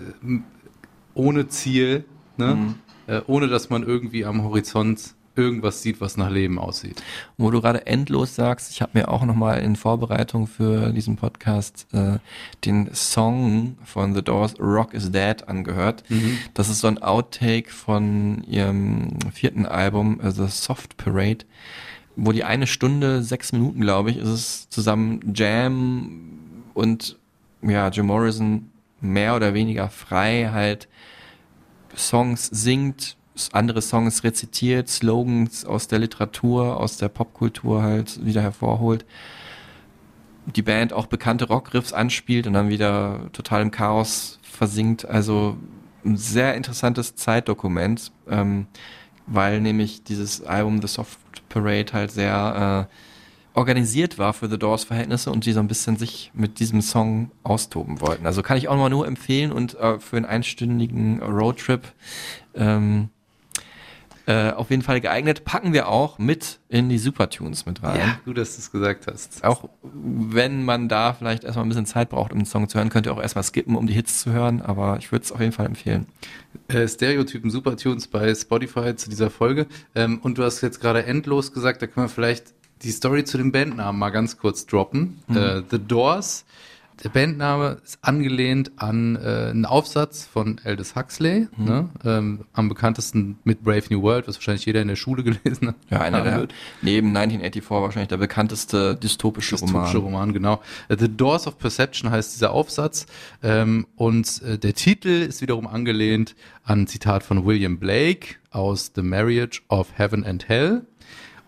ohne 1.15 1.49
Ziel, 1.49 2.05
ne? 2.37 2.55
Mhm. 2.55 2.75
Äh, 3.07 3.23
ohne 3.27 3.49
dass 3.49 3.71
man 3.71 3.83
irgendwie 3.83 4.25
am 4.25 4.43
Horizont 4.45 5.15
irgendwas 5.37 5.83
sieht, 5.83 6.01
was 6.01 6.17
nach 6.17 6.31
Leben 6.31 6.59
aussieht. 6.59 7.03
Wo 7.37 7.51
du 7.51 7.61
gerade 7.61 7.87
endlos 7.87 8.35
sagst, 8.35 8.71
ich 8.71 8.83
habe 8.83 8.99
mir 8.99 9.09
auch 9.09 9.25
nochmal 9.25 9.61
in 9.61 9.77
Vorbereitung 9.77 10.47
für 10.47 10.93
diesen 10.93 11.17
Podcast 11.17 11.87
äh, 11.93 12.19
den 12.65 12.91
Song 12.95 13.77
von 13.85 14.15
The 14.15 14.23
Doors 14.23 14.59
Rock 14.59 14.95
is 14.95 15.11
Dead 15.11 15.49
angehört. 15.49 16.05
Das 16.55 16.69
ist 16.69 16.81
so 16.81 16.89
ein 16.89 17.03
Outtake 17.03 17.71
von 17.71 18.43
ihrem 18.45 19.19
vierten 19.33 19.67
Album 19.67 20.21
äh, 20.21 20.31
The 20.31 20.49
Soft 20.49 20.97
Parade, 20.97 21.45
wo 22.17 22.33
die 22.33 22.45
eine 22.45 22.67
Stunde, 22.67 23.23
sechs 23.23 23.53
Minuten, 23.53 23.81
glaube 23.81 24.11
ich, 24.11 24.17
ist 24.19 24.29
es 24.29 24.69
zusammen 24.69 25.33
Jam 25.35 26.39
und 26.75 27.17
ja, 27.63 27.89
Jim 27.89 28.07
Morrison 28.07 28.71
mehr 29.01 29.37
oder 29.37 29.55
weniger 29.55 29.89
frei 29.89 30.51
halt 30.53 30.89
Songs 31.97 32.47
singt, 32.47 33.17
andere 33.53 33.83
Songs 33.83 34.25
rezitiert, 34.25 34.89
Slogans 34.89 35.65
aus 35.65 35.89
der 35.89 35.99
Literatur, 35.99 36.79
aus 36.79 36.97
der 36.97 37.09
Popkultur 37.09 37.83
halt 37.83 38.25
wieder 38.25 38.43
hervorholt. 38.43 39.05
Die 40.47 40.63
Band 40.63 40.93
auch 40.93 41.07
bekannte 41.07 41.47
Rockriffs 41.47 41.93
anspielt 41.93 42.47
und 42.47 42.55
dann 42.55 42.69
wieder 42.69 43.31
total 43.33 43.63
im 43.63 43.71
Chaos 43.71 44.39
versinkt. 44.43 45.05
Also 45.05 45.57
ein 46.05 46.17
sehr 46.17 46.55
interessantes 46.55 47.15
Zeitdokument, 47.15 48.13
ähm, 48.29 48.67
weil 49.27 49.61
nämlich 49.61 50.03
dieses 50.03 50.43
Album 50.43 50.81
The 50.81 50.89
Soft 50.89 51.19
Parade 51.49 51.93
halt 51.93 52.11
sehr 52.11 52.89
äh, 52.89 52.95
organisiert 53.59 54.19
war 54.19 54.33
für 54.33 54.49
The 54.49 54.59
Doors 54.59 54.85
Verhältnisse 54.85 55.31
und 55.31 55.45
die 55.45 55.53
so 55.53 55.61
ein 55.61 55.69
bisschen 55.69 55.97
sich 55.97 56.31
mit 56.35 56.61
diesem 56.61 56.81
Song 56.81 57.31
austoben 57.43 58.01
wollten. 58.01 58.27
Also 58.27 58.43
kann 58.43 58.57
ich 58.57 58.69
auch 58.69 58.77
mal 58.77 58.89
nur 58.89 59.07
empfehlen 59.07 59.53
und 59.53 59.75
äh, 59.75 59.99
für 59.99 60.17
einen 60.17 60.27
einstündigen 60.27 61.21
Roadtrip 61.23 61.93
ähm, 62.55 63.11
äh, 64.31 64.53
auf 64.53 64.71
jeden 64.71 64.83
Fall 64.83 65.01
geeignet. 65.01 65.45
Packen 65.45 65.73
wir 65.73 65.89
auch 65.89 66.19
mit 66.19 66.61
in 66.69 66.89
die 66.89 66.99
Supertunes 66.99 67.67
mit 67.67 67.83
rein. 67.83 67.99
Ja, 67.99 68.21
gut, 68.25 68.39
dass 68.39 68.55
du 68.55 68.61
es 68.61 68.71
gesagt 68.71 69.09
hast. 69.09 69.43
Auch 69.43 69.69
wenn 69.83 70.63
man 70.65 70.89
da 70.89 71.15
vielleicht 71.15 71.43
erstmal 71.43 71.65
ein 71.65 71.69
bisschen 71.69 71.87
Zeit 71.87 72.11
braucht, 72.11 72.33
um 72.33 72.39
den 72.39 72.47
Song 72.47 72.69
zu 72.69 72.79
hören, 72.79 72.91
könnt 72.91 73.07
ihr 73.07 73.13
auch 73.13 73.21
erstmal 73.21 73.43
skippen, 73.43 73.75
um 73.75 73.89
die 73.89 73.93
Hits 73.93 74.21
zu 74.21 74.31
hören, 74.31 74.63
aber 74.63 74.99
ich 74.99 75.11
würde 75.11 75.25
es 75.25 75.33
auf 75.33 75.41
jeden 75.41 75.51
Fall 75.53 75.67
empfehlen. 75.67 76.07
äh, 76.69 76.87
Stereotypen 76.87 77.51
Supertunes 77.51 78.07
bei 78.07 78.33
Spotify 78.33 78.95
zu 78.95 79.11
dieser 79.11 79.31
Folge. 79.31 79.67
Ähm, 79.97 80.21
und 80.23 80.39
du 80.39 80.45
hast 80.45 80.61
jetzt 80.61 80.81
gerade 80.81 81.05
endlos 81.05 81.53
gesagt, 81.53 81.83
da 81.83 81.89
können 81.89 82.07
wir 82.07 82.11
vielleicht 82.11 82.55
die 82.83 82.93
Story 82.93 83.25
zu 83.25 83.37
dem 83.37 83.51
Bandnamen 83.51 83.99
mal 83.99 84.11
ganz 84.11 84.37
kurz 84.39 84.65
droppen. 84.65 85.19
Äh, 85.29 85.63
The 85.71 85.79
Doors. 85.79 86.45
Der 87.03 87.09
Bandname 87.09 87.79
ist 87.83 87.99
angelehnt 88.03 88.73
an 88.77 89.17
äh, 89.17 89.49
einen 89.51 89.65
Aufsatz 89.65 90.27
von 90.27 90.61
Aldous 90.65 90.95
Huxley, 90.97 91.49
ne? 91.57 91.89
ähm, 92.05 92.45
am 92.53 92.69
bekanntesten 92.69 93.39
mit 93.45 93.63
Brave 93.63 93.85
New 93.89 94.03
World, 94.03 94.29
was 94.29 94.37
wahrscheinlich 94.37 94.67
jeder 94.67 94.83
in 94.83 94.89
der 94.89 94.97
Schule 94.97 95.23
gelesen 95.45 95.69
hat. 95.69 95.77
Ja, 95.89 96.01
einer 96.01 96.23
der, 96.23 96.37
wird. 96.37 96.55
neben 96.83 97.09
1984 97.09 97.71
wahrscheinlich 97.71 98.09
der 98.09 98.19
bekannteste 98.19 98.97
dystopische, 98.97 99.57
Dystopische 99.57 99.99
Roman. 99.99 100.31
Roman, 100.31 100.33
genau. 100.35 100.61
Äh, 100.89 100.97
The 100.99 101.09
Doors 101.09 101.47
of 101.47 101.59
Perception 101.59 102.11
heißt 102.11 102.35
dieser 102.35 102.51
Aufsatz. 102.53 103.07
Ähm, 103.43 103.87
und 103.97 104.43
äh, 104.43 104.59
der 104.59 104.75
Titel 104.75 105.09
ist 105.09 105.41
wiederum 105.41 105.67
angelehnt 105.67 106.35
an 106.65 106.81
ein 106.81 106.87
Zitat 106.87 107.23
von 107.23 107.47
William 107.47 107.79
Blake 107.79 108.37
aus 108.51 108.93
The 108.95 109.03
Marriage 109.03 109.63
of 109.69 109.89
Heaven 109.97 110.25
and 110.25 110.49
Hell. 110.49 110.83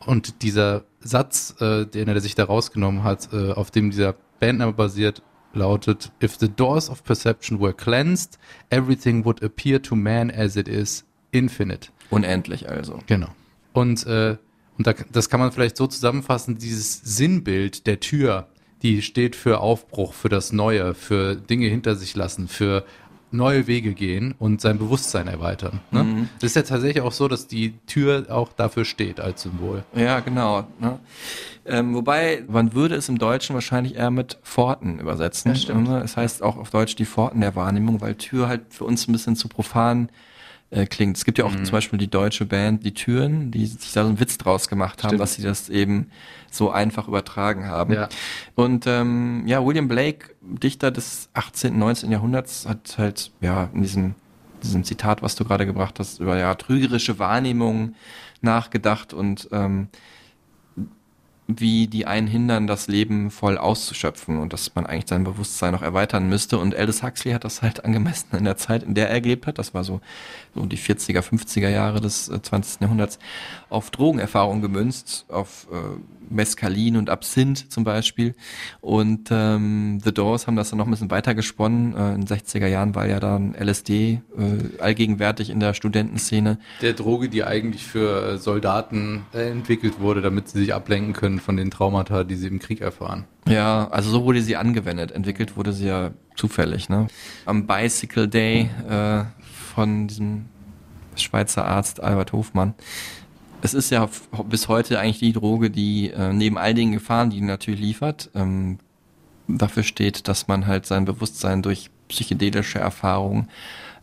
Und 0.06 0.42
dieser 0.42 0.84
Satz, 1.00 1.54
äh, 1.60 1.84
den 1.84 2.08
er 2.08 2.20
sich 2.20 2.34
da 2.34 2.44
rausgenommen 2.44 3.04
hat, 3.04 3.32
äh, 3.32 3.52
auf 3.52 3.70
dem 3.70 3.90
dieser 3.90 4.14
Bandname 4.40 4.72
basiert, 4.72 5.22
lautet, 5.54 6.12
If 6.22 6.38
the 6.38 6.48
doors 6.48 6.88
of 6.88 7.04
perception 7.04 7.60
were 7.60 7.72
cleansed, 7.72 8.38
everything 8.70 9.24
would 9.24 9.42
appear 9.42 9.80
to 9.82 9.96
man 9.96 10.30
as 10.30 10.56
it 10.56 10.68
is 10.68 11.04
infinite. 11.30 11.90
Unendlich 12.10 12.68
also. 12.68 12.98
Genau. 13.06 13.28
Und, 13.72 14.06
äh, 14.06 14.36
und 14.78 14.86
da, 14.86 14.94
das 15.12 15.28
kann 15.28 15.40
man 15.40 15.52
vielleicht 15.52 15.76
so 15.76 15.86
zusammenfassen, 15.86 16.58
dieses 16.58 17.00
Sinnbild 17.02 17.86
der 17.86 18.00
Tür, 18.00 18.48
die 18.82 19.00
steht 19.02 19.36
für 19.36 19.60
Aufbruch, 19.60 20.12
für 20.12 20.28
das 20.28 20.52
Neue, 20.52 20.94
für 20.94 21.36
Dinge 21.36 21.68
hinter 21.68 21.94
sich 21.94 22.16
lassen, 22.16 22.48
für 22.48 22.84
neue 23.32 23.66
Wege 23.66 23.94
gehen 23.94 24.34
und 24.38 24.60
sein 24.60 24.78
Bewusstsein 24.78 25.28
erweitern. 25.28 25.80
Ne? 25.90 26.04
Mhm. 26.04 26.28
Das 26.40 26.50
ist 26.50 26.56
ja 26.56 26.62
tatsächlich 26.62 27.02
auch 27.02 27.12
so, 27.12 27.28
dass 27.28 27.46
die 27.46 27.74
Tür 27.86 28.26
auch 28.28 28.52
dafür 28.52 28.84
steht 28.84 29.20
als 29.20 29.42
Symbol. 29.42 29.84
Ja, 29.94 30.20
genau. 30.20 30.66
Ne? 30.78 30.98
Ähm, 31.64 31.94
wobei, 31.94 32.44
man 32.48 32.74
würde 32.74 32.96
es 32.96 33.08
im 33.08 33.18
Deutschen 33.18 33.54
wahrscheinlich 33.54 33.94
eher 33.94 34.10
mit 34.10 34.38
Pforten 34.42 34.98
übersetzen. 34.98 35.52
Ja, 35.52 35.54
stimmt. 35.54 35.88
Ne? 35.88 36.02
Es 36.02 36.16
heißt 36.16 36.42
auch 36.42 36.56
auf 36.56 36.70
Deutsch 36.70 36.96
die 36.96 37.04
Pforten 37.04 37.40
der 37.40 37.54
Wahrnehmung, 37.54 38.00
weil 38.00 38.14
Tür 38.16 38.48
halt 38.48 38.62
für 38.70 38.84
uns 38.84 39.08
ein 39.08 39.12
bisschen 39.12 39.36
zu 39.36 39.48
profan 39.48 40.08
äh, 40.72 40.86
klingt. 40.86 41.16
Es 41.16 41.24
gibt 41.24 41.38
ja 41.38 41.44
auch 41.44 41.52
Mhm. 41.54 41.64
zum 41.66 41.72
Beispiel 41.72 41.98
die 41.98 42.08
deutsche 42.10 42.44
Band 42.46 42.84
Die 42.84 42.94
Türen, 42.94 43.50
die 43.50 43.66
sich 43.66 43.92
da 43.92 44.02
so 44.02 44.08
einen 44.08 44.18
Witz 44.18 44.38
draus 44.38 44.68
gemacht 44.68 45.02
haben, 45.02 45.10
Stimmt. 45.10 45.20
dass 45.20 45.34
sie 45.34 45.42
das 45.42 45.68
eben 45.68 46.10
so 46.50 46.70
einfach 46.70 47.06
übertragen 47.08 47.66
haben. 47.66 47.92
Ja. 47.94 48.08
Und 48.54 48.86
ähm, 48.86 49.44
ja, 49.46 49.64
William 49.64 49.86
Blake, 49.86 50.34
Dichter 50.40 50.90
des 50.90 51.28
18., 51.34 51.78
19. 51.78 52.10
Jahrhunderts, 52.10 52.66
hat 52.66 52.96
halt 52.98 53.30
ja 53.40 53.68
in 53.74 53.82
diesem, 53.82 54.14
diesem 54.62 54.82
Zitat, 54.84 55.22
was 55.22 55.34
du 55.36 55.44
gerade 55.44 55.66
gebracht 55.66 55.98
hast, 55.98 56.20
über 56.20 56.36
ja 56.38 56.54
trügerische 56.54 57.18
Wahrnehmungen 57.18 57.94
nachgedacht 58.40 59.12
und 59.14 59.48
ähm, 59.52 59.88
wie 61.60 61.86
die 61.86 62.06
einen 62.06 62.26
hindern, 62.26 62.66
das 62.66 62.88
Leben 62.88 63.30
voll 63.30 63.58
auszuschöpfen 63.58 64.38
und 64.38 64.52
dass 64.52 64.74
man 64.74 64.86
eigentlich 64.86 65.08
sein 65.08 65.24
Bewusstsein 65.24 65.72
noch 65.72 65.82
erweitern 65.82 66.28
müsste. 66.28 66.58
Und 66.58 66.74
Aldous 66.74 67.02
Huxley 67.02 67.32
hat 67.32 67.44
das 67.44 67.62
halt 67.62 67.84
angemessen 67.84 68.36
in 68.36 68.44
der 68.44 68.56
Zeit, 68.56 68.82
in 68.82 68.94
der 68.94 69.10
er 69.10 69.20
gelebt 69.20 69.46
hat, 69.46 69.58
das 69.58 69.74
war 69.74 69.84
so, 69.84 70.00
so 70.54 70.64
die 70.66 70.78
40er, 70.78 71.20
50er 71.20 71.68
Jahre 71.68 72.00
des 72.00 72.28
äh, 72.28 72.40
20. 72.40 72.80
Jahrhunderts, 72.80 73.18
auf 73.72 73.90
Drogenerfahrung 73.90 74.60
gemünzt, 74.60 75.26
auf 75.28 75.66
äh, 75.72 75.76
Mescalin 76.32 76.96
und 76.96 77.10
Absinth 77.10 77.70
zum 77.70 77.84
Beispiel. 77.84 78.34
Und 78.80 79.28
ähm, 79.30 80.00
The 80.02 80.12
Doors 80.12 80.46
haben 80.46 80.56
das 80.56 80.70
dann 80.70 80.78
noch 80.78 80.86
ein 80.86 80.90
bisschen 80.90 81.10
weiter 81.10 81.34
gesponnen. 81.34 81.94
Äh, 81.94 82.14
in 82.14 82.24
den 82.24 82.26
60er 82.26 82.66
Jahren 82.66 82.94
war 82.94 83.06
ja 83.06 83.20
dann 83.20 83.54
LSD 83.54 83.90
äh, 83.90 84.20
allgegenwärtig 84.80 85.50
in 85.50 85.60
der 85.60 85.74
Studentenszene. 85.74 86.58
Der 86.80 86.94
Droge, 86.94 87.28
die 87.28 87.44
eigentlich 87.44 87.84
für 87.84 88.34
äh, 88.34 88.38
Soldaten 88.38 89.24
äh, 89.32 89.50
entwickelt 89.50 90.00
wurde, 90.00 90.22
damit 90.22 90.48
sie 90.48 90.58
sich 90.60 90.74
ablenken 90.74 91.12
können 91.12 91.40
von 91.40 91.56
den 91.56 91.70
Traumata, 91.70 92.24
die 92.24 92.36
sie 92.36 92.48
im 92.48 92.58
Krieg 92.58 92.80
erfahren. 92.80 93.24
Ja, 93.48 93.88
also 93.90 94.10
so 94.10 94.24
wurde 94.24 94.42
sie 94.42 94.56
angewendet. 94.56 95.12
Entwickelt 95.12 95.56
wurde 95.56 95.72
sie 95.72 95.86
ja 95.86 96.10
zufällig. 96.36 96.88
Ne? 96.88 97.08
Am 97.44 97.66
Bicycle 97.66 98.28
Day 98.28 98.70
äh, 98.88 99.24
von 99.74 100.06
diesem 100.06 100.46
Schweizer 101.16 101.66
Arzt 101.66 102.02
Albert 102.02 102.32
Hofmann. 102.32 102.74
Es 103.64 103.74
ist 103.74 103.90
ja 103.90 104.08
bis 104.44 104.66
heute 104.66 104.98
eigentlich 104.98 105.20
die 105.20 105.32
Droge, 105.32 105.70
die 105.70 106.10
äh, 106.10 106.32
neben 106.32 106.58
all 106.58 106.74
den 106.74 106.90
Gefahren, 106.90 107.30
die 107.30 107.36
die 107.36 107.46
natürlich 107.46 107.80
liefert, 107.80 108.28
ähm, 108.34 108.78
dafür 109.46 109.84
steht, 109.84 110.26
dass 110.26 110.48
man 110.48 110.66
halt 110.66 110.84
sein 110.84 111.04
Bewusstsein 111.04 111.62
durch 111.62 111.90
psychedelische 112.08 112.80
Erfahrungen 112.80 113.48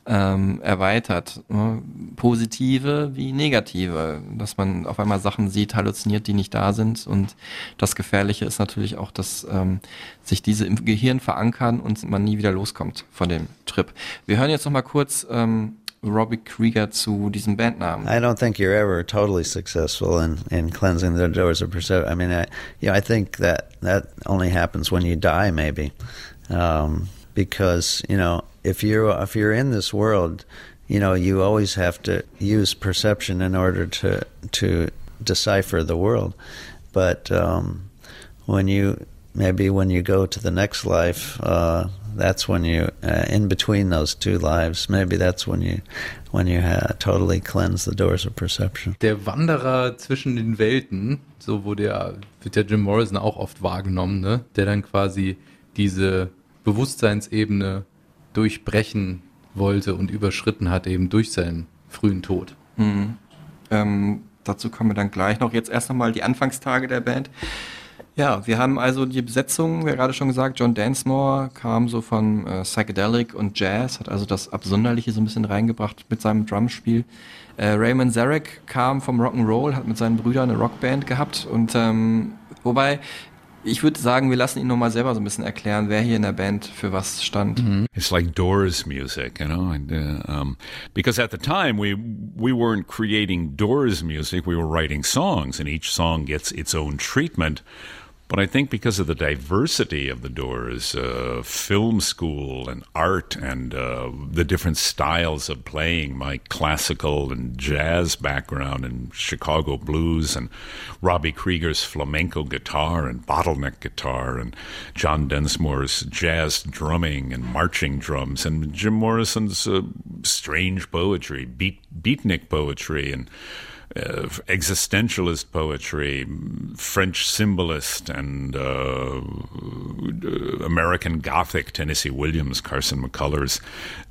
ähm, 0.05 0.61
erweitert. 0.61 1.41
Ne? 1.49 1.81
Positive 2.15 3.11
wie 3.15 3.33
negative, 3.33 4.21
dass 4.37 4.57
man 4.57 4.87
auf 4.87 4.99
einmal 4.99 5.19
Sachen 5.19 5.49
sieht, 5.49 5.75
halluziniert, 5.75 6.27
die 6.27 6.33
nicht 6.33 6.53
da 6.53 6.71
sind. 6.73 7.05
Und 7.05 7.35
das 7.77 7.95
Gefährliche 7.95 8.45
ist 8.45 8.59
natürlich 8.59 8.97
auch, 8.97 9.11
dass 9.11 9.45
ähm, 9.51 9.81
sich 10.23 10.41
diese 10.41 10.65
im 10.65 10.83
Gehirn 10.85 11.19
verankern 11.19 11.79
und 11.79 12.09
man 12.09 12.23
nie 12.23 12.37
wieder 12.37 12.51
loskommt 12.51 13.05
von 13.11 13.29
dem 13.29 13.47
Trip. 13.65 13.93
Wir 14.25 14.37
hören 14.37 14.49
jetzt 14.49 14.65
noch 14.65 14.71
mal 14.71 14.81
kurz 14.81 15.27
ähm, 15.29 15.75
Robbie 16.01 16.37
Krieger 16.37 16.91
zu 16.91 17.29
diesem 17.29 17.57
Bandnamen. 17.57 18.07
I 18.07 18.19
don't 18.19 18.39
think 18.39 18.57
you're 18.57 18.75
ever 18.75 19.03
totally 19.03 19.43
successful 19.43 20.19
in, 20.19 20.39
in 20.49 20.69
cleansing 20.69 21.15
the 21.15 21.27
doors 21.27 21.61
of 21.61 21.71
perception. 21.71 22.09
I 22.09 22.15
mean, 22.15 22.31
I, 22.31 22.45
you 22.79 22.89
know, 22.89 22.93
I 22.93 23.01
think 23.01 23.37
that 23.37 23.79
that 23.81 24.07
only 24.25 24.49
happens 24.49 24.91
when 24.91 25.03
you 25.03 25.15
die, 25.15 25.51
maybe, 25.51 25.91
um, 26.49 27.09
because 27.33 28.01
you 28.07 28.17
know, 28.17 28.43
if 28.63 28.81
you're 28.83 29.09
if 29.21 29.35
you're 29.35 29.51
in 29.51 29.71
this 29.71 29.93
world, 29.93 30.45
you 30.87 30.99
know, 30.99 31.13
you 31.13 31.41
always 31.41 31.75
have 31.75 32.01
to 32.03 32.23
use 32.39 32.73
perception 32.73 33.41
in 33.41 33.55
order 33.55 33.85
to 33.85 34.25
to 34.51 34.89
decipher 35.21 35.83
the 35.83 35.97
world. 35.97 36.33
But 36.93 37.29
um, 37.31 37.89
when 38.45 38.67
you 38.67 39.05
maybe 39.35 39.69
when 39.69 39.89
you 39.89 40.01
go 40.01 40.25
to 40.25 40.39
the 40.39 40.51
next 40.51 40.85
life, 40.85 41.39
uh, 41.41 41.87
that's 42.19 42.47
when 42.47 42.63
you 42.63 42.89
uh, 43.03 43.25
in 43.29 43.47
between 43.47 43.89
those 43.89 44.13
two 44.13 44.37
lives. 44.37 44.89
Maybe 44.89 45.17
that's 45.17 45.47
when 45.47 45.61
you 45.61 45.81
when 46.31 46.47
you 46.47 46.59
uh, 46.59 46.93
totally 46.99 47.39
cleanse 47.39 47.89
the 47.89 47.95
doors 47.95 48.25
of 48.25 48.35
perception. 48.35 48.95
Der 49.01 49.25
Wanderer 49.25 49.97
zwischen 49.97 50.35
den 50.35 50.59
Welten, 50.59 51.19
so 51.39 51.63
wurde 51.63 51.85
ja, 51.85 52.13
wird 52.41 52.55
ja 52.55 52.61
Jim 52.61 52.81
Morrison 52.81 53.17
auch 53.17 53.37
oft 53.37 53.63
wahrgenommen, 53.63 54.19
ne? 54.19 54.41
der 54.55 54.65
dann 54.65 54.83
quasi 54.83 55.37
diese 55.77 56.29
Bewusstseinsebene 56.63 57.85
durchbrechen 58.33 59.23
wollte 59.55 59.95
und 59.95 60.11
überschritten 60.11 60.69
hat, 60.69 60.85
eben 60.87 61.09
durch 61.09 61.31
seinen 61.31 61.67
frühen 61.87 62.21
Tod. 62.21 62.55
Mhm. 62.77 63.17
Ähm, 63.71 64.21
dazu 64.43 64.69
kommen 64.69 64.91
wir 64.91 64.95
dann 64.95 65.11
gleich 65.11 65.39
noch. 65.39 65.53
Jetzt 65.53 65.69
erst 65.69 65.89
nochmal 65.89 66.11
die 66.11 66.23
Anfangstage 66.23 66.87
der 66.87 67.01
Band. 67.01 67.29
Ja, 68.19 68.45
wir 68.45 68.57
haben 68.57 68.77
also 68.77 69.05
die 69.05 69.21
Besetzung, 69.21 69.85
wie 69.85 69.91
gerade 69.91 70.11
schon 70.11 70.27
gesagt, 70.27 70.59
John 70.59 70.73
Dansmore 70.73 71.51
kam 71.53 71.87
so 71.87 72.01
von 72.01 72.45
äh, 72.47 72.63
Psychedelic 72.63 73.33
und 73.33 73.57
Jazz, 73.57 74.01
hat 74.01 74.09
also 74.09 74.25
das 74.25 74.51
Absonderliche 74.51 75.13
so 75.13 75.21
ein 75.21 75.23
bisschen 75.23 75.45
reingebracht 75.45 76.05
mit 76.09 76.19
seinem 76.19 76.45
Drumspiel. 76.45 77.05
Äh, 77.55 77.69
Raymond 77.69 78.13
Zarek 78.13 78.67
kam 78.67 78.99
vom 78.99 79.21
Rock'n'Roll, 79.21 79.73
hat 79.73 79.87
mit 79.87 79.97
seinen 79.97 80.17
Brüdern 80.17 80.49
eine 80.49 80.59
Rockband 80.59 81.07
gehabt 81.07 81.47
und 81.49 81.71
ähm, 81.75 82.33
wobei 82.61 82.99
ich 83.63 83.83
würde 83.83 83.99
sagen, 83.99 84.29
wir 84.29 84.37
lassen 84.37 84.59
ihn 84.59 84.67
nochmal 84.67 84.91
selber 84.91 85.13
so 85.13 85.21
ein 85.21 85.23
bisschen 85.23 85.45
erklären, 85.45 85.87
wer 85.87 86.01
hier 86.01 86.15
in 86.17 86.21
der 86.23 86.33
Band 86.33 86.65
für 86.65 86.91
was 86.91 87.23
stand. 87.23 87.61
It's 87.93 88.11
like 88.11 88.33
Doors 88.35 88.85
music, 88.85 89.39
you 89.39 89.47
know, 89.47 89.71
and 89.71 89.91
uh, 89.91 90.29
um, 90.29 90.57
because 90.93 91.21
at 91.21 91.31
the 91.31 91.37
time 91.37 91.77
we 91.77 91.95
we 92.35 92.51
weren't 92.51 92.87
creating 92.87 93.55
Doors 93.55 94.03
music, 94.03 94.45
we 94.45 94.57
were 94.57 94.67
writing 94.67 95.03
songs, 95.03 95.59
and 95.59 95.69
each 95.69 95.89
song 95.89 96.25
gets 96.25 96.51
its 96.51 96.75
own 96.75 96.97
treatment. 96.97 97.63
But 98.29 98.39
I 98.39 98.45
think 98.45 98.69
because 98.69 98.99
of 98.99 99.07
the 99.07 99.15
diversity 99.15 100.07
of 100.07 100.21
the 100.21 100.29
Doors, 100.29 100.93
uh, 100.93 101.41
film 101.43 101.99
school 101.99 102.69
and 102.69 102.83
art 102.93 103.35
and 103.35 103.73
uh, 103.73 104.11
the 104.31 104.43
different 104.43 104.77
styles 104.77 105.49
of 105.49 105.65
playing, 105.65 106.15
my 106.15 106.37
classical 106.47 107.31
and 107.31 107.57
jazz 107.57 108.15
background 108.15 108.85
and 108.85 109.11
Chicago 109.15 109.77
blues 109.77 110.35
and 110.35 110.49
Robbie 111.01 111.31
Krieger's 111.31 111.83
flamenco 111.83 112.43
guitar 112.43 113.07
and 113.07 113.25
bottleneck 113.25 113.79
guitar 113.79 114.37
and 114.37 114.55
John 114.93 115.27
Densmore's 115.27 116.01
jazz 116.01 116.61
drumming 116.61 117.33
and 117.33 117.43
marching 117.43 117.97
drums 117.97 118.45
and 118.45 118.71
Jim 118.71 118.93
Morrison's 118.93 119.65
uh, 119.65 119.81
strange 120.21 120.91
poetry, 120.91 121.45
beat, 121.45 121.79
beatnik 121.99 122.47
poetry 122.47 123.11
and 123.11 123.27
uh, 123.95 124.27
existentialist 124.47 125.51
poetry, 125.51 126.27
French 126.75 127.27
symbolist, 127.27 128.09
and 128.09 128.55
uh, 128.55 129.21
American 130.63 131.19
Gothic, 131.19 131.71
Tennessee 131.71 132.11
Williams, 132.11 132.61
Carson 132.61 133.01
McCullers, 133.01 133.59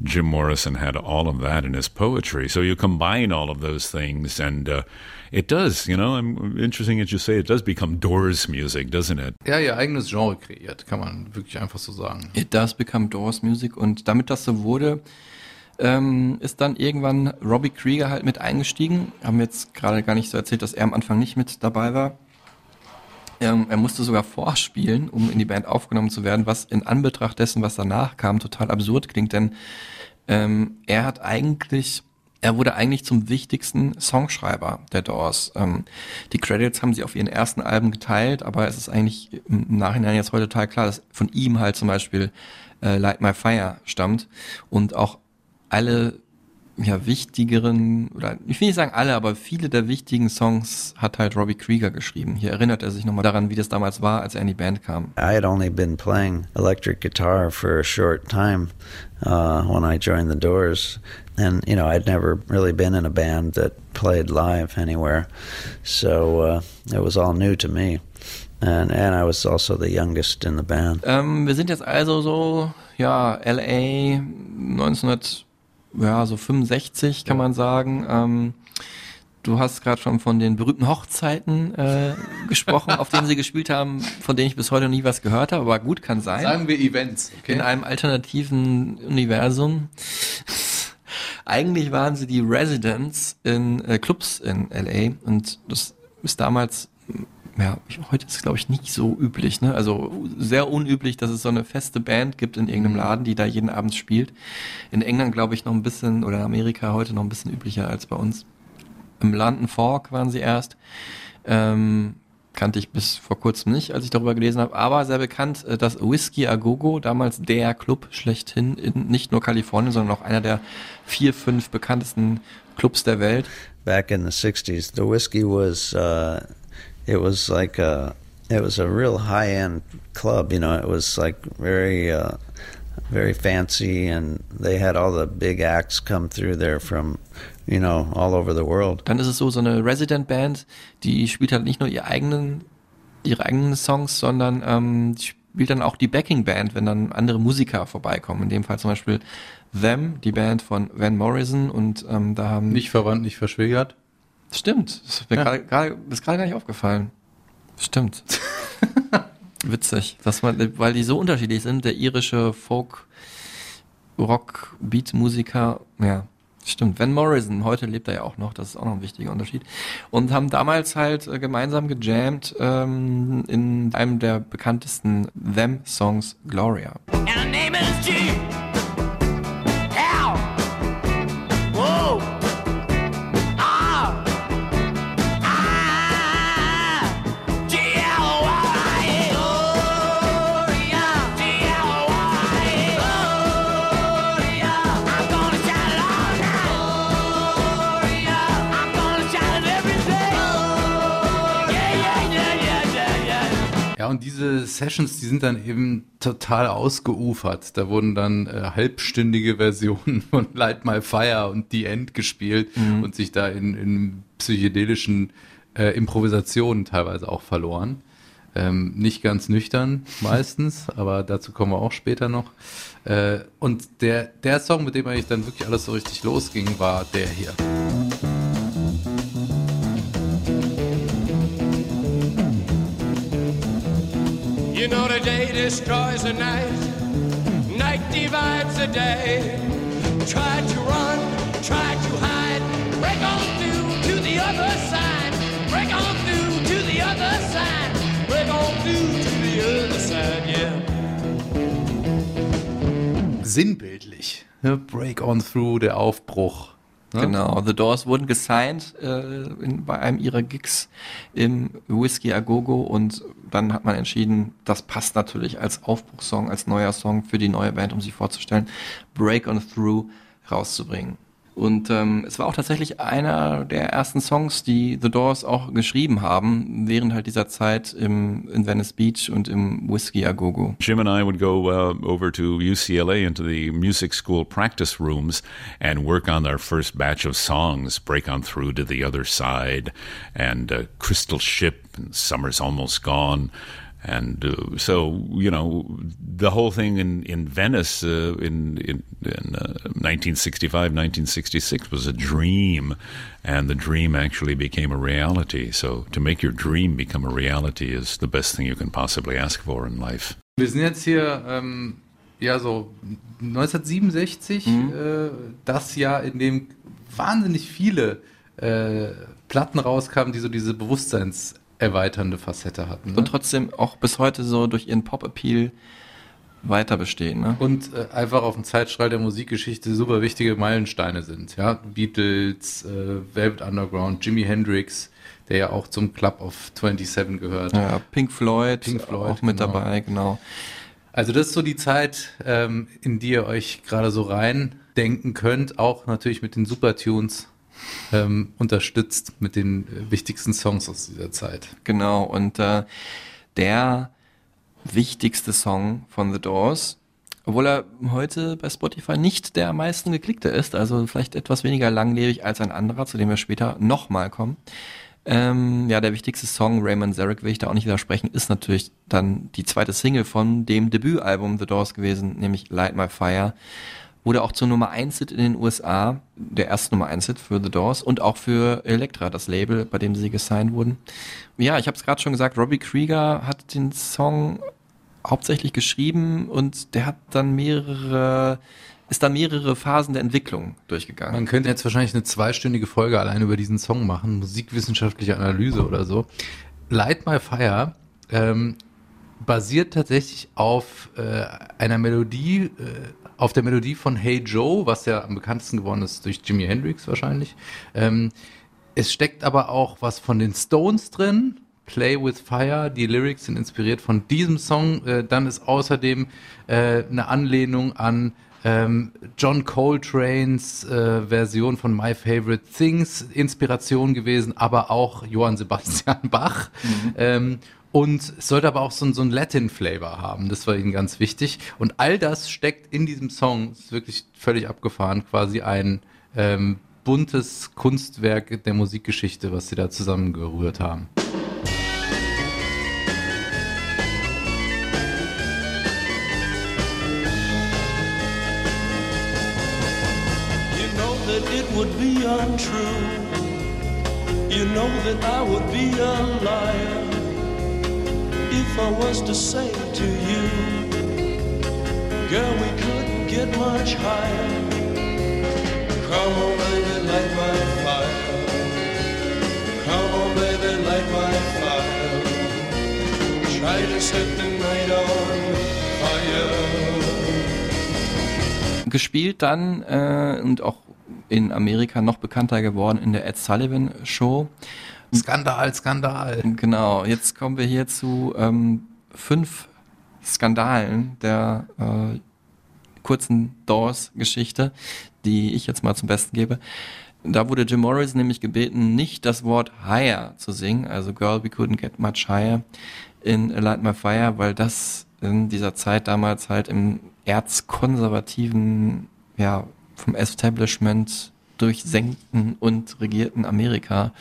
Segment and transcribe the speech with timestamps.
[0.03, 2.49] Jim Morrison had all of that in his poetry.
[2.49, 4.83] So you combine all of those things, and uh,
[5.31, 9.19] it does, you know, I'm interesting as you say, it does become Doors music, doesn't
[9.19, 9.35] it?
[9.47, 12.31] Ja, ihr eigenes Genre kreiert, kann man wirklich einfach so sagen.
[12.35, 15.01] It does become Doors Music und damit das so wurde,
[15.79, 19.13] ähm, ist dann irgendwann Robbie Krieger halt mit eingestiegen.
[19.23, 21.95] Haben wir jetzt gerade gar nicht so erzählt, dass er am Anfang nicht mit dabei
[21.95, 22.19] war.
[23.41, 27.39] Ähm, er musste sogar vorspielen, um in die Band aufgenommen zu werden, was in Anbetracht
[27.39, 29.55] dessen, was danach kam, total absurd klingt, denn
[30.27, 32.03] ähm, er hat eigentlich,
[32.41, 35.53] er wurde eigentlich zum wichtigsten Songschreiber der Doors.
[35.55, 35.85] Ähm,
[36.33, 40.17] die Credits haben sie auf ihren ersten Alben geteilt, aber es ist eigentlich im Nachhinein
[40.17, 42.33] jetzt heute total klar, dass von ihm halt zum Beispiel
[42.83, 44.29] äh, Light My Fire stammt
[44.69, 45.19] und auch
[45.69, 46.21] alle
[46.79, 51.37] ja, wichtigeren, oder ich will nicht sagen alle, aber viele der wichtigen Songs hat halt
[51.37, 52.37] Robbie Krieger geschrieben.
[52.37, 54.83] Hier erinnert er sich nochmal daran, wie das damals war, als er in die Band
[54.85, 55.13] kam.
[55.19, 58.69] I had only been playing electric guitar for a short time
[59.27, 61.01] uh, when I joined the Doors,
[61.37, 65.27] and you know I'd never really been in a band that played live anywhere,
[65.83, 66.61] so uh,
[66.95, 67.99] it was all new to me,
[68.61, 71.01] and and I was also the youngest in the band.
[71.05, 75.48] Ähm, wir sind jetzt also so, ja, LA 1900
[76.01, 78.07] ja, so 65 kann man sagen.
[78.09, 78.55] Ähm,
[79.43, 82.15] du hast gerade schon von den berühmten Hochzeiten äh,
[82.49, 85.53] gesprochen, auf denen sie gespielt haben, von denen ich bis heute noch nie was gehört
[85.53, 86.43] habe, aber gut kann sein.
[86.43, 87.53] Sagen wir Events, okay?
[87.53, 89.89] In einem alternativen Universum.
[91.45, 96.89] Eigentlich waren sie die Residents in äh, Clubs in LA und das ist damals
[97.59, 97.79] ja,
[98.11, 99.75] heute ist es glaube ich nicht so üblich, ne?
[99.75, 103.45] Also sehr unüblich, dass es so eine feste Band gibt in irgendeinem Laden, die da
[103.45, 104.33] jeden Abend spielt.
[104.91, 107.89] In England glaube ich noch ein bisschen oder in Amerika heute noch ein bisschen üblicher
[107.89, 108.47] als bei uns.
[109.21, 110.77] Im London Fork waren sie erst.
[111.45, 112.15] Ähm,
[112.53, 115.79] kannte ich bis vor kurzem nicht, als ich darüber gelesen habe, aber sehr bekannt, äh,
[115.79, 120.23] dass Whiskey A Go Go, damals der Club schlechthin in nicht nur Kalifornien, sondern auch
[120.23, 120.61] einer der
[121.07, 122.41] vier, fünf bekanntesten
[122.77, 123.47] Clubs der Welt.
[123.85, 126.41] Back in the '60s, the whiskey was uh,
[127.09, 128.15] it was like a
[128.51, 129.83] it was a real high end
[130.13, 130.53] club.
[130.53, 132.37] You know, it was like very uh,
[133.11, 137.19] very fancy, and they had all the big acts come through there from
[137.67, 139.03] you know all over the world.
[139.07, 140.67] Dann ist es so, so eine Resident Band,
[141.03, 142.65] die spielt halt nicht nur ihre eigenen,
[143.25, 147.87] ihre eigenen Songs, sondern ähm, spielt dann auch die Backing Band, wenn dann andere Musiker
[147.87, 148.45] vorbeikommen.
[148.45, 149.21] In dem Fall zum Beispiel
[149.79, 153.97] Them, die Band von Van Morrison und ähm, da haben Nicht verwandt, nicht verschwägert.
[154.51, 155.57] Stimmt, das ist mir Ja.
[155.57, 157.11] gerade gar nicht aufgefallen.
[157.79, 158.23] Stimmt.
[159.65, 163.07] Witzig, dass man, weil die so unterschiedlich sind, der irische Folk
[164.19, 166.27] Rock-Beat-Musiker, ja,
[166.65, 166.99] stimmt.
[166.99, 169.63] Van Morrison, heute lebt er ja auch noch, das ist auch noch ein wichtiger Unterschied.
[170.11, 176.95] Und haben damals halt äh, gemeinsam gejammt ähm, in einem der bekanntesten Them-Songs, Gloria.
[177.13, 178.13] And her name is G.
[204.09, 207.77] Ja, und diese Sessions, die sind dann eben total ausgeufert.
[207.77, 212.69] Da wurden dann äh, halbstündige Versionen von Light My Fire und The End gespielt
[213.03, 215.31] und sich da in, in psychedelischen
[215.77, 218.01] äh, Improvisationen teilweise auch verloren.
[218.55, 222.51] Ähm, nicht ganz nüchtern meistens, aber dazu kommen wir auch später noch.
[223.05, 227.05] Äh, und der, der Song, mit dem eigentlich dann wirklich alles so richtig losging, war
[227.13, 227.53] der hier.
[234.79, 236.71] You know the day destroys the night,
[237.77, 239.59] night divides the day.
[240.25, 241.19] Try to run,
[241.65, 242.63] try to hide,
[243.01, 245.35] break on through to the other side,
[245.69, 247.93] break on through to the other side,
[248.29, 250.73] break on through to the other side, yeah.
[253.43, 254.47] Sinnbildlich.
[254.63, 254.77] Ne?
[254.77, 256.78] Break on through, der Aufbruch.
[257.15, 257.23] Ne?
[257.23, 260.89] Genau, The Doors wurden gesigned äh, in, bei einem ihrer Gigs
[261.33, 266.51] im Whiskey A Go Go und dann hat man entschieden, das passt natürlich als Aufbruchssong,
[266.51, 268.69] als neuer Song für die neue Band, um sich vorzustellen,
[269.15, 270.11] Break on Through
[270.51, 271.17] rauszubringen.
[271.59, 276.23] Und ähm, es war auch tatsächlich einer der ersten Songs, die The Doors auch geschrieben
[276.23, 280.77] haben, während halt dieser Zeit im, in Venice Beach und im Whiskey A Go Go.
[280.79, 285.43] Jim and I would go uh, over to UCLA into the music school practice rooms
[285.81, 289.93] and work on our first batch of songs, Break On Through to the Other Side,
[290.37, 293.51] and uh, Crystal Ship, and Summer's Almost Gone.
[294.05, 295.85] And uh, so, you know,
[296.21, 302.13] the whole thing in, in Venice uh, in, in, in uh, 1965, 1966 was a
[302.13, 302.95] dream.
[303.43, 305.73] And the dream actually became a reality.
[305.73, 309.37] So to make your dream become a reality is the best thing you can possibly
[309.37, 310.37] ask for in life.
[310.59, 311.99] Wir sind jetzt hier, ähm,
[312.41, 312.93] ja, so
[313.41, 315.31] 1967, äh,
[315.65, 316.69] das Jahr, in dem
[317.17, 318.23] wahnsinnig viele
[318.57, 319.13] äh,
[319.49, 320.75] Platten rauskamen, die so diese
[321.79, 323.13] bewusstseinserweiternde Facette hatten.
[323.13, 323.19] Ne?
[323.19, 325.73] Und trotzdem auch bis heute so durch ihren Pop-Appeal
[326.63, 327.41] weiter bestehen.
[327.41, 327.57] Ne?
[327.61, 331.57] und äh, einfach auf dem Zeitstrahl der Musikgeschichte super wichtige Meilensteine sind.
[331.57, 335.11] Ja, Beatles, äh, Velvet Underground, Jimi Hendrix,
[335.49, 337.75] der ja auch zum Club of 27 gehört.
[337.75, 339.73] Ja, Pink Floyd, Pink Floyd, auch mit genau.
[339.73, 340.39] dabei, genau.
[341.13, 345.35] Also das ist so die Zeit, ähm, in die ihr euch gerade so rein denken
[345.35, 347.47] könnt, auch natürlich mit den Supertunes
[348.13, 351.69] ähm, unterstützt mit den wichtigsten Songs aus dieser Zeit.
[351.85, 352.85] Genau, und äh,
[353.57, 354.11] der
[354.85, 356.99] wichtigste Song von The Doors,
[357.45, 361.91] obwohl er heute bei Spotify nicht der am meisten geklickte ist, also vielleicht etwas weniger
[361.91, 364.57] langlebig als ein anderer, zu dem wir später nochmal kommen.
[365.25, 368.93] Ähm, ja, der wichtigste Song, Raymond Zarek, will ich da auch nicht widersprechen, ist natürlich
[369.09, 373.53] dann die zweite Single von dem Debütalbum The Doors gewesen, nämlich Light My Fire.
[374.29, 377.63] Wurde auch zur Nummer 1 Hit in den USA, der erste Nummer 1 Hit für
[377.65, 380.99] The Doors und auch für Elektra, das Label, bei dem sie gesigned wurden.
[381.57, 384.59] Ja, ich habe es gerade schon gesagt, Robbie Krieger hat den Song
[385.27, 388.59] hauptsächlich geschrieben und der hat dann mehrere,
[389.09, 391.33] ist dann mehrere Phasen der Entwicklung durchgegangen.
[391.35, 396.05] Man könnte jetzt wahrscheinlich eine zweistündige Folge allein über diesen Song machen, musikwissenschaftliche Analyse oder
[396.05, 396.27] so.
[396.91, 397.95] Light My Fire
[398.31, 398.77] ähm,
[399.45, 401.47] basiert tatsächlich auf äh,
[401.79, 402.71] einer Melodie, äh,
[403.39, 407.09] auf der Melodie von Hey Joe, was ja am bekanntesten geworden ist durch Jimi Hendrix
[407.09, 407.57] wahrscheinlich.
[407.95, 408.31] Ähm,
[408.95, 411.61] es steckt aber auch was von den Stones drin.
[411.87, 415.07] Play with Fire, die Lyrics sind inspiriert von diesem Song.
[415.07, 416.27] Äh, dann ist außerdem
[416.67, 418.33] äh, eine Anlehnung an
[418.65, 426.29] ähm, John Coltrane's äh, Version von My Favorite Things Inspiration gewesen, aber auch Johann Sebastian
[426.31, 426.71] Bach.
[427.17, 427.61] Ähm,
[427.99, 430.49] und es sollte aber auch so, so ein Latin-Flavor haben.
[430.49, 431.59] Das war ihnen ganz wichtig.
[431.81, 433.73] Und all das steckt in diesem Song.
[433.73, 435.25] Es ist wirklich völlig abgefahren.
[435.29, 436.01] Quasi ein
[436.37, 441.09] ähm, buntes Kunstwerk der Musikgeschichte, was sie da zusammengerührt haben.
[450.77, 452.95] You know that it would be untrue.
[454.49, 457.08] You know that I would be a liar
[458.51, 459.71] if I was to say
[460.01, 460.43] to you,
[462.31, 464.49] girl, we couldn't get much higher.
[466.09, 468.15] Come on, baby, light my fire.
[469.85, 472.23] Come on, baby, light my fire.
[473.59, 475.55] Try to set the night on
[476.01, 476.69] fire.
[478.91, 480.79] gespielt dann äh, und auch
[481.29, 484.49] in Amerika noch bekannter geworden in der Ed Sullivan Show.
[485.15, 486.43] Skandal, Skandal.
[486.57, 489.69] Genau, jetzt kommen wir hier zu ähm, fünf
[490.23, 492.19] Skandalen der äh,
[493.03, 494.73] kurzen Doors-Geschichte,
[495.25, 496.59] die ich jetzt mal zum Besten gebe.
[497.25, 501.49] Da wurde Jim Morrison nämlich gebeten, nicht das Wort higher zu singen, also Girl, we
[501.49, 502.63] couldn't get much higher
[503.23, 509.65] in Light My Fire, weil das in dieser Zeit damals halt im erzkonservativen, ja,
[509.97, 514.13] vom Establishment durchsenkten und regierten Amerika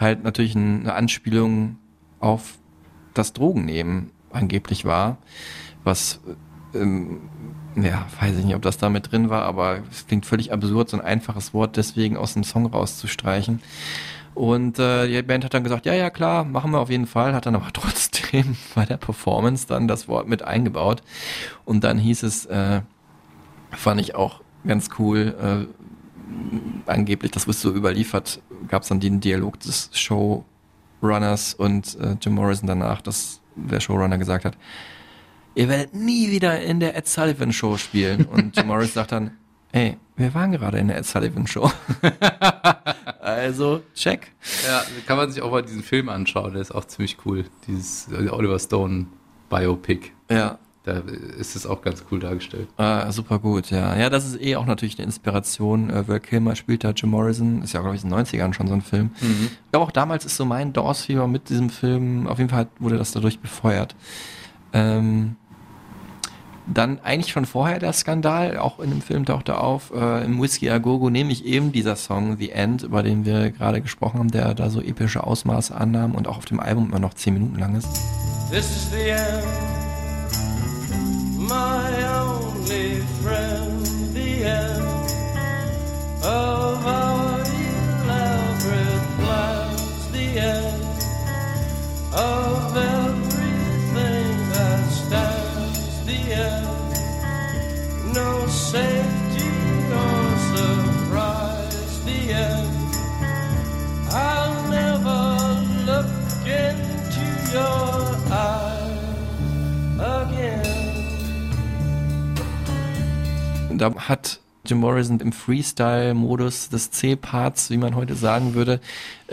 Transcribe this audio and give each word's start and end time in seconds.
halt 0.00 0.24
natürlich 0.24 0.56
eine 0.56 0.92
Anspielung 0.94 1.78
auf 2.18 2.58
das 3.14 3.32
Drogennehmen 3.32 4.10
angeblich 4.32 4.84
war, 4.84 5.18
was 5.84 6.20
ähm, 6.74 7.20
ja, 7.76 8.06
weiß 8.20 8.36
ich 8.38 8.44
nicht, 8.44 8.54
ob 8.54 8.62
das 8.62 8.78
da 8.78 8.88
mit 8.88 9.10
drin 9.12 9.30
war, 9.30 9.42
aber 9.42 9.80
es 9.90 10.06
klingt 10.06 10.26
völlig 10.26 10.52
absurd, 10.52 10.90
so 10.90 10.96
ein 10.96 11.04
einfaches 11.04 11.54
Wort 11.54 11.76
deswegen 11.76 12.16
aus 12.16 12.34
dem 12.34 12.44
Song 12.44 12.66
rauszustreichen. 12.66 13.60
Und 14.34 14.78
äh, 14.78 15.08
die 15.08 15.22
Band 15.22 15.44
hat 15.44 15.54
dann 15.54 15.64
gesagt, 15.64 15.86
ja, 15.86 15.94
ja, 15.94 16.08
klar, 16.10 16.44
machen 16.44 16.70
wir 16.70 16.78
auf 16.78 16.90
jeden 16.90 17.06
Fall, 17.06 17.34
hat 17.34 17.46
dann 17.46 17.54
aber 17.54 17.68
trotzdem 17.72 18.56
bei 18.74 18.84
der 18.84 18.96
Performance 18.96 19.66
dann 19.66 19.88
das 19.88 20.08
Wort 20.08 20.28
mit 20.28 20.42
eingebaut. 20.42 21.02
Und 21.64 21.84
dann 21.84 21.98
hieß 21.98 22.22
es, 22.22 22.46
äh, 22.46 22.82
fand 23.70 24.00
ich 24.00 24.14
auch 24.14 24.40
ganz 24.66 24.88
cool, 24.98 25.34
äh, 25.40 26.90
angeblich, 26.90 27.32
das 27.32 27.46
wirst 27.46 27.60
so 27.60 27.74
überliefert, 27.74 28.40
gab 28.68 28.82
es 28.82 28.88
dann 28.88 29.00
den 29.00 29.20
Dialog 29.20 29.60
des 29.60 29.90
Showrunners 29.92 31.54
und 31.54 31.98
äh, 32.00 32.16
Jim 32.20 32.34
Morrison 32.34 32.66
danach, 32.66 33.00
dass 33.02 33.40
der 33.56 33.80
Showrunner 33.80 34.18
gesagt 34.18 34.44
hat, 34.44 34.56
ihr 35.54 35.68
werdet 35.68 35.94
nie 35.94 36.30
wieder 36.30 36.60
in 36.60 36.80
der 36.80 36.96
Ed 36.96 37.06
Sullivan 37.06 37.52
Show 37.52 37.76
spielen. 37.76 38.24
Und 38.26 38.56
Jim 38.56 38.66
Morrison 38.66 38.94
sagt 38.94 39.12
dann, 39.12 39.32
ey, 39.72 39.96
wir 40.16 40.34
waren 40.34 40.52
gerade 40.52 40.78
in 40.78 40.88
der 40.88 40.98
Ed 40.98 41.06
Sullivan 41.06 41.46
Show. 41.46 41.70
also, 43.20 43.82
check. 43.94 44.32
Ja, 44.66 44.82
kann 45.06 45.16
man 45.16 45.30
sich 45.30 45.42
auch 45.42 45.50
mal 45.50 45.62
diesen 45.62 45.82
Film 45.82 46.08
anschauen, 46.08 46.52
der 46.52 46.62
ist 46.62 46.72
auch 46.72 46.84
ziemlich 46.84 47.18
cool. 47.24 47.44
Dieses 47.66 48.08
Oliver 48.30 48.58
Stone 48.58 49.06
Biopic. 49.48 50.10
Ja. 50.30 50.58
Da 50.84 51.02
ist 51.38 51.56
es 51.56 51.66
auch 51.66 51.82
ganz 51.82 52.04
cool 52.10 52.20
dargestellt. 52.20 52.68
Ah, 52.78 53.12
super 53.12 53.38
gut, 53.38 53.70
ja. 53.70 53.94
Ja, 53.96 54.08
das 54.08 54.26
ist 54.26 54.40
eh 54.40 54.56
auch 54.56 54.64
natürlich 54.64 54.98
eine 54.98 55.04
Inspiration. 55.04 55.90
Äh, 55.90 56.08
Val 56.08 56.20
Kilmer 56.20 56.56
spielt 56.56 56.84
da 56.84 56.90
Jim 56.90 57.10
Morrison. 57.10 57.62
Ist 57.62 57.74
ja, 57.74 57.80
glaube 57.80 57.96
ich, 57.96 58.04
in 58.04 58.08
den 58.08 58.18
90ern 58.18 58.54
schon 58.54 58.66
so 58.66 58.72
ein 58.72 58.80
Film. 58.80 59.10
Mhm. 59.20 59.50
Ich 59.52 59.70
glaube, 59.72 59.86
auch 59.86 59.90
damals 59.90 60.24
ist 60.24 60.36
so 60.36 60.46
mein 60.46 60.72
Doors-Fieber 60.72 61.26
mit 61.26 61.50
diesem 61.50 61.68
Film, 61.68 62.26
auf 62.26 62.38
jeden 62.38 62.50
Fall 62.50 62.68
wurde 62.78 62.96
das 62.96 63.12
dadurch 63.12 63.40
befeuert. 63.40 63.94
Ähm, 64.72 65.36
dann 66.66 67.00
eigentlich 67.00 67.32
schon 67.32 67.46
vorher 67.46 67.78
der 67.78 67.92
Skandal, 67.92 68.56
auch 68.56 68.78
in 68.80 68.90
dem 68.90 69.02
Film 69.02 69.24
tauchte 69.24 69.52
er 69.52 69.64
auf, 69.64 69.92
äh, 69.92 70.24
im 70.24 70.40
Whiskey 70.40 70.70
A 70.70 70.78
Go 70.78 70.98
Go 70.98 71.10
nämlich 71.10 71.44
eben 71.44 71.72
dieser 71.72 71.96
Song 71.96 72.38
The 72.38 72.50
End, 72.50 72.84
über 72.84 73.02
den 73.02 73.24
wir 73.24 73.50
gerade 73.50 73.80
gesprochen 73.80 74.20
haben, 74.20 74.30
der 74.30 74.54
da 74.54 74.70
so 74.70 74.80
epische 74.80 75.24
Ausmaße 75.24 75.74
annahm 75.74 76.14
und 76.14 76.28
auch 76.28 76.38
auf 76.38 76.44
dem 76.44 76.60
Album 76.60 76.88
immer 76.88 77.00
noch 77.00 77.14
zehn 77.14 77.34
Minuten 77.34 77.58
lang 77.58 77.76
ist. 77.76 77.88
This 78.50 78.70
is 78.70 78.90
the 78.90 79.10
end, 79.10 79.89
my 81.50 82.04
only 82.04 83.00
friend, 83.20 83.84
the 84.14 84.44
end 84.44 84.84
of 86.22 86.86
our 86.86 87.40
elaborate 87.40 89.06
plans, 89.18 90.12
the 90.12 90.26
end 90.38 90.84
of 92.14 92.76
everything 92.76 94.36
that 94.54 94.82
stands, 95.00 96.06
the 96.06 96.20
end, 96.52 96.92
no 98.14 98.46
safety 98.46 99.50
or 100.02 100.22
surprise, 100.54 102.04
the 102.04 102.20
end. 102.30 102.94
I'll 104.12 104.70
never 104.70 105.20
look 105.90 106.46
into 106.46 107.24
your 107.52 107.99
Da 113.80 113.94
hat 113.94 114.40
Jim 114.66 114.78
Morrison 114.78 115.20
im 115.20 115.32
Freestyle-Modus 115.32 116.68
des 116.68 116.90
C-Parts, 116.90 117.70
wie 117.70 117.78
man 117.78 117.94
heute 117.94 118.14
sagen 118.14 118.52
würde, 118.52 118.78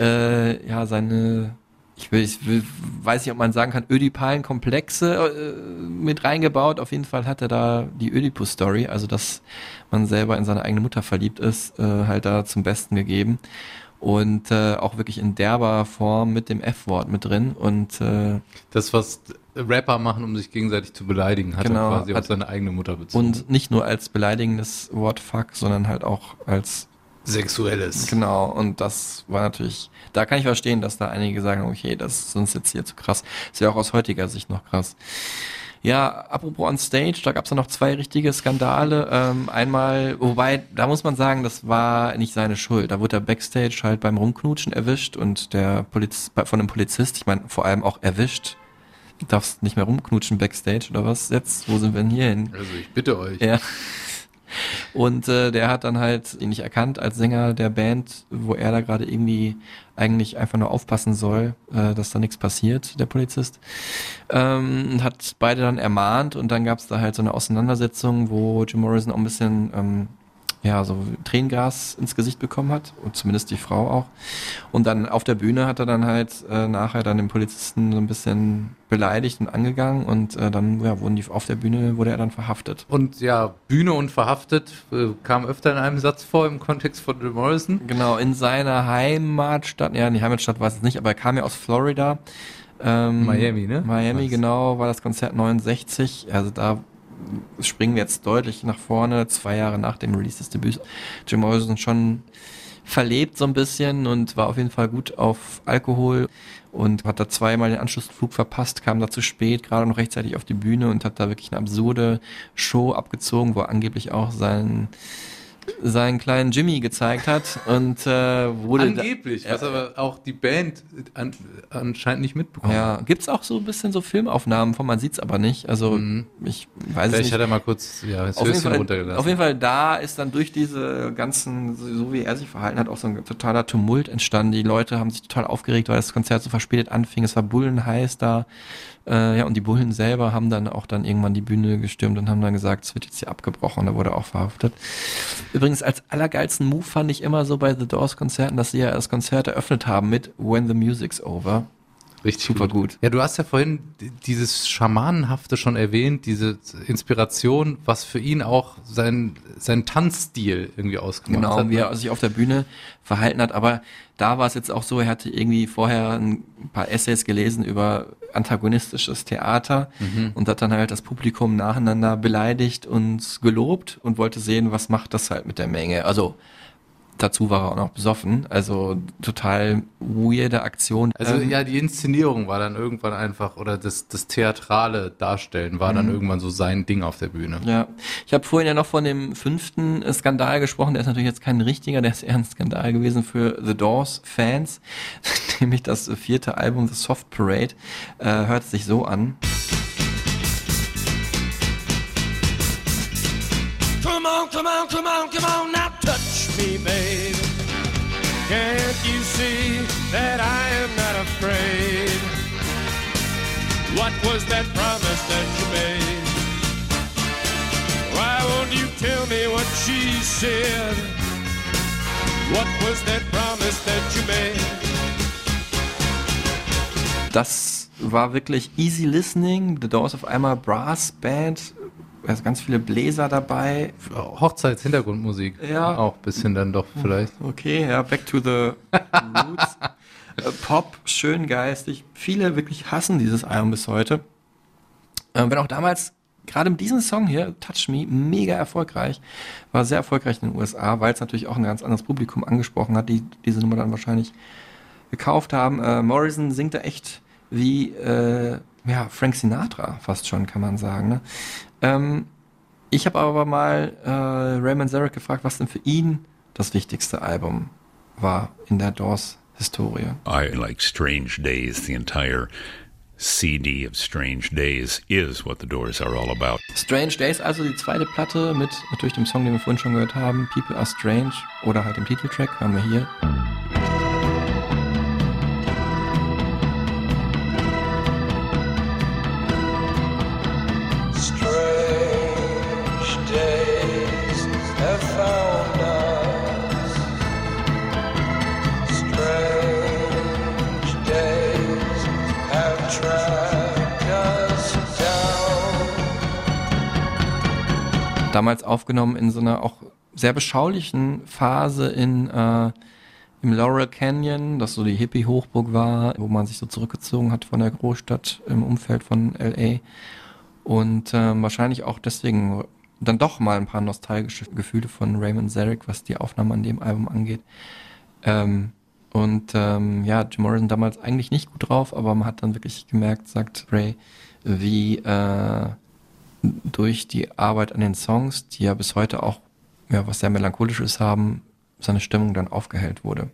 äh, 0.00 0.66
ja, 0.66 0.86
seine, 0.86 1.54
ich, 1.96 2.10
will, 2.10 2.22
ich 2.22 2.46
will, 2.46 2.64
weiß 3.02 3.26
nicht, 3.26 3.32
ob 3.32 3.36
man 3.36 3.52
sagen 3.52 3.72
kann, 3.72 3.84
ödipalen 3.90 4.42
Komplexe 4.42 5.14
äh, 5.14 5.82
mit 5.82 6.24
reingebaut. 6.24 6.80
Auf 6.80 6.92
jeden 6.92 7.04
Fall 7.04 7.26
hat 7.26 7.42
er 7.42 7.48
da 7.48 7.88
die 8.00 8.10
Oedipus-Story, 8.10 8.86
also 8.86 9.06
dass 9.06 9.42
man 9.90 10.06
selber 10.06 10.38
in 10.38 10.46
seine 10.46 10.62
eigene 10.62 10.80
Mutter 10.80 11.02
verliebt 11.02 11.40
ist, 11.40 11.78
äh, 11.78 11.82
halt 11.82 12.24
da 12.24 12.46
zum 12.46 12.62
Besten 12.62 12.96
gegeben. 12.96 13.38
Und 14.00 14.50
äh, 14.50 14.76
auch 14.76 14.96
wirklich 14.96 15.18
in 15.18 15.34
derber 15.34 15.84
Form 15.84 16.32
mit 16.32 16.48
dem 16.48 16.62
F-Wort 16.62 17.08
mit 17.08 17.26
drin. 17.26 17.52
Und 17.52 18.00
äh, 18.00 18.40
Das, 18.70 18.94
was 18.94 19.20
Rapper 19.58 19.98
machen, 19.98 20.24
um 20.24 20.36
sich 20.36 20.50
gegenseitig 20.50 20.92
zu 20.94 21.04
beleidigen, 21.06 21.56
hat 21.56 21.66
Genau, 21.66 21.90
er 21.92 21.98
quasi 21.98 22.12
hat- 22.12 22.20
auf 22.22 22.26
seine 22.26 22.48
eigene 22.48 22.70
Mutter 22.72 22.96
bezogen. 22.96 23.26
und 23.26 23.50
nicht 23.50 23.70
nur 23.70 23.84
als 23.84 24.08
beleidigendes 24.08 24.88
Wort 24.92 25.20
Fuck, 25.20 25.48
sondern 25.52 25.88
halt 25.88 26.04
auch 26.04 26.36
als 26.46 26.88
Sexuelles. 27.24 28.06
Genau, 28.06 28.46
und 28.46 28.80
das 28.80 29.24
war 29.28 29.42
natürlich, 29.42 29.90
da 30.14 30.24
kann 30.24 30.38
ich 30.38 30.44
verstehen, 30.44 30.80
dass 30.80 30.96
da 30.96 31.08
einige 31.08 31.42
sagen, 31.42 31.62
okay, 31.68 31.94
das 31.94 32.20
ist 32.20 32.36
uns 32.36 32.54
jetzt 32.54 32.72
hier 32.72 32.84
zu 32.84 32.94
krass. 32.94 33.22
Ist 33.52 33.60
ja 33.60 33.68
auch 33.68 33.76
aus 33.76 33.92
heutiger 33.92 34.28
Sicht 34.28 34.48
noch 34.48 34.64
krass. 34.64 34.96
Ja, 35.82 36.08
apropos 36.30 36.66
on 36.68 36.76
stage, 36.78 37.20
da 37.22 37.30
gab 37.32 37.44
es 37.44 37.50
ja 37.50 37.54
noch 37.56 37.68
zwei 37.68 37.94
richtige 37.94 38.32
Skandale. 38.32 39.08
Ähm, 39.12 39.48
einmal, 39.48 40.18
wobei, 40.18 40.64
da 40.74 40.86
muss 40.88 41.04
man 41.04 41.14
sagen, 41.14 41.42
das 41.44 41.68
war 41.68 42.16
nicht 42.16 42.32
seine 42.32 42.56
Schuld. 42.56 42.90
Da 42.90 42.98
wurde 42.98 43.18
er 43.18 43.20
backstage 43.20 43.80
halt 43.84 44.00
beim 44.00 44.16
Rumknutschen 44.16 44.72
erwischt 44.72 45.16
und 45.16 45.52
der 45.52 45.84
Poliz 45.84 46.32
von 46.34 46.58
einem 46.58 46.66
Polizist, 46.66 47.18
ich 47.18 47.26
meine, 47.26 47.42
vor 47.46 47.64
allem 47.64 47.84
auch 47.84 47.98
erwischt. 48.02 48.56
Du 49.18 49.26
darfst 49.26 49.62
nicht 49.62 49.76
mehr 49.76 49.84
rumknutschen 49.84 50.38
backstage 50.38 50.88
oder 50.90 51.04
was 51.04 51.28
jetzt? 51.30 51.68
Wo 51.68 51.78
sind 51.78 51.94
wir 51.94 52.02
denn 52.02 52.10
hier 52.10 52.28
hin? 52.28 52.50
Also 52.52 52.72
ich 52.78 52.88
bitte 52.90 53.18
euch. 53.18 53.40
Ja. 53.40 53.58
Und 54.94 55.28
äh, 55.28 55.50
der 55.50 55.68
hat 55.68 55.84
dann 55.84 55.98
halt 55.98 56.36
ihn 56.40 56.48
nicht 56.48 56.60
erkannt 56.60 56.98
als 56.98 57.16
Sänger 57.16 57.54
der 57.54 57.70
Band, 57.70 58.24
wo 58.30 58.54
er 58.54 58.72
da 58.72 58.80
gerade 58.80 59.04
irgendwie 59.04 59.56
eigentlich 59.96 60.38
einfach 60.38 60.58
nur 60.58 60.70
aufpassen 60.70 61.14
soll, 61.14 61.54
äh, 61.72 61.94
dass 61.94 62.10
da 62.10 62.18
nichts 62.18 62.36
passiert, 62.36 62.98
der 62.98 63.06
Polizist. 63.06 63.58
Ähm, 64.30 64.88
und 64.92 65.02
hat 65.02 65.36
beide 65.38 65.62
dann 65.62 65.78
ermahnt 65.78 66.36
und 66.36 66.50
dann 66.50 66.64
gab 66.64 66.78
es 66.78 66.86
da 66.86 67.00
halt 67.00 67.14
so 67.14 67.22
eine 67.22 67.34
Auseinandersetzung, 67.34 68.30
wo 68.30 68.64
Jim 68.64 68.80
Morrison 68.80 69.12
auch 69.12 69.16
ein 69.16 69.24
bisschen 69.24 69.72
ähm, 69.74 70.08
ja, 70.62 70.82
so 70.84 70.96
Tränengas 71.24 71.94
ins 72.00 72.16
Gesicht 72.16 72.38
bekommen 72.38 72.72
hat 72.72 72.92
und 73.04 73.14
zumindest 73.16 73.50
die 73.50 73.56
Frau 73.56 73.88
auch. 73.88 74.06
Und 74.72 74.86
dann 74.86 75.08
auf 75.08 75.22
der 75.22 75.36
Bühne 75.36 75.66
hat 75.66 75.78
er 75.78 75.86
dann 75.86 76.04
halt 76.04 76.44
äh, 76.50 76.66
nachher 76.66 77.02
dann 77.02 77.16
den 77.16 77.28
Polizisten 77.28 77.92
so 77.92 77.98
ein 77.98 78.06
bisschen 78.06 78.70
beleidigt 78.88 79.40
und 79.40 79.48
angegangen 79.48 80.04
und 80.04 80.36
äh, 80.36 80.50
dann 80.50 80.80
ja, 80.80 80.98
wurden 80.98 81.16
die 81.16 81.24
auf 81.28 81.46
der 81.46 81.56
Bühne 81.56 81.96
wurde 81.96 82.10
er 82.10 82.16
dann 82.16 82.30
verhaftet. 82.30 82.86
Und 82.88 83.20
ja, 83.20 83.54
Bühne 83.68 83.92
und 83.92 84.10
verhaftet 84.10 84.72
äh, 84.90 85.08
kam 85.22 85.44
öfter 85.44 85.72
in 85.72 85.78
einem 85.78 85.98
Satz 85.98 86.24
vor 86.24 86.46
im 86.46 86.58
Kontext 86.58 87.02
von 87.02 87.20
Jim 87.20 87.34
Morrison. 87.34 87.80
Genau, 87.86 88.16
in 88.16 88.34
seiner 88.34 88.86
Heimatstadt, 88.86 89.94
ja, 89.94 90.10
die 90.10 90.22
Heimatstadt 90.22 90.58
weiß 90.58 90.76
ich 90.76 90.82
nicht, 90.82 90.98
aber 90.98 91.10
er 91.10 91.14
kam 91.14 91.36
ja 91.36 91.44
aus 91.44 91.54
Florida. 91.54 92.18
Ähm, 92.80 93.26
Miami, 93.26 93.66
ne? 93.66 93.82
Miami, 93.84 94.24
Was? 94.24 94.30
genau, 94.30 94.78
war 94.78 94.86
das 94.86 95.02
Konzert 95.02 95.34
69. 95.34 96.28
Also 96.32 96.50
da 96.50 96.78
springen 97.60 97.94
wir 97.94 98.02
jetzt 98.02 98.26
deutlich 98.26 98.64
nach 98.64 98.78
vorne, 98.78 99.26
zwei 99.28 99.56
Jahre 99.56 99.78
nach 99.78 99.98
dem 99.98 100.14
Release 100.14 100.38
des 100.38 100.50
Debüts. 100.50 100.80
Jim 101.26 101.40
Morrison 101.40 101.76
schon 101.76 102.22
verlebt 102.84 103.36
so 103.36 103.44
ein 103.44 103.52
bisschen 103.52 104.06
und 104.06 104.36
war 104.36 104.48
auf 104.48 104.56
jeden 104.56 104.70
Fall 104.70 104.88
gut 104.88 105.18
auf 105.18 105.60
Alkohol 105.66 106.28
und 106.72 107.04
hat 107.04 107.20
da 107.20 107.28
zweimal 107.28 107.70
den 107.70 107.80
Anschlussflug 107.80 108.32
verpasst, 108.32 108.82
kam 108.82 108.98
da 109.00 109.08
zu 109.08 109.20
spät, 109.20 109.62
gerade 109.62 109.86
noch 109.86 109.98
rechtzeitig 109.98 110.36
auf 110.36 110.44
die 110.44 110.54
Bühne 110.54 110.88
und 110.88 111.04
hat 111.04 111.20
da 111.20 111.28
wirklich 111.28 111.52
eine 111.52 111.60
absurde 111.60 112.20
Show 112.54 112.92
abgezogen, 112.92 113.54
wo 113.54 113.60
er 113.60 113.68
angeblich 113.68 114.12
auch 114.12 114.30
seinen 114.30 114.88
seinen 115.82 116.18
kleinen 116.18 116.50
Jimmy 116.50 116.80
gezeigt 116.80 117.26
hat 117.26 117.60
und 117.66 118.06
äh, 118.06 118.10
wurde 118.62 118.84
Angeblich, 118.84 119.44
da, 119.44 119.52
was 119.54 119.62
aber 119.62 119.92
auch 119.96 120.18
die 120.18 120.32
Band 120.32 120.82
an, 121.14 121.32
anscheinend 121.70 122.22
nicht 122.22 122.34
mitbekommen 122.34 122.72
ja, 122.72 123.00
gibt's 123.04 123.28
auch 123.28 123.42
so 123.42 123.58
ein 123.58 123.64
bisschen 123.64 123.92
so 123.92 124.00
Filmaufnahmen 124.00 124.74
von, 124.74 124.86
man 124.86 124.98
sieht's 124.98 125.18
aber 125.18 125.38
nicht. 125.38 125.68
Also 125.68 125.92
Mhm. 125.92 126.26
ich 126.44 126.68
weiß 126.76 127.06
es 127.06 127.10
Vielleicht 127.10 127.24
nicht. 127.24 127.32
hat 127.32 127.40
er 127.40 127.46
mal 127.46 127.60
kurz 127.60 128.02
ja, 128.08 128.26
das 128.26 128.36
auf 128.38 128.48
Höschen 128.48 128.62
Fall, 128.62 128.76
runtergelassen. 128.76 129.18
auf 129.18 129.26
jeden 129.26 129.38
Fall, 129.38 129.54
da 129.54 129.96
ist 129.96 130.18
dann 130.18 130.32
durch 130.32 130.52
diese 130.52 131.12
ganzen, 131.14 131.76
so 131.76 131.86
so 131.94 132.12
wie 132.12 132.22
er 132.22 132.36
sich 132.36 132.48
verhalten 132.48 132.78
hat, 132.78 132.88
auch 132.88 132.96
so 132.96 133.08
ein 133.08 133.24
totaler 133.24 133.66
Tumult 133.66 134.08
entstanden. 134.08 134.52
Die 134.52 134.62
Leute 134.62 134.98
haben 134.98 135.10
sich 135.10 135.22
total 135.22 135.44
aufgeregt, 135.46 135.88
weil 135.88 135.96
das 135.96 136.12
Konzert 136.12 136.42
so 136.42 136.50
verspätet 136.50 136.90
anfing. 136.90 137.24
Es 137.24 137.36
war 137.36 137.42
bullenheiß 137.42 138.18
da. 138.18 138.46
Äh, 139.08 139.38
ja, 139.38 139.44
und 139.46 139.54
die 139.54 139.60
Bullen 139.60 139.92
selber 139.92 140.32
haben 140.32 140.50
dann 140.50 140.68
auch 140.68 140.86
dann 140.86 141.04
irgendwann 141.04 141.32
die 141.32 141.40
Bühne 141.40 141.78
gestürmt 141.78 142.18
und 142.18 142.28
haben 142.28 142.40
dann 142.40 142.52
gesagt, 142.52 142.84
es 142.84 142.94
wird 142.94 143.06
jetzt 143.06 143.18
hier 143.18 143.28
abgebrochen. 143.28 143.86
Da 143.86 143.94
wurde 143.94 144.14
auch 144.14 144.26
verhaftet. 144.26 144.74
Übrigens, 145.52 145.82
als 145.82 146.02
allergeilsten 146.08 146.66
Move 146.66 146.82
fand 146.82 147.10
ich 147.10 147.22
immer 147.22 147.44
so 147.44 147.56
bei 147.56 147.74
The 147.74 147.88
Doors 147.88 148.16
Konzerten, 148.16 148.56
dass 148.56 148.72
sie 148.72 148.78
ja 148.78 148.90
das 148.90 149.08
Konzert 149.08 149.46
eröffnet 149.46 149.86
haben 149.86 150.10
mit 150.10 150.32
When 150.36 150.68
the 150.68 150.74
Music's 150.74 151.22
Over. 151.22 151.66
Richtig 152.24 152.44
Super 152.46 152.66
gut. 152.68 152.98
Ja, 153.00 153.10
du 153.10 153.22
hast 153.22 153.36
ja 153.36 153.44
vorhin 153.44 153.78
dieses 154.26 154.68
Schamanenhafte 154.68 155.56
schon 155.56 155.76
erwähnt, 155.76 156.26
diese 156.26 156.58
Inspiration, 156.86 157.78
was 157.84 158.04
für 158.04 158.18
ihn 158.18 158.42
auch 158.42 158.76
sein, 158.84 159.36
sein 159.58 159.86
Tanzstil 159.86 160.70
irgendwie 160.76 160.98
ausgemacht 160.98 161.42
Genau, 161.42 161.56
hat. 161.58 161.70
wie 161.70 161.76
ne? 161.76 161.80
er 161.82 161.94
sich 161.96 162.10
auf 162.10 162.20
der 162.20 162.30
Bühne 162.30 162.64
verhalten 163.04 163.40
hat. 163.40 163.52
Aber 163.52 163.82
da 164.16 164.36
war 164.38 164.46
es 164.46 164.54
jetzt 164.54 164.70
auch 164.70 164.82
so, 164.82 165.00
er 165.00 165.06
hatte 165.06 165.30
irgendwie 165.30 165.66
vorher 165.66 166.10
ein 166.12 166.42
paar 166.72 166.88
Essays 166.90 167.24
gelesen 167.24 167.64
über 167.64 168.06
antagonistisches 168.32 169.24
Theater 169.24 169.90
Mhm. 170.00 170.32
und 170.34 170.48
hat 170.48 170.60
dann 170.60 170.72
halt 170.72 170.90
das 170.90 171.02
Publikum 171.02 171.56
nacheinander 171.56 172.16
beleidigt 172.16 172.84
und 172.86 173.38
gelobt 173.42 173.98
und 174.02 174.18
wollte 174.18 174.40
sehen, 174.40 174.70
was 174.72 174.88
macht 174.88 175.14
das 175.14 175.30
halt 175.30 175.46
mit 175.46 175.58
der 175.58 175.68
Menge. 175.68 176.04
Also 176.04 176.34
dazu 177.18 177.50
war 177.50 177.62
er 177.62 177.72
auch 177.72 177.76
noch 177.76 177.90
besoffen. 177.90 178.46
Also 178.48 178.96
total 179.22 179.82
weirde 180.00 180.62
Aktion. 180.62 181.12
Also 181.18 181.34
Ähm, 181.34 181.50
ja, 181.50 181.64
die 181.64 181.78
Inszenierung 181.78 182.46
war 182.48 182.58
dann 182.58 182.76
irgendwann 182.76 183.12
einfach, 183.12 183.56
oder 183.56 183.76
das, 183.76 184.08
das 184.08 184.26
theatrale 184.26 185.10
Darstellen 185.10 185.80
war 185.80 185.92
dann 185.92 186.06
Mhm. 186.06 186.12
irgendwann 186.12 186.40
so 186.40 186.50
sein 186.50 186.86
Ding 186.86 187.02
auf 187.02 187.18
der 187.18 187.28
Bühne. 187.28 187.60
Ja, 187.64 187.88
ich 188.26 188.32
habe 188.34 188.44
vorhin 188.44 188.66
ja 188.68 188.74
noch 188.74 188.86
von 188.86 189.04
dem 189.04 189.34
fünften 189.34 190.02
äh, 190.02 190.12
Skandal 190.12 190.60
gesprochen. 190.60 190.94
Der 190.94 191.00
ist 191.02 191.06
natürlich 191.06 191.26
jetzt 191.28 191.40
kein 191.40 191.60
richtiger, 191.60 192.00
der 192.00 192.12
ist 192.12 192.22
eher 192.22 192.34
ein 192.36 192.44
Skandal 192.44 192.92
gewesen 192.92 193.22
für 193.22 193.58
The 193.64 193.74
Doors-Fans. 193.74 194.80
Nämlich 195.60 195.82
das 195.82 196.08
vierte 196.16 196.56
Album, 196.58 196.88
The 196.88 196.94
Soft 196.94 197.30
Parade, 197.30 197.74
äh, 198.18 198.46
hört 198.46 198.64
sich 198.64 198.84
so 198.84 199.04
an. 199.04 199.36
Come 204.02 204.26
on, 204.28 204.48
come 204.50 204.68
on, 204.68 204.88
come 204.88 205.06
on, 205.08 205.30
come 205.30 205.46
on, 205.46 205.72
now 205.72 205.88
touch 206.00 206.18
me, 206.58 206.76
babe. 206.78 207.36
Can't 208.48 208.98
you 209.08 209.18
see 209.36 209.78
that 210.10 210.40
I 210.40 210.64
am 210.82 210.90
not 211.02 211.14
afraid? 211.26 212.18
What 213.98 214.12
was 214.26 214.44
that 214.46 214.66
promise 214.74 215.22
that 215.32 215.46
you 215.58 215.66
made? 215.80 216.26
Why 218.16 218.36
won't 218.50 218.72
you 218.78 218.86
tell 218.98 219.24
me 219.26 219.46
what 219.54 219.66
she 219.84 220.00
said? 220.22 220.96
What 222.54 222.68
was 222.84 223.02
that 223.04 223.22
promise 223.30 223.78
that 223.84 224.04
you 224.14 224.22
made? 224.26 224.60
Das 227.32 227.88
war 228.00 228.32
wirklich 228.32 228.70
easy 228.76 229.06
listening. 229.06 229.78
The 229.80 229.88
Doors 229.88 230.14
auf 230.14 230.24
einmal 230.24 230.56
Brass 230.56 231.12
Band, 231.12 231.74
also 232.26 232.42
ganz 232.42 232.60
viele 232.60 232.78
Bläser 232.78 233.28
dabei. 233.28 233.92
Hochzeitshintergrundmusik. 234.14 235.54
Ja. 235.62 235.96
Auch 235.96 236.14
ein 236.14 236.22
bisschen 236.22 236.54
dann 236.54 236.72
doch 236.72 236.86
vielleicht. 237.00 237.32
Okay, 237.40 237.88
ja, 237.88 238.02
back 238.02 238.26
to 238.26 238.40
the 238.40 238.72
roots. 238.92 239.78
Äh, 240.38 240.52
Pop, 240.64 240.96
schön 241.04 241.48
geistig. 241.48 242.04
Viele 242.14 242.54
wirklich 242.54 242.92
hassen 242.92 243.18
dieses 243.18 243.42
Album 243.42 243.72
bis 243.72 243.88
heute. 243.88 244.20
Äh, 245.34 245.50
wenn 245.50 245.58
auch 245.58 245.66
damals, 245.66 246.12
gerade 246.46 246.70
mit 246.70 246.80
diesem 246.80 247.00
Song 247.00 247.26
hier, 247.26 247.58
Touch 247.58 247.88
Me, 247.88 248.06
mega 248.06 248.54
erfolgreich. 248.54 249.20
War 249.72 249.84
sehr 249.84 249.98
erfolgreich 249.98 250.40
in 250.40 250.50
den 250.50 250.56
USA, 250.56 251.00
weil 251.00 251.12
es 251.12 251.18
natürlich 251.18 251.48
auch 251.48 251.56
ein 251.56 251.64
ganz 251.64 251.82
anderes 251.82 252.04
Publikum 252.04 252.44
angesprochen 252.44 252.96
hat, 252.96 253.08
die 253.08 253.24
diese 253.44 253.58
Nummer 253.58 253.74
dann 253.74 253.90
wahrscheinlich 253.90 254.32
gekauft 255.10 255.52
haben. 255.52 255.82
Äh, 255.82 256.02
Morrison 256.02 256.52
singt 256.52 256.74
da 256.74 256.78
echt 256.78 257.20
wie 257.50 257.90
äh, 257.94 258.58
ja, 258.84 259.08
Frank 259.10 259.34
Sinatra, 259.34 259.98
fast 260.00 260.26
schon, 260.26 260.46
kann 260.46 260.62
man 260.62 260.78
sagen. 260.78 261.08
Ne? 261.08 261.20
Ähm, 261.82 262.26
ich 262.90 263.06
habe 263.06 263.18
aber 263.18 263.44
mal 263.44 263.96
äh, 264.04 264.10
Raymond 264.10 264.90
Zarek 264.90 265.12
gefragt, 265.12 265.44
was 265.44 265.58
denn 265.58 265.68
für 265.68 265.80
ihn 265.84 266.24
das 266.54 266.74
wichtigste 266.74 267.22
Album 267.22 267.70
war 268.16 268.50
in 268.66 268.78
der 268.78 268.90
Doors-Historie. 268.90 270.14
I 270.26 270.54
like 270.54 270.80
Strange 270.80 271.30
Days. 271.38 271.84
The 271.86 271.94
entire 271.94 272.48
CD 273.18 273.84
of 273.86 273.94
Strange 273.96 274.50
Days 274.52 275.02
is 275.08 275.44
what 275.44 275.60
the 275.60 275.66
Doors 275.66 276.00
are 276.00 276.16
all 276.16 276.30
about. 276.30 276.60
Strange 276.74 277.16
Days, 277.16 277.40
also 277.40 277.64
die 277.64 277.74
zweite 277.76 278.06
Platte 278.06 278.54
mit 278.54 278.70
natürlich 278.90 279.14
dem 279.14 279.26
Song, 279.26 279.44
den 279.44 279.52
wir 279.52 279.60
vorhin 279.60 279.78
schon 279.78 279.94
gehört 279.94 280.14
haben, 280.14 280.48
People 280.52 280.76
Are 280.76 280.86
Strange 280.86 281.32
oder 281.64 281.84
halt 281.84 281.96
dem 281.96 282.06
Titeltrack, 282.06 282.60
haben 282.60 282.74
wir 282.74 282.82
hier. 282.84 284.07
Damals 308.38 308.62
aufgenommen 308.62 309.16
in 309.16 309.32
so 309.32 309.40
einer 309.40 309.64
auch 309.64 309.82
sehr 310.14 310.32
beschaulichen 310.32 311.22
Phase 311.26 311.88
in 311.88 312.30
äh, 312.30 312.70
im 313.42 313.52
Laurel 313.52 313.88
Canyon, 313.88 314.60
das 314.60 314.74
so 314.74 314.84
die 314.84 314.94
Hippie-Hochburg 314.94 315.72
war, 315.72 316.14
wo 316.18 316.28
man 316.28 316.46
sich 316.46 316.56
so 316.58 316.66
zurückgezogen 316.66 317.32
hat 317.32 317.44
von 317.44 317.58
der 317.58 317.72
Großstadt 317.72 318.40
im 318.46 318.62
Umfeld 318.62 319.02
von 319.02 319.34
LA. 319.38 319.80
Und 320.62 321.12
ähm, 321.14 321.42
wahrscheinlich 321.42 321.82
auch 321.82 321.98
deswegen 321.98 322.64
dann 323.00 323.18
doch 323.18 323.40
mal 323.40 323.56
ein 323.56 323.66
paar 323.66 323.80
nostalgische 323.80 324.44
Gefühle 324.46 324.86
von 324.86 325.16
Raymond 325.16 325.50
Zarek, 325.50 325.88
was 325.88 326.04
die 326.04 326.16
Aufnahme 326.16 326.54
an 326.54 326.62
dem 326.62 326.80
Album 326.80 327.08
angeht. 327.08 327.40
Ähm, 328.22 328.70
und 329.12 329.52
ähm, 329.54 330.04
ja, 330.04 330.22
Jim 330.22 330.42
Morrison 330.42 330.68
damals 330.68 331.00
eigentlich 331.00 331.32
nicht 331.32 331.50
gut 331.50 331.68
drauf, 331.68 331.96
aber 331.96 332.14
man 332.14 332.26
hat 332.26 332.42
dann 332.44 332.54
wirklich 332.54 332.86
gemerkt, 332.86 333.26
sagt 333.26 333.66
Ray, 333.72 333.96
wie 334.44 334.98
äh, 334.98 335.70
durch 336.42 337.08
die 337.08 337.36
Arbeit 337.38 337.72
an 337.72 337.80
den 337.80 337.94
Songs, 337.94 338.48
die 338.48 338.64
ja 338.64 338.74
bis 338.74 338.94
heute 338.94 339.22
auch 339.22 339.40
ja, 339.90 340.06
was 340.06 340.20
sehr 340.20 340.30
melancholisches 340.30 341.00
haben, 341.00 341.42
seine 341.80 342.00
Stimmung 342.00 342.34
dann 342.34 342.48
aufgehellt 342.48 343.04
wurde. 343.04 343.30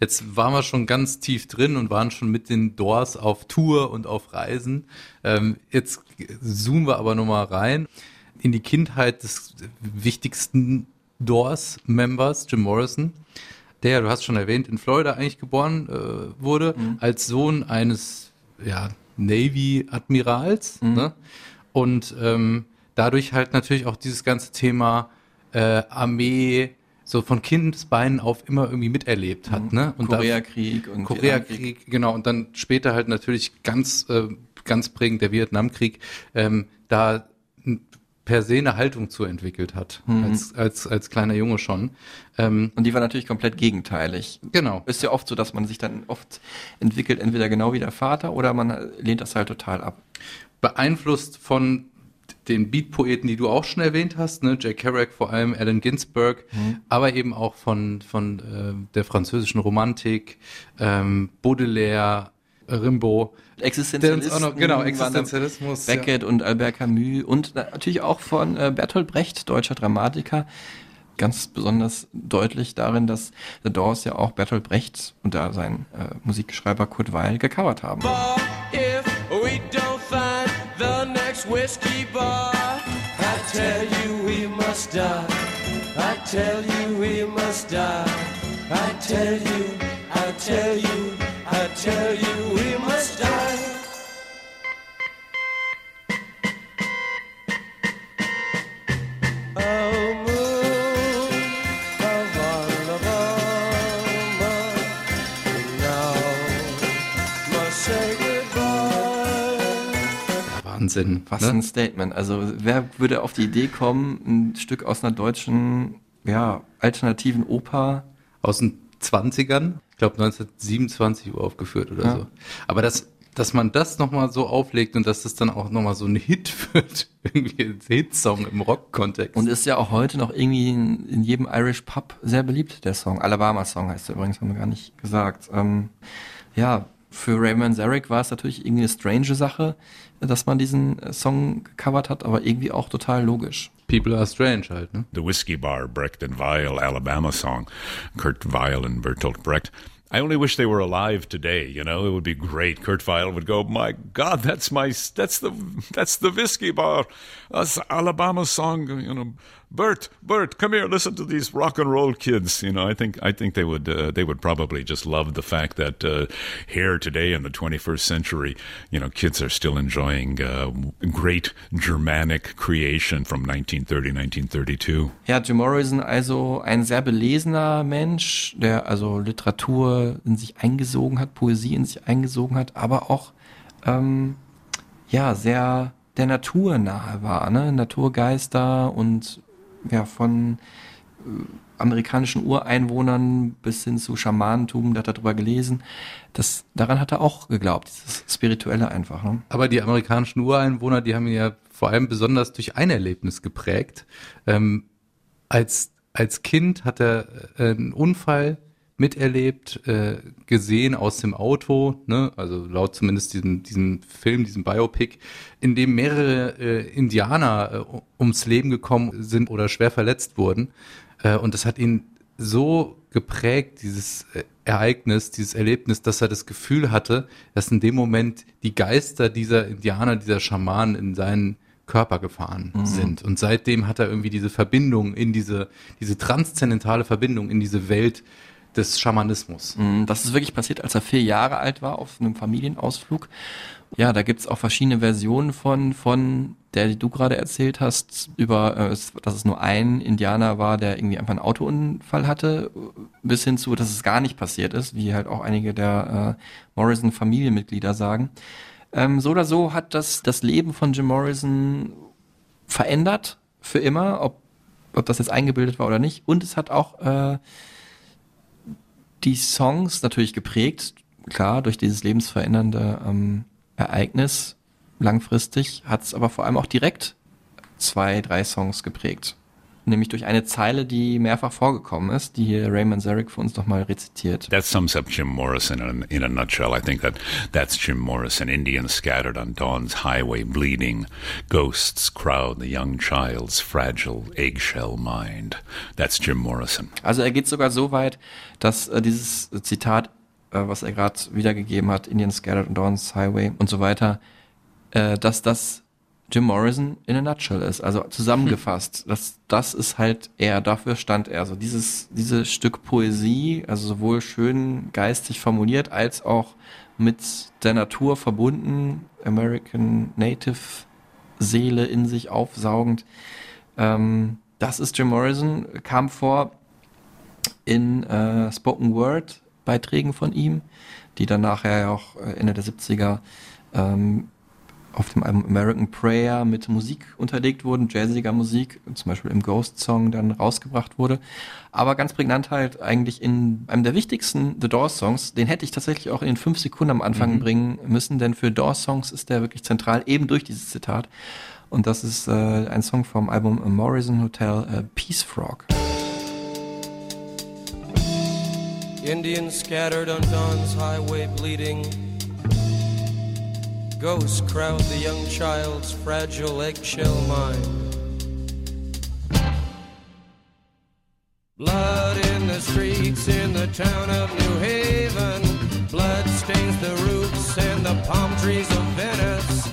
Jetzt 0.00 0.36
waren 0.36 0.52
wir 0.52 0.62
schon 0.62 0.86
ganz 0.86 1.18
tief 1.18 1.48
drin 1.48 1.76
und 1.76 1.90
waren 1.90 2.10
schon 2.10 2.30
mit 2.30 2.48
den 2.48 2.76
Doors 2.76 3.16
auf 3.16 3.46
Tour 3.46 3.90
und 3.90 4.06
auf 4.06 4.32
Reisen. 4.32 4.84
Ähm, 5.24 5.56
jetzt 5.70 6.02
zoomen 6.40 6.86
wir 6.86 6.98
aber 6.98 7.14
nochmal 7.14 7.44
rein 7.46 7.88
in 8.40 8.52
die 8.52 8.60
Kindheit 8.60 9.24
des 9.24 9.54
wichtigsten 9.80 10.86
Doors-Members, 11.18 12.46
Jim 12.48 12.60
Morrison, 12.60 13.12
der, 13.82 14.00
du 14.00 14.08
hast 14.08 14.24
schon 14.24 14.36
erwähnt, 14.36 14.68
in 14.68 14.78
Florida 14.78 15.12
eigentlich 15.12 15.38
geboren 15.38 15.88
äh, 15.88 16.42
wurde, 16.42 16.74
als 17.00 17.26
Sohn 17.26 17.64
eines 17.64 18.30
ja, 18.64 18.90
Navy-Admirals. 19.16 20.80
Ne? 20.82 21.12
Und 21.80 22.14
ähm, 22.20 22.64
dadurch 22.94 23.32
halt 23.32 23.52
natürlich 23.52 23.86
auch 23.86 23.96
dieses 23.96 24.24
ganze 24.24 24.52
Thema 24.52 25.10
äh, 25.52 25.82
Armee 25.88 26.70
so 27.04 27.22
von 27.22 27.40
Kindesbeinen 27.40 28.20
auf 28.20 28.46
immer 28.48 28.66
irgendwie 28.66 28.90
miterlebt 28.90 29.50
hat. 29.50 29.72
Ne? 29.72 29.94
Und 29.96 30.08
Koreakrieg 30.08 30.88
und 30.88 31.04
Koreakrieg, 31.04 31.86
genau, 31.86 32.12
und 32.14 32.26
dann 32.26 32.48
später 32.52 32.92
halt 32.94 33.08
natürlich 33.08 33.62
ganz, 33.62 34.04
äh, 34.10 34.28
ganz 34.64 34.90
prägend 34.90 35.22
der 35.22 35.32
Vietnamkrieg, 35.32 36.00
ähm, 36.34 36.66
da 36.88 37.26
per 38.26 38.42
se 38.42 38.58
eine 38.58 38.76
Haltung 38.76 39.08
zu 39.08 39.24
entwickelt 39.24 39.74
hat, 39.74 40.02
Mhm. 40.06 40.24
als, 40.24 40.54
als, 40.54 40.86
als 40.86 41.08
kleiner 41.08 41.32
Junge 41.32 41.56
schon. 41.56 41.92
Ähm, 42.36 42.72
Und 42.76 42.84
die 42.84 42.92
war 42.92 43.00
natürlich 43.00 43.26
komplett 43.26 43.56
gegenteilig. 43.56 44.38
Genau. 44.52 44.82
Ist 44.84 45.02
ja 45.02 45.10
oft 45.10 45.26
so, 45.28 45.34
dass 45.34 45.54
man 45.54 45.64
sich 45.66 45.78
dann 45.78 46.02
oft 46.08 46.42
entwickelt, 46.78 47.20
entweder 47.20 47.48
genau 47.48 47.72
wie 47.72 47.78
der 47.78 47.90
Vater 47.90 48.34
oder 48.34 48.52
man 48.52 48.90
lehnt 49.00 49.22
das 49.22 49.34
halt 49.34 49.48
total 49.48 49.80
ab. 49.80 50.02
Beeinflusst 50.60 51.38
von 51.38 51.86
den 52.48 52.70
Beat-Poeten, 52.70 53.26
die 53.28 53.36
du 53.36 53.48
auch 53.48 53.64
schon 53.64 53.82
erwähnt 53.82 54.16
hast, 54.16 54.42
ne? 54.42 54.56
Jack 54.58 54.78
Kerouac 54.78 55.12
vor 55.12 55.30
allem, 55.32 55.54
Allen 55.54 55.80
Ginsberg, 55.80 56.44
Mhm. 56.52 56.80
aber 56.88 57.12
eben 57.14 57.34
auch 57.34 57.54
von, 57.54 58.00
von 58.02 58.38
äh, 58.38 58.94
der 58.94 59.04
französischen 59.04 59.60
Romantik, 59.60 60.38
ähm, 60.78 61.28
Baudelaire, 61.42 62.30
Rimbaud. 62.70 63.30
Noch- 64.40 64.56
genau, 64.56 64.76
waren 64.78 64.84
da 64.84 64.84
Existenzialismus, 64.88 65.86
Beckett 65.86 66.22
und 66.24 66.42
Albert 66.42 66.78
Camus 66.78 67.24
und 67.24 67.54
natürlich 67.54 68.00
auch 68.02 68.20
von 68.20 68.56
äh, 68.56 68.72
Bertolt 68.74 69.06
Brecht, 69.08 69.48
deutscher 69.48 69.74
Dramatiker. 69.74 70.46
ganz 71.18 71.48
besonders 71.48 72.06
deutlich 72.12 72.74
darin, 72.76 73.06
dass 73.08 73.32
The 73.64 73.72
Doors 73.72 74.04
ja 74.04 74.14
auch 74.14 74.30
Bertolt 74.32 74.62
Brecht 74.62 75.14
und 75.24 75.34
da 75.34 75.52
sein 75.52 75.86
äh, 75.92 76.14
Musikschreiber 76.22 76.86
Kurt 76.86 77.12
Weil 77.12 77.38
gecovert 77.38 77.82
haben. 77.82 78.00
But 78.02 78.10
whiskey 81.48 82.04
bar, 82.12 82.52
I 82.54 83.42
tell 83.52 83.84
you 83.84 84.22
we 84.24 84.46
must 84.46 84.92
die. 84.92 85.26
I 85.96 86.16
tell 86.26 86.62
you 86.64 86.98
we 86.98 87.24
must 87.24 87.70
die. 87.70 88.04
I 88.70 88.92
tell 89.00 89.34
you, 89.34 89.64
I 90.10 90.32
tell 90.32 90.76
you, 90.76 91.16
I 91.46 91.68
tell 91.74 92.14
you 92.14 92.54
we 92.54 92.78
must 92.78 93.18
die. 93.18 93.67
Wahnsinn. 110.96 111.22
Was 111.28 111.42
ne? 111.42 111.48
ein 111.50 111.62
Statement. 111.62 112.12
Also 112.14 112.42
wer 112.58 112.88
würde 112.98 113.22
auf 113.22 113.32
die 113.32 113.44
Idee 113.44 113.68
kommen, 113.68 114.20
ein 114.52 114.56
Stück 114.56 114.84
aus 114.84 115.04
einer 115.04 115.14
deutschen, 115.14 115.96
ja, 116.24 116.62
alternativen 116.80 117.44
Oper 117.46 118.04
Aus 118.42 118.58
den 118.58 118.78
20ern, 119.02 119.74
ich 119.90 119.96
glaube 119.96 120.14
1927 120.22 121.34
Uhr 121.34 121.42
aufgeführt 121.42 121.90
oder 121.92 122.04
Ja. 122.04 122.16
so. 122.16 122.26
Aber 122.66 122.82
das, 122.82 123.08
dass 123.34 123.52
man 123.54 123.70
das 123.72 123.98
nochmal 123.98 124.32
so 124.32 124.46
auflegt 124.46 124.96
und 124.96 125.06
dass 125.06 125.22
das 125.22 125.34
dann 125.34 125.50
auch 125.50 125.70
nochmal 125.70 125.94
so 125.94 126.06
ein 126.06 126.16
Hit 126.16 126.52
wird, 126.74 127.08
irgendwie 127.22 127.62
ein 127.64 127.78
Hitsong 127.86 128.46
im 128.46 128.60
Rock-Kontext. 128.60 129.36
und 129.36 129.48
ist 129.48 129.64
ja 129.66 129.76
auch 129.76 129.90
heute 129.90 130.18
noch 130.18 130.30
irgendwie 130.32 130.70
in, 130.70 131.08
in 131.08 131.22
jedem 131.22 131.46
Irish 131.52 131.82
Pub 131.82 132.16
sehr 132.22 132.42
beliebt, 132.42 132.84
der 132.84 132.94
Song. 132.94 133.20
Alabama 133.20 133.64
Song 133.64 133.88
heißt 133.88 134.08
er 134.08 134.16
übrigens, 134.16 134.40
haben 134.40 134.48
wir 134.48 134.56
gar 134.58 134.66
nicht 134.66 134.96
gesagt. 134.98 135.48
Ähm, 135.52 135.90
ja, 136.56 136.86
für 137.10 137.40
Raymond 137.40 137.76
Zarek 137.76 138.10
war 138.10 138.20
es 138.20 138.30
natürlich 138.30 138.66
irgendwie 138.66 138.82
eine 138.82 138.88
strange 138.88 139.34
Sache, 139.34 139.76
dass 140.20 140.46
man 140.46 140.58
diesen 140.58 140.98
äh, 140.98 141.12
Song 141.12 141.64
gecovert 141.64 142.10
hat, 142.10 142.24
aber 142.24 142.42
irgendwie 142.42 142.70
auch 142.70 142.88
total 142.88 143.24
logisch. 143.24 143.70
People 143.86 144.14
are 144.16 144.26
strange 144.26 144.68
halt, 144.68 144.92
ne? 144.92 145.04
the 145.14 145.24
Whiskey 145.24 145.56
Bar, 145.56 145.88
Brecht 145.88 146.22
and 146.22 146.38
Weil, 146.38 146.78
Alabama 146.78 147.32
song, 147.32 147.70
Kurt 148.18 148.52
Weil 148.52 148.84
and 148.84 149.02
Bertolt 149.02 149.42
Brecht. 149.42 149.72
I 150.10 150.20
only 150.20 150.36
wish 150.36 150.56
they 150.56 150.64
were 150.66 150.80
alive 150.80 151.28
today. 151.28 151.66
You 151.66 151.84
know, 151.84 152.06
it 152.06 152.12
would 152.12 152.24
be 152.24 152.34
great. 152.34 152.82
Kurt 152.82 153.06
Weil 153.06 153.30
would 153.30 153.44
go, 153.44 153.62
"My 153.62 153.92
God, 154.14 154.42
that's 154.42 154.70
my 154.70 154.88
that's 155.14 155.38
the 155.38 155.52
that's 155.92 156.16
the 156.16 156.30
Whiskey 156.30 156.70
Bar, 156.70 157.06
that's 157.50 157.78
Alabama 157.90 158.46
song." 158.46 158.88
You 158.88 159.14
know, 159.14 159.34
Bert, 159.70 160.08
Bert, 160.22 160.56
come 160.56 160.72
here, 160.72 160.86
listen 160.86 161.14
to 161.16 161.24
these 161.24 161.52
rock 161.52 161.78
and 161.78 161.90
roll 161.90 162.14
kids. 162.14 162.62
You 162.62 162.72
know, 162.72 162.88
I 162.88 162.94
think 162.94 163.18
I 163.22 163.32
think 163.32 163.54
they 163.54 163.64
would 163.64 163.86
uh, 163.86 164.10
they 164.10 164.24
would 164.24 164.40
probably 164.40 164.82
just 164.82 165.04
love 165.04 165.34
the 165.34 165.42
fact 165.42 165.76
that 165.76 166.02
uh, 166.02 166.26
here 166.66 166.98
today 166.98 167.34
in 167.34 167.42
the 167.42 167.50
21st 167.50 168.00
century, 168.00 168.56
you 168.90 168.98
know, 168.98 169.10
kids 169.10 169.42
are 169.42 169.50
still 169.50 169.76
enjoying 169.76 170.40
uh, 170.42 170.70
great 171.12 171.52
Germanic 171.74 172.56
creation 172.56 173.24
from 173.24 173.42
1930, 173.42 174.10
1932. 174.10 175.10
Ja, 175.26 175.38
Jim 175.40 175.58
Morrison 175.58 176.00
also 176.00 176.62
ein 176.62 176.84
sehr 176.84 177.02
belesener 177.02 177.84
Mensch, 177.84 178.56
der 178.56 178.88
also 178.88 179.18
Literatur 179.18 180.18
in 180.24 180.38
sich 180.38 180.56
eingesogen 180.58 181.18
hat, 181.18 181.34
Poesie 181.34 181.74
in 181.74 181.84
sich 181.84 182.08
eingesogen 182.08 182.56
hat, 182.56 182.74
aber 182.74 183.10
auch 183.10 183.32
ähm, 183.84 184.36
ja 185.10 185.34
sehr 185.34 185.92
der 186.16 186.26
Natur 186.26 186.78
nahe 186.78 187.22
war, 187.22 187.50
ne? 187.50 187.70
Naturgeister 187.70 188.92
und 188.92 189.40
ja 189.90 190.04
von 190.04 190.58
äh, 191.24 191.30
amerikanischen 191.78 192.44
Ureinwohnern 192.44 193.52
bis 193.62 193.84
hin 193.84 193.98
zu 193.98 194.16
Schamanentum, 194.16 194.94
der 194.94 195.00
hat 195.00 195.08
darüber 195.08 195.34
gelesen. 195.34 195.82
Das, 196.32 196.64
daran 196.74 197.00
hat 197.00 197.12
er 197.12 197.20
auch 197.20 197.48
geglaubt, 197.48 197.88
dieses 197.88 198.24
Spirituelle 198.32 198.90
einfach. 198.90 199.22
Ne? 199.22 199.42
Aber 199.48 199.68
die 199.68 199.80
amerikanischen 199.80 200.40
Ureinwohner, 200.40 201.00
die 201.00 201.14
haben 201.14 201.26
ihn 201.28 201.34
ja 201.34 201.56
vor 201.70 201.90
allem 201.90 202.08
besonders 202.08 202.52
durch 202.52 202.76
ein 202.76 202.90
Erlebnis 202.90 203.42
geprägt. 203.42 204.06
Ähm, 204.46 204.84
als, 205.48 205.92
als 206.12 206.42
Kind 206.42 206.84
hat 206.84 207.00
er 207.00 207.28
äh, 207.58 207.70
einen 207.70 207.92
Unfall 207.92 208.58
miterlebt, 208.98 209.80
äh, 209.86 210.18
gesehen 210.46 210.94
aus 210.94 211.18
dem 211.18 211.32
Auto, 211.32 212.02
ne? 212.06 212.32
also 212.36 212.66
laut 212.66 212.96
zumindest 212.96 213.32
diesem, 213.32 213.62
diesem 213.62 214.00
Film, 214.02 214.44
diesem 214.44 214.64
Biopic, 214.64 215.18
in 215.60 215.76
dem 215.76 215.94
mehrere 215.94 216.58
äh, 216.58 216.88
Indianer 216.88 217.86
äh, 217.92 218.00
ums 218.18 218.46
Leben 218.46 218.70
gekommen 218.70 219.22
sind 219.22 219.50
oder 219.50 219.68
schwer 219.68 219.92
verletzt 219.92 220.36
wurden. 220.36 220.68
Äh, 221.22 221.36
und 221.36 221.54
das 221.54 221.64
hat 221.64 221.78
ihn 221.78 222.04
so 222.38 222.98
geprägt, 223.10 223.82
dieses 223.82 224.26
äh, 224.34 224.42
Ereignis, 224.64 225.30
dieses 225.30 225.54
Erlebnis, 225.54 226.02
dass 226.02 226.20
er 226.20 226.28
das 226.28 226.44
Gefühl 226.44 226.90
hatte, 226.90 227.28
dass 227.54 227.68
in 227.68 227.78
dem 227.80 227.94
Moment 227.94 228.44
die 228.64 228.74
Geister 228.74 229.28
dieser 229.28 229.68
Indianer, 229.68 230.16
dieser 230.16 230.40
Schamanen 230.40 230.96
in 230.96 231.14
seinen 231.14 231.56
Körper 231.86 232.18
gefahren 232.18 232.72
sind. 232.84 233.22
Und 233.22 233.38
seitdem 233.38 233.86
hat 233.88 233.98
er 233.98 234.10
irgendwie 234.10 234.28
diese 234.28 234.50
Verbindung 234.50 235.14
in 235.14 235.32
diese, 235.32 235.68
diese 236.00 236.18
transzendentale 236.18 237.04
Verbindung 237.04 237.48
in 237.48 237.60
diese 237.60 237.88
Welt 237.88 238.22
des 238.76 239.00
Schamanismus. 239.00 239.76
Mm, 239.76 240.04
Das 240.06 240.24
ist 240.24 240.32
wirklich 240.32 240.54
passiert, 240.54 240.82
als 240.82 240.94
er 240.94 241.00
vier 241.00 241.22
Jahre 241.22 241.58
alt 241.58 241.82
war 241.82 241.98
auf 241.98 242.20
einem 242.20 242.34
Familienausflug. 242.34 243.28
Ja, 243.96 244.12
da 244.12 244.22
gibt's 244.22 244.46
auch 244.46 244.58
verschiedene 244.58 244.98
Versionen 245.00 245.52
von, 245.52 245.94
von 245.94 246.56
der, 246.74 246.88
die 246.88 246.98
du 246.98 247.08
gerade 247.08 247.38
erzählt 247.38 247.80
hast, 247.80 248.28
über, 248.36 248.76
äh, 248.76 248.88
es- 248.88 249.12
dass 249.22 249.34
es 249.34 249.44
nur 249.46 249.60
ein 249.60 250.00
Indianer 250.02 250.58
war, 250.58 250.76
der 250.76 250.98
irgendwie 250.98 251.18
einfach 251.18 251.30
einen 251.30 251.38
Autounfall 251.38 252.26
hatte, 252.26 252.70
bis 253.22 253.44
hin 253.44 253.56
zu, 253.56 253.74
dass 253.74 253.90
es 253.90 254.02
gar 254.02 254.20
nicht 254.20 254.36
passiert 254.36 254.74
ist, 254.74 254.94
wie 254.94 255.14
halt 255.14 255.26
auch 255.26 255.40
einige 255.40 255.72
der 255.72 256.36
äh, 256.38 256.42
Morrison-Familienmitglieder 256.76 257.94
sagen. 257.94 258.28
Ähm, 258.92 259.20
so 259.20 259.30
oder 259.30 259.44
so 259.46 259.72
hat 259.72 259.94
das 259.94 260.22
das 260.22 260.42
Leben 260.42 260.72
von 260.74 260.92
Jim 260.92 261.06
Morrison 261.06 261.92
verändert, 262.66 263.38
für 263.60 263.78
immer, 263.78 264.20
ob, 264.20 264.40
ob 264.94 265.06
das 265.06 265.18
jetzt 265.18 265.30
eingebildet 265.30 265.78
war 265.78 265.86
oder 265.86 265.98
nicht. 265.98 266.22
Und 266.26 266.42
es 266.42 266.56
hat 266.56 266.70
auch 266.70 266.98
äh, 267.00 267.38
die 269.24 269.36
Songs 269.36 270.02
natürlich 270.02 270.32
geprägt, 270.32 270.94
klar, 271.28 271.62
durch 271.62 271.78
dieses 271.78 272.04
lebensverändernde 272.04 273.00
ähm, 273.06 273.44
Ereignis 273.76 274.56
langfristig, 274.98 275.82
hat 275.84 276.02
es 276.02 276.14
aber 276.14 276.30
vor 276.30 276.44
allem 276.44 276.56
auch 276.56 276.66
direkt 276.66 277.16
zwei, 277.78 278.20
drei 278.20 278.44
Songs 278.44 278.82
geprägt. 278.82 279.36
Nämlich 279.88 280.08
durch 280.08 280.24
eine 280.24 280.44
Zeile, 280.44 280.84
die 280.84 281.18
mehrfach 281.18 281.52
vorgekommen 281.52 282.10
ist, 282.10 282.36
die 282.36 282.44
hier 282.44 282.70
Raymond 282.70 283.02
Zarek 283.02 283.30
für 283.30 283.40
uns 283.40 283.56
nochmal 283.56 283.82
rezitiert. 283.82 284.48
That 284.50 284.64
sums 284.64 284.94
up 284.94 285.06
Jim 285.08 285.28
Morrison 285.28 285.80
in 285.80 286.02
a, 286.02 286.06
in 286.08 286.22
a 286.24 286.28
nutshell. 286.28 286.76
I 286.76 286.80
think 286.80 287.00
that 287.00 287.14
that's 287.52 287.78
Jim 287.78 287.98
Morrison. 287.98 288.48
Indians 288.48 288.94
scattered 288.94 289.38
on 289.38 289.54
dawn's 289.54 290.04
highway, 290.04 290.44
bleeding. 290.44 291.06
Ghosts 291.48 292.12
crowd 292.12 292.60
the 292.60 292.66
young 292.66 292.98
child's 292.98 293.60
fragile 293.60 294.24
eggshell 294.36 294.96
mind. 294.96 295.56
That's 295.96 296.18
Jim 296.18 296.38
Morrison. 296.38 296.90
Also 297.02 297.22
er 297.22 297.30
geht 297.30 297.48
sogar 297.48 297.70
so 297.70 297.90
weit, 297.92 298.18
dass 298.58 298.88
äh, 298.88 299.00
dieses 299.00 299.50
Zitat, 299.62 300.10
äh, 300.50 300.60
was 300.66 300.82
er 300.82 300.92
gerade 300.92 301.18
wiedergegeben 301.32 301.90
hat, 301.90 302.06
Indian 302.06 302.30
Scattered 302.30 302.68
on 302.68 302.74
Dawn's 302.74 303.14
Highway 303.14 303.52
und 303.58 303.68
so 303.68 303.80
weiter, 303.80 304.20
äh, 304.90 305.18
dass 305.18 305.42
das 305.42 305.82
Jim 306.30 306.44
Morrison 306.44 306.98
in 307.06 307.16
a 307.16 307.22
nutshell 307.22 307.62
ist. 307.62 307.80
Also 307.80 308.04
zusammengefasst, 308.04 309.04
das, 309.08 309.38
das 309.48 309.74
ist 309.74 309.98
halt 309.98 310.30
er, 310.38 310.60
dafür 310.60 310.96
stand 310.96 311.28
er. 311.28 311.40
Also 311.40 311.54
dieses, 311.54 312.08
dieses 312.10 312.52
Stück 312.52 312.82
Poesie, 312.82 313.64
also 313.66 313.88
sowohl 313.88 314.20
schön 314.20 314.90
geistig 314.92 315.40
formuliert, 315.40 315.90
als 315.90 316.24
auch 316.24 316.54
mit 316.98 317.18
der 317.62 317.74
Natur 317.74 318.16
verbunden, 318.16 319.06
American 319.24 320.12
Native 320.16 320.58
Seele 321.38 321.86
in 321.86 322.06
sich 322.06 322.28
aufsaugend. 322.28 323.04
Ähm, 323.76 324.38
das 324.58 324.80
ist 324.80 324.98
Jim 324.98 325.08
Morrison, 325.08 325.66
kam 325.84 326.08
vor 326.08 326.52
in 327.64 328.02
äh, 328.04 328.50
Spoken 328.52 328.94
Word 328.94 329.40
Beiträgen 329.64 330.12
von 330.12 330.32
ihm, 330.32 330.62
die 331.18 331.26
dann 331.26 331.42
nachher 331.42 331.78
ja 331.78 331.90
auch 331.90 332.16
äh, 332.16 332.32
Ende 332.32 332.54
der 332.54 332.64
70er 332.64 333.18
ähm, 333.74 334.28
auf 334.98 335.08
dem 335.10 335.22
Album 335.22 335.44
American 335.46 335.90
Prayer 335.90 336.44
mit 336.44 336.68
Musik 336.68 337.06
unterlegt 337.16 337.64
wurden, 337.64 337.88
jazziger 337.88 338.32
Musik, 338.32 338.80
zum 338.94 339.10
Beispiel 339.10 339.30
im 339.30 339.42
Ghost 339.42 339.78
Song 339.78 340.10
dann 340.10 340.32
rausgebracht 340.32 340.98
wurde. 340.98 341.20
Aber 341.70 341.94
ganz 341.94 342.12
prägnant 342.12 342.50
halt 342.50 342.82
eigentlich 342.82 343.22
in 343.22 343.64
einem 343.68 343.84
der 343.84 343.94
wichtigsten 343.94 344.56
The 344.60 344.68
Doors 344.68 344.98
Songs, 344.98 345.34
den 345.34 345.46
hätte 345.46 345.64
ich 345.64 345.70
tatsächlich 345.70 346.10
auch 346.10 346.22
in 346.22 346.26
den 346.28 346.36
fünf 346.36 346.58
Sekunden 346.58 346.90
am 346.90 347.02
Anfang 347.02 347.34
Mhm. 347.34 347.40
bringen 347.40 347.78
müssen, 347.86 348.18
denn 348.18 348.34
für 348.34 348.50
Doors 348.50 348.82
Songs 348.82 349.12
ist 349.12 349.28
der 349.30 349.40
wirklich 349.40 349.62
zentral, 349.62 350.02
eben 350.06 350.26
durch 350.26 350.44
dieses 350.44 350.70
Zitat. 350.70 351.08
Und 351.70 351.86
das 351.86 352.02
ist 352.02 352.28
äh, 352.28 352.32
ein 352.32 352.82
Song 352.82 353.04
vom 353.04 353.28
Album 353.30 353.60
Morrison 353.76 354.22
Hotel, 354.22 354.66
äh, 354.72 354.82
Peace 354.94 355.22
Frog. 355.22 355.66
Indians 359.04 359.60
scattered 359.60 360.08
on 360.08 360.20
dawn's 360.30 360.74
highway 360.76 361.28
bleeding. 361.36 361.82
Ghosts 363.98 364.40
crowd 364.42 364.78
the 364.82 364.96
young 364.96 365.26
child's 365.26 365.90
fragile 365.90 366.62
eggshell 366.62 367.20
mind. 367.22 367.66
Blood 371.56 372.24
in 372.26 372.46
the 372.46 372.60
streets 372.60 373.26
in 373.26 373.52
the 373.52 373.66
town 373.68 374.08
of 374.10 374.32
New 374.38 374.58
Haven. 374.60 375.42
Blood 375.90 376.28
stains 376.28 376.78
the 376.80 376.94
roofs 377.08 377.58
and 377.58 377.84
the 377.84 378.00
palm 378.06 378.36
trees 378.36 378.70
of 378.70 378.84
Venice. 378.94 379.66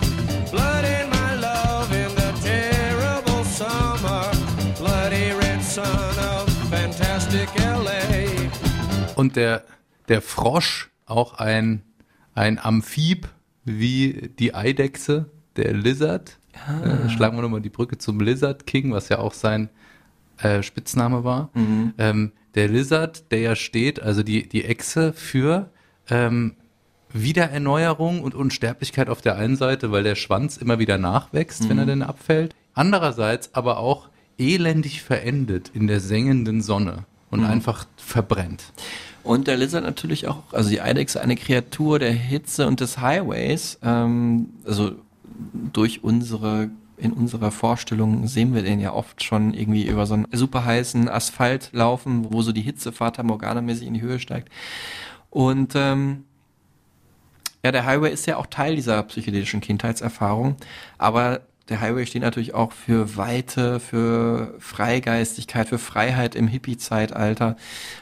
Blood 0.50 0.86
in 0.86 1.08
my 1.12 1.36
love 1.36 1.94
in 1.94 2.10
the 2.16 2.32
terrible 2.42 3.44
summer. 3.44 4.32
Bloody 4.80 5.34
red 5.34 5.62
sun 5.62 6.18
of 6.18 6.50
fantastic 6.72 7.48
LA. 7.60 8.50
Und 9.16 9.36
der, 9.36 9.66
der 10.08 10.24
Frosch, 10.24 10.90
auch 11.06 11.36
ein, 11.36 11.84
ein 12.34 12.58
Amphib 12.58 13.28
wie 13.66 14.32
die 14.40 14.54
Eidechse, 14.56 15.26
der 15.58 15.74
Lizard. 15.74 16.38
Äh, 16.54 17.10
schlagen 17.10 17.38
wir 17.38 17.42
nochmal 17.42 17.62
die 17.62 17.70
Brücke 17.70 17.98
zum 17.98 18.22
Lizard 18.22 18.66
King, 18.66 18.92
was 18.94 19.10
ja 19.10 19.20
auch 19.20 19.34
sein 19.34 19.70
äh, 20.38 20.64
Spitzname 20.64 21.24
war. 21.24 21.50
Ähm, 21.98 22.32
der 22.56 22.70
Lizard, 22.70 23.32
der 23.32 23.40
ja 23.40 23.56
steht, 23.56 24.02
also 24.02 24.24
die, 24.24 24.48
die 24.48 24.64
Echse 24.64 25.12
für 25.12 25.70
ähm, 26.10 26.56
Wiedererneuerung 27.12 28.22
und 28.22 28.36
Unsterblichkeit 28.36 29.10
auf 29.10 29.22
der 29.22 29.36
einen 29.36 29.56
Seite, 29.56 29.92
weil 29.92 30.04
der 30.04 30.16
Schwanz 30.16 30.58
immer 30.58 30.80
wieder 30.80 30.98
nachwächst, 30.98 31.70
wenn 31.70 31.78
er 31.78 31.86
denn 31.86 32.02
abfällt. 32.02 32.54
Andererseits 32.74 33.54
aber 33.54 33.78
auch 33.78 34.10
elendig 34.38 35.02
verendet 35.02 35.72
in 35.74 35.88
der 35.88 36.00
sengenden 36.00 36.62
Sonne 36.62 37.06
und 37.30 37.46
einfach 37.46 37.86
verbrennt. 37.96 38.74
Und 39.26 39.48
der 39.48 39.58
Lizard 39.58 39.84
natürlich 39.84 40.28
auch, 40.28 40.44
also 40.52 40.70
die 40.70 40.82
Eidechse, 40.82 41.20
eine 41.20 41.36
Kreatur 41.36 41.98
der 41.98 42.12
Hitze 42.12 42.68
und 42.68 42.80
des 42.80 43.00
Highways. 43.00 43.80
Ähm, 43.82 44.50
also 44.66 44.92
durch 45.74 46.04
unsere, 46.04 46.70
in 46.98 47.12
unserer 47.12 47.50
Vorstellung 47.50 48.28
sehen 48.28 48.54
wir 48.54 48.62
den 48.62 48.80
ja 48.80 48.94
oft 48.94 49.24
schon 49.24 49.56
irgendwie 49.56 49.88
über 49.88 50.06
so 50.06 50.14
einen 50.14 50.28
super 50.32 50.64
heißen 50.64 51.10
Asphalt 51.10 51.72
laufen, 51.74 52.28
wo 52.32 52.44
so 52.44 52.52
die 52.52 52.62
Hitze 52.62 52.92
Fata 52.92 53.24
Morgana-mäßig 53.24 53.88
in 53.88 53.96
die 53.96 54.02
Höhe 54.02 54.20
steigt. 54.20 54.50
Und 55.32 55.74
ähm, 55.76 56.26
ja, 57.64 57.72
der 57.72 57.86
Highway 57.86 58.14
ist 58.14 58.28
ja 58.28 58.38
auch 58.38 58.46
Teil 58.46 58.76
dieser 58.76 59.02
psychedelischen 59.02 59.60
Kindheitserfahrung, 59.60 60.56
aber 61.00 61.42
der 61.70 61.82
Highway 61.82 62.06
steht 62.06 62.22
natürlich 62.22 62.54
auch 62.54 62.72
für 62.72 63.18
Weite, 63.18 63.80
für 63.80 64.54
Freigeistigkeit, 64.60 65.68
für 65.68 65.80
Freiheit 65.80 66.36
im 66.36 66.48
Hippie-Zeitalter. 66.48 67.56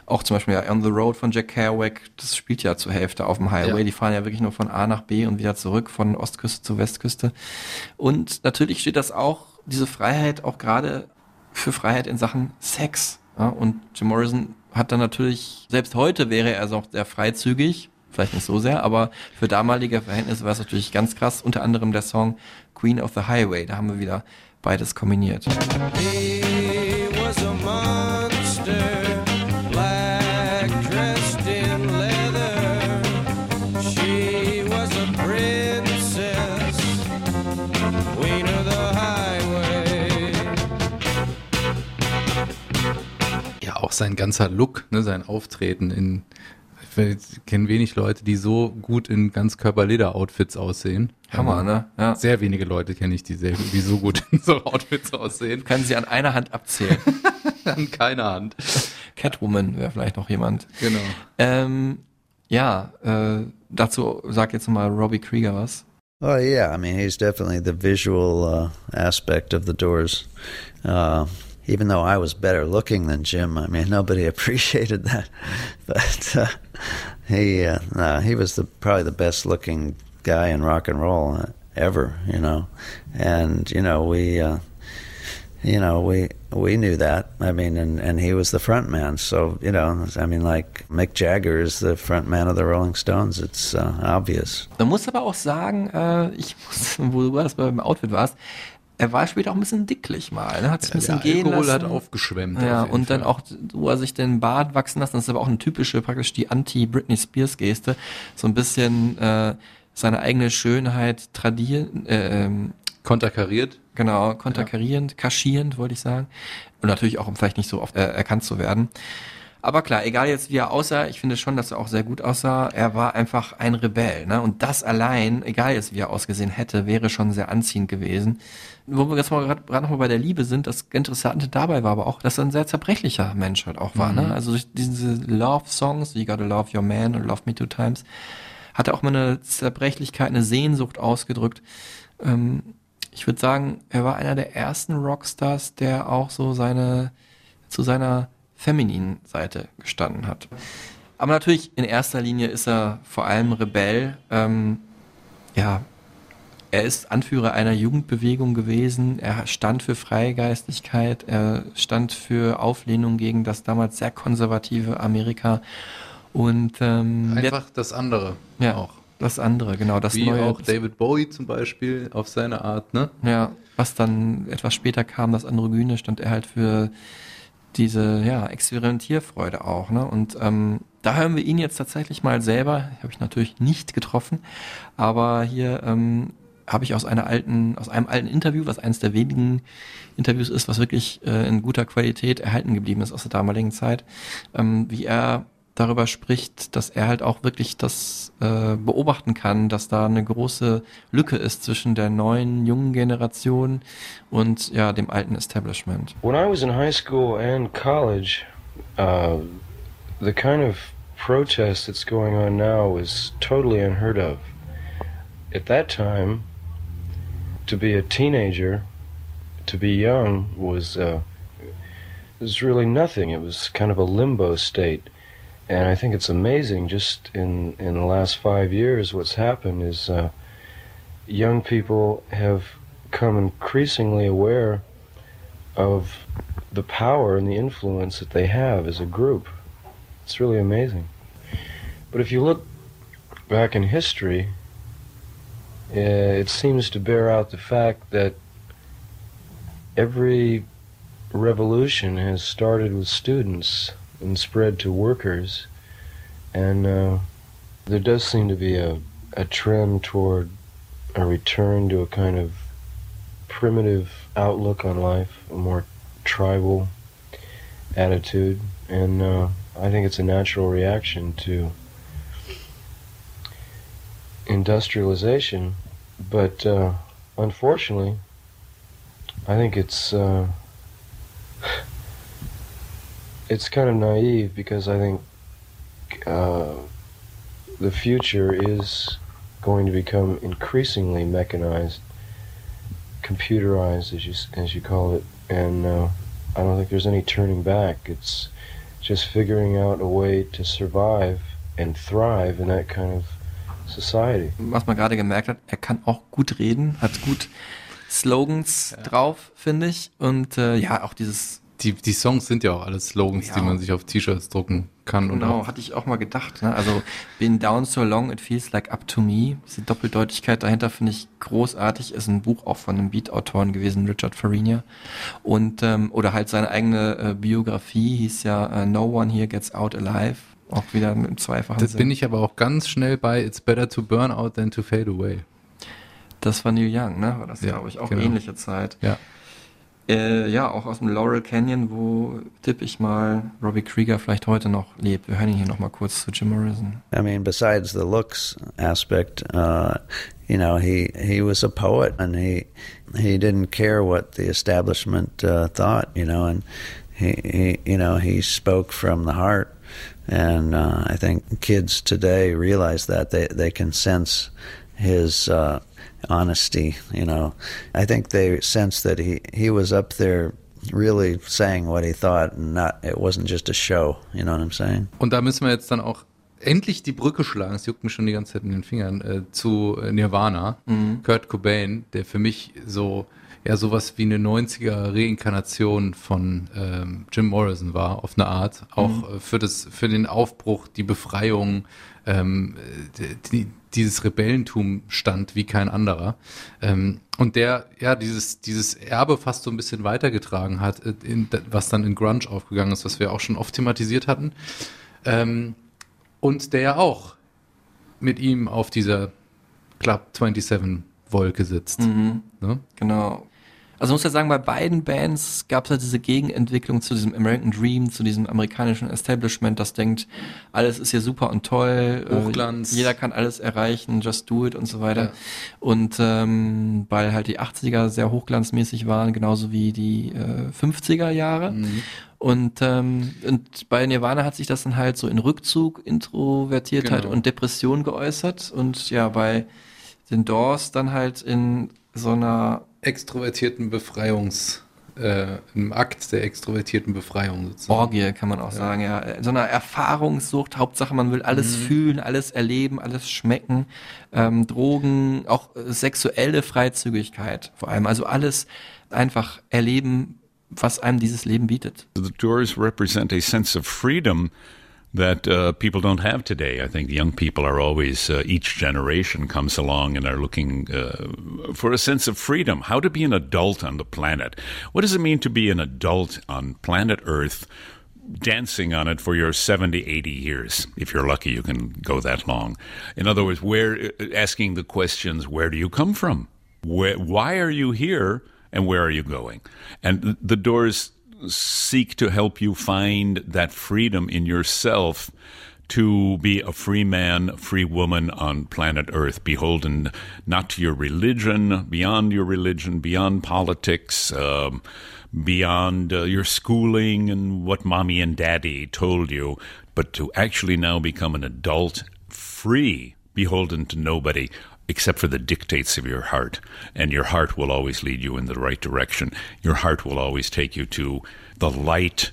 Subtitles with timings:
[0.05, 3.25] Auch zum Beispiel ja, On the Road von Jack Kerouac, das spielt ja zur Hälfte
[3.25, 3.79] auf dem Highway.
[3.79, 3.83] Ja.
[3.85, 6.77] Die fahren ja wirklich nur von A nach B und wieder zurück, von Ostküste zu
[6.77, 7.31] Westküste.
[7.95, 11.07] Und natürlich steht das auch, diese Freiheit auch gerade
[11.53, 13.19] für Freiheit in Sachen Sex.
[13.39, 17.89] Ja, und Jim Morrison hat dann natürlich, selbst heute wäre er also auch sehr freizügig,
[18.13, 21.41] vielleicht nicht so sehr, aber für damalige Verhältnisse war es natürlich ganz krass.
[21.41, 22.37] Unter anderem der Song
[22.75, 24.23] Queen of the Highway, da haben wir wieder
[24.61, 25.45] beides kombiniert.
[25.97, 26.41] He
[27.19, 29.03] was a monster.
[43.61, 46.23] Ja, auch sein ganzer Look, ne, sein Auftreten in.
[46.97, 51.13] Ich kenne wenig Leute, die so gut in Ganzkörper-Leder-Outfits aussehen.
[51.29, 51.85] Hammer, Aber ne?
[51.97, 52.15] Ja.
[52.15, 55.63] Sehr wenige Leute kenne ich, die, sehr, die so gut in so Outfits aussehen.
[55.63, 56.97] Kann sie an einer Hand abzählen.
[57.65, 58.55] An keiner Hand.
[59.15, 60.67] Catwoman wäre vielleicht noch jemand.
[60.81, 60.99] Genau.
[61.37, 61.99] Ähm,
[62.49, 65.85] ja, äh, dazu sagt jetzt mal Robbie Krieger was.
[66.21, 70.27] Oh yeah, I mean he's definitely the visual uh, aspect of the Doors.
[70.85, 71.25] Uh,
[71.67, 75.29] even though I was better looking than Jim, I mean nobody appreciated that.
[75.85, 76.47] But uh,
[77.27, 81.35] he uh, no, he was the probably the best looking guy in rock and roll
[81.35, 81.45] uh,
[81.75, 82.67] ever, you know.
[83.13, 84.39] And you know we.
[84.39, 84.59] Uh,
[85.63, 87.31] you know, we we knew that.
[87.39, 89.17] I mean, and, and he was the front man.
[89.17, 92.95] So, you know, I mean, like Mick Jagger is the front man of the Rolling
[92.95, 93.39] Stones.
[93.39, 94.67] It's uh, obvious.
[94.77, 98.35] Man muss aber auch sagen, äh, ich muss, wo du das beim Outfit warst,
[98.97, 100.71] er war später auch ein bisschen dicklich mal, ne?
[100.71, 101.83] hat sich ein bisschen der gehen Alkohol lassen.
[101.83, 102.61] hat aufgeschwemmt.
[102.61, 103.29] Ja, auf und dann Fall.
[103.29, 103.41] auch,
[103.73, 106.49] wo er sich den Bart wachsen lassen, das ist aber auch eine typische, praktisch die
[106.49, 107.95] Anti-Britney Spears-Geste,
[108.35, 109.55] so ein bisschen äh,
[109.93, 113.79] seine eigene Schönheit tradieren, äh, ähm, konterkariert.
[113.95, 116.27] Genau, konterkarierend, kaschierend, wollte ich sagen.
[116.81, 118.89] Und natürlich auch, um vielleicht nicht so oft äh, erkannt zu werden.
[119.61, 122.21] Aber klar, egal jetzt wie er aussah, ich finde schon, dass er auch sehr gut
[122.21, 122.67] aussah.
[122.67, 124.41] Er war einfach ein Rebell, ne?
[124.41, 128.39] Und das allein, egal jetzt wie er ausgesehen hätte, wäre schon sehr anziehend gewesen.
[128.85, 131.83] Wo wir jetzt mal gerade gerade noch mal bei der Liebe sind, das Interessante dabei
[131.83, 134.33] war aber auch, dass er ein sehr zerbrechlicher Mensch halt auch war, ne?
[134.33, 138.03] Also durch diese Love-Songs, You Gotta Love Your Man und Love Me Two Times,
[138.73, 141.61] hat er auch mal eine Zerbrechlichkeit, eine Sehnsucht ausgedrückt.
[142.21, 142.63] Ähm,
[143.11, 147.11] ich würde sagen, er war einer der ersten Rockstars, der auch so seine,
[147.69, 150.47] zu seiner femininen Seite gestanden hat.
[151.17, 154.17] Aber natürlich in erster Linie ist er vor allem Rebell.
[154.29, 154.79] Ähm,
[155.55, 155.81] ja,
[156.73, 159.19] er ist Anführer einer Jugendbewegung gewesen.
[159.19, 161.23] Er stand für Freigeistigkeit.
[161.27, 165.61] Er stand für Auflehnung gegen das damals sehr konservative Amerika.
[166.33, 168.95] Und ähm, Einfach das andere ja, auch.
[169.19, 170.45] das andere, genau, das Wie neue.
[170.45, 173.11] auch David Bowie zum Beispiel auf seine Art, ne?
[173.21, 176.89] Ja, was dann etwas später kam, das Androgyne, stand er halt für
[177.75, 179.91] diese ja, Experimentierfreude auch.
[179.91, 180.03] Ne?
[180.05, 184.39] Und ähm, da hören wir ihn jetzt tatsächlich mal selber, habe ich natürlich nicht getroffen,
[184.97, 186.31] aber hier ähm,
[186.67, 189.61] habe ich aus einer alten, aus einem alten Interview, was eines der wenigen
[190.17, 194.03] Interviews ist, was wirklich äh, in guter Qualität erhalten geblieben ist aus der damaligen Zeit,
[194.53, 195.45] ähm, wie er
[195.75, 200.83] darüber spricht, dass er halt auch wirklich das äh, beobachten kann, dass da eine große
[201.11, 203.81] Lücke ist zwischen der neuen, jungen Generation
[204.29, 206.15] und ja, dem alten Establishment.
[206.21, 208.45] When I was in high school and college,
[208.99, 209.39] uh,
[210.21, 210.77] the kind of
[211.17, 214.37] protest that's going on now is totally unheard of.
[215.55, 216.43] At that time,
[217.67, 218.83] to be a teenager,
[219.65, 221.21] to be young, was uh,
[222.39, 223.29] was really nothing.
[223.29, 225.09] It was kind of a limbo state.
[225.69, 230.09] And I think it's amazing just in, in the last five years what's happened is
[230.09, 230.29] uh,
[231.25, 232.65] young people have
[233.11, 234.81] come increasingly aware
[235.77, 236.25] of
[236.71, 239.47] the power and the influence that they have as a group.
[240.25, 241.07] It's really amazing.
[242.11, 242.65] But if you look
[243.47, 244.49] back in history,
[245.95, 248.33] it seems to bear out the fact that
[249.95, 250.65] every
[251.31, 255.67] revolution has started with students and spread to workers,
[256.53, 257.19] and uh,
[257.85, 258.99] there does seem to be a,
[259.33, 260.49] a trend toward
[261.15, 262.53] a return to a kind of
[263.47, 265.85] primitive outlook on life, a more
[266.23, 266.87] tribal
[267.95, 268.59] attitude,
[268.89, 269.47] and uh,
[269.79, 271.71] I think it's a natural reaction to
[274.47, 275.75] industrialization,
[276.29, 276.93] but uh,
[277.37, 278.17] unfortunately,
[279.47, 280.47] I think it's uh,
[283.49, 285.21] it's kind of naive because I think
[286.25, 286.75] uh,
[287.79, 289.17] the future is
[289.61, 291.99] going to become increasingly mechanized,
[293.21, 296.09] computerized, as you as you call it, and uh,
[296.55, 298.09] I don't think there's any turning back.
[298.09, 298.49] It's
[299.01, 301.41] just figuring out a way to survive
[301.77, 303.25] and thrive in that kind of
[303.87, 304.51] society.
[304.57, 307.49] Was man gerade gemerkt hat, er kann auch gut reden, hat gut
[308.13, 309.03] Slogans ja.
[309.03, 310.11] drauf, finde ich.
[310.19, 311.61] Und äh, ja, auch dieses.
[311.81, 313.55] Die, die Songs sind ja auch alles Slogans, ja.
[313.55, 315.27] die man sich auf T-Shirts drucken kann.
[315.27, 316.61] Genau, und hatte ich auch mal gedacht.
[316.61, 316.73] Ne?
[316.73, 317.01] Also,
[317.39, 319.57] been down so long, it feels like up to me.
[319.67, 322.13] Diese Doppeldeutigkeit dahinter finde ich großartig.
[322.13, 324.83] Ist ein Buch auch von einem Beat-Autoren gewesen, Richard Farina.
[325.41, 329.73] Und, ähm, oder halt seine eigene äh, Biografie hieß ja uh, No One Here Gets
[329.73, 330.37] Out Alive.
[330.73, 331.99] Auch wieder mit dem zweifachen Das Sinn.
[331.99, 335.09] bin ich aber auch ganz schnell bei It's better to burn out than to fade
[335.09, 335.39] away.
[336.41, 337.35] Das war Neil Young, ne?
[337.37, 338.21] War das, ja, glaube ich, auch genau.
[338.21, 338.97] ähnliche Zeit.
[339.01, 339.17] Ja.
[340.09, 344.67] Äh, ja, auch aus dem Laurel Canyon, wo tippe ich mal Robbie Krieger vielleicht heute
[344.67, 345.29] noch lebt.
[345.29, 347.01] Wir hören ihn hier noch mal kurz zu Jim Morrison.
[347.15, 349.93] I mean, besides the looks aspect, uh,
[350.49, 352.65] you know, he he was a poet and he
[353.15, 356.63] he didn't care what the establishment uh, thought, you know, and
[357.13, 359.72] he, he you know he spoke from the heart.
[360.27, 364.49] And uh, I think kids today realize that they they can sense
[364.95, 365.79] his uh,
[366.29, 366.95] honesty.
[367.11, 367.53] You know,
[367.93, 370.53] I think they sensed that he he was up there
[370.91, 374.17] really saying what he thought and not it wasn't just a show.
[374.33, 375.07] You know what I'm saying?
[375.19, 376.25] Und da müssen wir jetzt dann auch
[376.59, 379.41] endlich die Brücke schlagen, es juckt mich schon die ganze Zeit in den Fingern, äh,
[379.51, 381.21] zu Nirvana, mhm.
[381.23, 383.25] Kurt Cobain, der für mich so
[383.63, 388.85] ja sowas wie eine 90er Reinkarnation von ähm, Jim Morrison war, auf eine Art.
[388.91, 389.37] Auch mhm.
[389.37, 391.85] äh, für das, für den Aufbruch, die Befreiung,
[392.25, 392.75] ähm,
[393.51, 396.35] die, dieses Rebellentum stand wie kein anderer.
[396.81, 401.47] Ähm, und der, ja, dieses, dieses Erbe fast so ein bisschen weitergetragen hat, äh, in,
[401.69, 404.51] was dann in Grunge aufgegangen ist, was wir auch schon oft thematisiert hatten.
[405.25, 405.75] Ähm,
[406.39, 407.35] und der ja auch
[408.19, 409.31] mit ihm auf dieser
[409.99, 412.01] Club 27 Wolke sitzt.
[412.01, 412.41] Mhm.
[412.61, 412.79] Ne?
[412.95, 413.47] Genau.
[414.03, 417.71] Also muss ja sagen, bei beiden Bands gab es halt diese Gegenentwicklung zu diesem American
[417.71, 420.27] Dream, zu diesem amerikanischen Establishment, das denkt,
[420.73, 422.91] alles ist hier super und toll, äh, Hochglanz.
[422.91, 425.23] Äh, jeder kann alles erreichen, just do it und so weiter.
[425.23, 425.31] Ja.
[425.79, 431.71] Und ähm, weil halt die 80er sehr hochglanzmäßig waren, genauso wie die äh, 50er Jahre.
[431.71, 432.03] Mhm.
[432.39, 437.33] Und, ähm, und bei Nirvana hat sich das dann halt so in Rückzug, Introvertiertheit genau.
[437.33, 438.69] und Depression geäußert.
[438.69, 439.65] Und ja, bei
[440.29, 444.83] den Doors dann halt in so einer extrovertierten Befreiungs,
[445.15, 447.99] äh, im Akt der extrovertierten Befreiung sozusagen.
[447.99, 448.77] Orgie kann man auch ja.
[448.77, 449.43] sagen, ja.
[449.43, 451.81] So eine Erfahrungssucht, Hauptsache man will alles mhm.
[451.81, 453.85] fühlen, alles erleben, alles schmecken.
[454.31, 458.07] Ähm, Drogen, auch sexuelle Freizügigkeit vor allem.
[458.07, 458.67] Also alles
[459.09, 460.39] einfach erleben,
[460.69, 462.07] was einem dieses Leben bietet.
[462.15, 464.49] The Doors represent a sense of freedom
[465.13, 466.81] that uh, people don't have today.
[466.81, 471.73] I think young people are always, uh, each generation comes along and are looking uh,
[471.73, 472.81] for a sense of freedom.
[472.81, 474.59] How to be an adult on the planet.
[474.91, 477.67] What does it mean to be an adult on planet Earth?
[478.39, 480.87] Dancing on it for your 70, 80 years.
[480.95, 482.77] If you're lucky, you can go that long.
[483.17, 486.47] In other words, where asking the questions, where do you come from?
[486.85, 488.43] Where, why are you here?
[488.71, 489.61] And where are you going?
[490.01, 491.11] And the doors
[491.47, 495.31] seek to help you find that freedom in yourself
[495.89, 500.11] to be a free man, free woman on planet Earth, beholden
[500.47, 504.81] not to your religion, beyond your religion, beyond politics, um,
[505.43, 509.57] beyond uh, your schooling and what mommy and daddy told you,
[509.93, 514.49] but to actually now become an adult, free, beholden to nobody,
[514.87, 516.59] except for the dictates of your heart.
[516.95, 519.31] And your heart will always lead you in the right direction.
[519.61, 521.21] Your heart will always take you to
[521.57, 522.31] the light,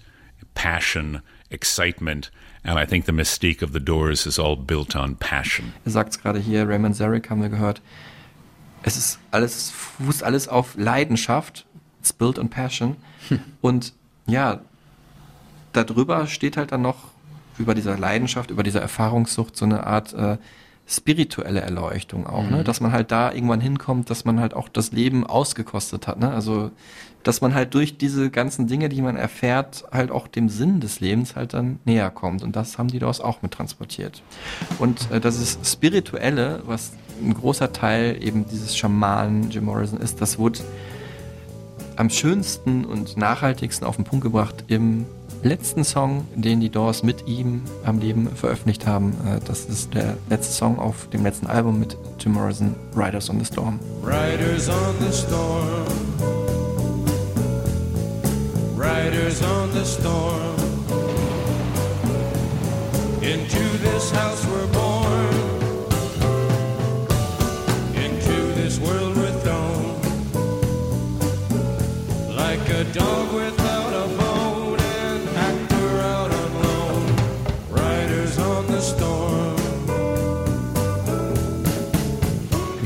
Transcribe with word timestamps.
passion, 0.54 1.22
excitement. 1.50 2.30
And 2.64 2.78
I 2.78 2.84
think 2.84 3.06
the 3.06 3.12
mystique 3.12 3.62
of 3.62 3.72
the 3.72 3.80
Doors 3.80 4.26
is 4.26 4.38
all 4.38 4.56
built 4.56 4.94
on 4.94 5.16
passion. 5.16 5.72
Er 5.84 5.92
sagt 5.92 6.10
es 6.10 6.18
gerade 6.20 6.38
hier, 6.38 6.68
Raymond 6.68 6.96
Zarek 6.96 7.30
haben 7.30 7.40
wir 7.40 7.48
gehört. 7.48 7.80
Es 8.82 8.96
ist 8.96 9.18
alles, 9.30 9.70
fußt 9.70 10.22
alles 10.22 10.48
auf 10.48 10.74
Leidenschaft. 10.76 11.66
It's 12.00 12.12
built 12.12 12.38
on 12.38 12.48
passion. 12.48 12.96
Und 13.60 13.92
ja, 14.26 14.60
darüber 15.72 16.26
steht 16.26 16.56
halt 16.56 16.72
dann 16.72 16.82
noch 16.82 17.10
über 17.58 17.74
dieser 17.74 17.98
Leidenschaft, 17.98 18.50
über 18.50 18.62
dieser 18.62 18.80
Erfahrungssucht 18.80 19.56
so 19.56 19.64
eine 19.64 19.86
Art 19.86 20.12
äh, 20.14 20.38
spirituelle 20.90 21.60
Erleuchtung 21.60 22.26
auch, 22.26 22.42
ne? 22.42 22.58
Mhm. 22.58 22.64
dass 22.64 22.80
man 22.80 22.90
halt 22.90 23.12
da 23.12 23.32
irgendwann 23.32 23.60
hinkommt, 23.60 24.10
dass 24.10 24.24
man 24.24 24.40
halt 24.40 24.54
auch 24.54 24.68
das 24.68 24.90
Leben 24.90 25.24
ausgekostet 25.24 26.08
hat, 26.08 26.18
ne? 26.18 26.32
also 26.32 26.72
dass 27.22 27.40
man 27.40 27.54
halt 27.54 27.74
durch 27.74 27.96
diese 27.96 28.30
ganzen 28.30 28.66
Dinge, 28.66 28.88
die 28.88 29.00
man 29.00 29.16
erfährt, 29.16 29.84
halt 29.92 30.10
auch 30.10 30.26
dem 30.26 30.48
Sinn 30.48 30.80
des 30.80 30.98
Lebens 30.98 31.36
halt 31.36 31.54
dann 31.54 31.78
näher 31.84 32.10
kommt 32.10 32.42
und 32.42 32.56
das 32.56 32.76
haben 32.76 32.88
die 32.88 32.98
dort 32.98 33.22
auch 33.22 33.40
mit 33.42 33.52
transportiert. 33.52 34.22
Und 34.80 35.10
äh, 35.12 35.20
das 35.20 35.40
ist 35.40 35.64
Spirituelle, 35.64 36.62
was 36.66 36.92
ein 37.22 37.34
großer 37.34 37.72
Teil 37.72 38.16
eben 38.20 38.46
dieses 38.48 38.76
Schamanen 38.76 39.50
Jim 39.50 39.66
Morrison 39.66 40.00
ist, 40.00 40.20
das 40.20 40.38
wurde 40.38 40.60
am 41.94 42.10
schönsten 42.10 42.84
und 42.84 43.16
nachhaltigsten 43.16 43.86
auf 43.86 43.94
den 43.96 44.04
Punkt 44.04 44.24
gebracht 44.24 44.64
im 44.68 45.06
letzten 45.42 45.84
Song, 45.84 46.26
den 46.34 46.60
die 46.60 46.68
Doors 46.68 47.02
mit 47.02 47.26
ihm 47.26 47.62
am 47.84 47.98
Leben 47.98 48.28
veröffentlicht 48.34 48.86
haben. 48.86 49.12
Äh, 49.26 49.40
Das 49.46 49.64
ist 49.64 49.94
der 49.94 50.16
letzte 50.28 50.52
Song 50.52 50.78
auf 50.78 51.08
dem 51.08 51.22
letzten 51.24 51.46
Album 51.46 51.78
mit 51.78 51.96
Jim 52.18 52.32
Morrison, 52.32 52.74
Riders 52.94 53.30
on 53.30 53.38
the 53.38 53.44
Storm. 53.44 53.78
Riders 54.02 54.68
on 54.68 54.94
the 55.00 55.12
storm. 55.12 55.86
Riders 58.76 59.42
on 59.42 59.70
the 59.72 59.84
storm. 59.84 60.56
Into 63.22 63.78
this 63.82 64.10
house 64.12 64.44
we're 64.46 64.66
born. 64.72 65.34
Into 67.94 68.54
this 68.54 68.78
world 68.80 69.16
we're 69.16 69.32
thrown. 69.42 70.00
Like 72.34 72.66
a 72.70 72.84
dog 72.94 73.34
without 73.34 73.49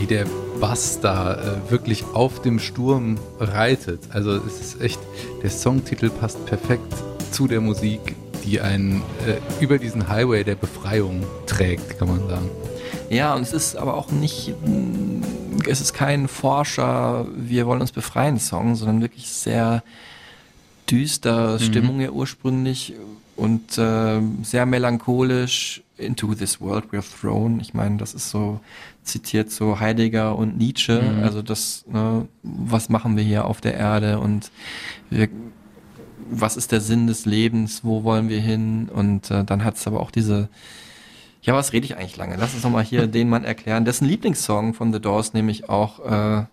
wie 0.05 0.06
der 0.06 0.26
Bass 0.60 1.01
da 1.01 1.32
äh, 1.32 1.70
wirklich 1.70 2.05
auf 2.12 2.43
dem 2.43 2.59
Sturm 2.59 3.16
reitet. 3.40 4.01
Also 4.10 4.32
es 4.32 4.60
ist 4.60 4.81
echt, 4.82 5.01
der 5.43 5.48
Songtitel 5.48 6.10
passt 6.10 6.44
perfekt 6.44 6.93
zu 7.31 7.48
der 7.48 7.62
Musik, 7.62 8.14
die 8.44 8.60
einen 8.60 9.01
äh, 9.26 9.64
über 9.64 9.78
diesen 9.78 10.06
Highway 10.10 10.44
der 10.44 10.56
Befreiung 10.56 11.24
trägt, 11.47 11.98
kann 11.98 12.09
man 12.09 12.28
sagen. 12.28 12.51
Ja, 13.09 13.35
und 13.35 13.40
es 13.40 13.55
ist 13.55 13.76
aber 13.76 13.94
auch 13.97 14.10
nicht, 14.12 14.55
mm, 14.66 15.22
es 15.70 15.81
ist 15.81 15.94
kein 15.94 16.28
Forscher, 16.28 17.26
wir 17.35 17.64
wollen 17.64 17.81
uns 17.81 17.93
befreien 17.93 18.39
Song, 18.39 18.76
sondern 18.76 19.01
wirklich 19.01 19.31
sehr 19.31 19.82
düster, 20.90 21.55
Mhm. 21.55 21.59
Stimmung 21.60 22.01
ja 22.02 22.10
ursprünglich 22.10 22.93
und 23.36 23.78
äh, 23.78 24.20
sehr 24.43 24.66
melancholisch. 24.66 25.81
Into 25.97 26.35
this 26.35 26.60
world 26.60 26.86
we're 26.90 27.05
thrown. 27.20 27.60
Ich 27.60 27.72
meine, 27.72 27.98
das 27.98 28.14
ist 28.14 28.28
so 28.28 28.59
zitiert 29.05 29.51
so 29.51 29.81
Heidegger 29.81 30.36
und 30.36 30.59
Nietzsche. 30.59 31.01
Mhm. 31.01 31.22
Also 31.22 31.43
das, 31.43 31.85
ne, 31.86 32.26
was 32.43 32.89
machen 32.89 33.16
wir 33.16 33.24
hier 33.24 33.44
auf 33.44 33.60
der 33.60 33.74
Erde 33.74 34.18
und 34.18 34.51
wir, 35.10 35.28
was 36.31 36.56
ist 36.56 36.72
der 36.72 36.81
Sinn 36.81 37.06
des 37.06 37.26
Lebens? 37.26 37.85
Wo 37.85 38.05
wollen 38.05 38.28
wir 38.28 38.40
hin? 38.40 38.89
Und 38.89 39.31
äh, 39.31 39.44
dann 39.44 39.64
hat 39.64 39.76
es 39.76 39.86
aber 39.86 40.01
auch 40.01 40.10
diese 40.10 40.48
ja, 41.44 41.52
was 41.55 41.74
rede 41.74 41.85
ich 41.85 41.97
eigentlich 41.97 42.16
lange? 42.16 42.36
Lass 42.36 42.55
uns 42.55 42.64
nochmal 42.64 42.85
hier 42.85 43.06
den 43.09 43.28
Mann 43.28 43.44
erklären, 43.44 43.85
dessen 43.85 44.06
Lieblingssong 44.06 44.74
von 44.74 44.93
The 44.93 45.01
Doors 45.01 45.35
nämlich 45.35 45.68
auch 45.68 46.01
äh, 46.01 46.47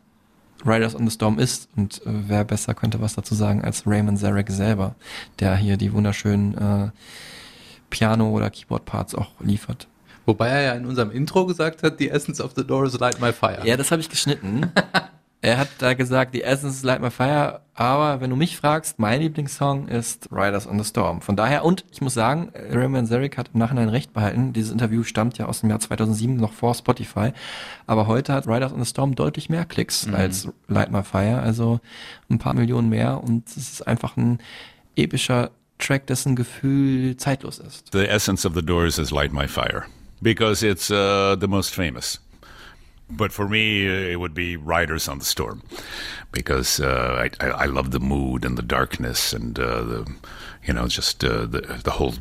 Riders 0.65 0.95
on 0.95 1.07
the 1.07 1.13
Storm 1.13 1.39
ist. 1.39 1.69
Und 1.75 2.05
äh, 2.05 2.09
wer 2.27 2.43
besser 2.43 2.73
könnte 2.73 3.01
was 3.01 3.15
dazu 3.15 3.33
sagen 3.33 3.63
als 3.63 3.87
Raymond 3.87 4.19
Zarek 4.19 4.49
selber, 4.49 4.95
der 5.39 5.55
hier 5.55 5.77
die 5.77 5.93
wunderschönen 5.93 6.57
äh, 6.57 6.89
Piano- 7.89 8.31
oder 8.31 8.49
Keyboard-Parts 8.49 9.15
auch 9.15 9.31
liefert. 9.39 9.87
Wobei 10.31 10.47
er 10.47 10.61
ja 10.61 10.71
in 10.73 10.85
unserem 10.85 11.11
Intro 11.11 11.45
gesagt 11.45 11.83
hat, 11.83 11.99
the 11.99 12.09
essence 12.09 12.39
of 12.41 12.53
the 12.55 12.65
Doors 12.65 12.97
light 12.99 13.19
my 13.19 13.33
fire. 13.33 13.59
Ja, 13.65 13.75
das 13.75 13.91
habe 13.91 13.99
ich 14.01 14.07
geschnitten. 14.09 14.71
er 15.41 15.57
hat 15.57 15.67
da 15.79 15.93
gesagt, 15.93 16.31
The 16.33 16.43
Essence 16.43 16.75
is 16.77 16.83
Light 16.83 17.01
My 17.01 17.09
Fire, 17.09 17.61
aber 17.73 18.21
wenn 18.21 18.29
du 18.29 18.35
mich 18.37 18.55
fragst, 18.55 18.97
mein 18.99 19.19
Lieblingssong 19.21 19.87
ist 19.89 20.29
Riders 20.31 20.67
on 20.67 20.77
the 20.79 20.85
Storm. 20.87 21.19
Von 21.21 21.35
daher, 21.35 21.65
und 21.65 21.83
ich 21.91 21.99
muss 21.99 22.13
sagen, 22.13 22.51
Raymond 22.71 23.09
Zarek 23.09 23.37
hat 23.37 23.49
im 23.53 23.59
Nachhinein 23.59 23.89
recht 23.89 24.13
behalten. 24.13 24.53
Dieses 24.53 24.71
Interview 24.71 25.03
stammt 25.03 25.37
ja 25.37 25.47
aus 25.47 25.61
dem 25.61 25.69
Jahr 25.69 25.79
2007, 25.79 26.37
noch 26.37 26.53
vor 26.53 26.75
Spotify. 26.75 27.33
Aber 27.87 28.07
heute 28.07 28.33
hat 28.33 28.47
Riders 28.47 28.71
on 28.71 28.79
the 28.83 28.89
Storm 28.89 29.15
deutlich 29.15 29.49
mehr 29.49 29.65
Klicks 29.65 30.05
Mhm. 30.05 30.15
als 30.15 30.47
Light 30.69 30.91
My 30.91 31.03
Fire, 31.03 31.41
also 31.41 31.79
ein 32.29 32.37
paar 32.37 32.53
Millionen 32.53 32.89
mehr. 32.89 33.21
Und 33.23 33.47
es 33.49 33.57
ist 33.57 33.87
einfach 33.87 34.15
ein 34.15 34.37
epischer 34.95 35.49
Track, 35.79 36.05
dessen 36.05 36.35
Gefühl 36.35 37.17
zeitlos 37.17 37.57
ist. 37.57 37.89
The 37.91 38.05
essence 38.07 38.45
of 38.45 38.53
the 38.53 38.63
Doors 38.63 38.99
is 38.99 39.09
Light 39.11 39.33
My 39.33 39.47
Fire 39.47 39.83
because 40.21 40.63
it's 40.63 40.91
uh, 40.91 41.35
the 41.35 41.47
most 41.47 41.73
famous. 41.73 42.19
But 43.09 43.33
for 43.33 43.47
me, 43.47 43.85
it 43.85 44.19
would 44.19 44.33
be 44.33 44.55
Riders 44.55 45.09
on 45.09 45.19
the 45.19 45.25
Storm 45.25 45.63
because 46.31 46.79
uh, 46.79 47.27
I, 47.41 47.45
I, 47.45 47.49
I 47.49 47.65
love 47.65 47.91
the 47.91 47.99
mood 47.99 48.45
and 48.45 48.57
the 48.57 48.61
darkness 48.61 49.33
and 49.33 49.59
uh, 49.59 49.81
the, 49.83 50.15
you 50.65 50.73
know, 50.73 50.87
just 50.87 51.23
uh, 51.23 51.45
the, 51.45 51.81
the 51.83 51.91
whole 51.91 52.13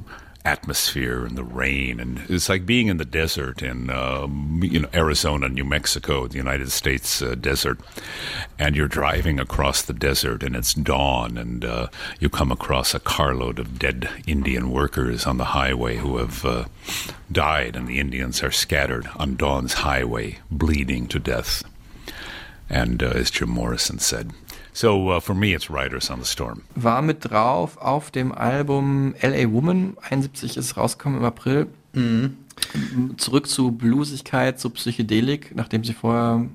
atmosphere 0.44 1.24
and 1.24 1.36
the 1.36 1.44
rain. 1.44 2.00
And 2.00 2.22
it's 2.28 2.48
like 2.48 2.64
being 2.64 2.88
in 2.88 2.96
the 2.96 3.04
desert 3.04 3.62
in, 3.62 3.90
um, 3.90 4.60
you 4.62 4.80
know, 4.80 4.88
Arizona, 4.94 5.48
New 5.48 5.64
Mexico, 5.64 6.26
the 6.26 6.36
United 6.36 6.70
States 6.70 7.22
uh, 7.22 7.34
desert. 7.34 7.80
And 8.58 8.74
you're 8.74 8.88
driving 8.88 9.38
across 9.38 9.82
the 9.82 9.92
desert 9.92 10.42
and 10.42 10.56
it's 10.56 10.74
dawn 10.74 11.36
and 11.36 11.64
uh, 11.64 11.88
you 12.18 12.28
come 12.28 12.50
across 12.50 12.94
a 12.94 13.00
carload 13.00 13.58
of 13.58 13.78
dead 13.78 14.08
Indian 14.26 14.70
workers 14.70 15.26
on 15.26 15.36
the 15.36 15.46
highway 15.46 15.96
who 15.96 16.16
have 16.16 16.44
uh, 16.44 16.64
died 17.30 17.76
and 17.76 17.86
the 17.86 17.98
Indians 17.98 18.42
are 18.42 18.50
scattered 18.50 19.08
on 19.16 19.36
dawn's 19.36 19.74
highway, 19.74 20.38
bleeding 20.50 21.06
to 21.08 21.18
death. 21.18 21.62
And 22.68 23.02
uh, 23.02 23.08
as 23.08 23.30
Jim 23.30 23.50
Morrison 23.50 23.98
said. 23.98 24.32
So 24.72 25.10
uh, 25.10 25.20
for 25.20 25.34
me, 25.34 25.55
it's 25.55 25.70
Riders 25.70 26.10
on 26.10 26.20
the 26.22 26.26
Storm. 26.26 26.62
war 26.74 27.02
mit 27.02 27.30
drauf 27.30 27.76
auf 27.78 28.10
dem 28.10 28.32
Album 28.32 29.14
LA 29.20 29.51
Woman. 29.52 29.97
71 30.09 30.56
ist 30.56 30.76
rausgekommen 30.76 31.18
im 31.18 31.24
April. 31.24 31.66
Zurück 33.16 33.48
zu 33.48 33.72
Bluesigkeit, 33.72 34.60
zu 34.60 34.70
Psychedelik, 34.70 35.55
nachdem 35.56 35.82
sie 35.82 35.92
vorher 35.94 36.47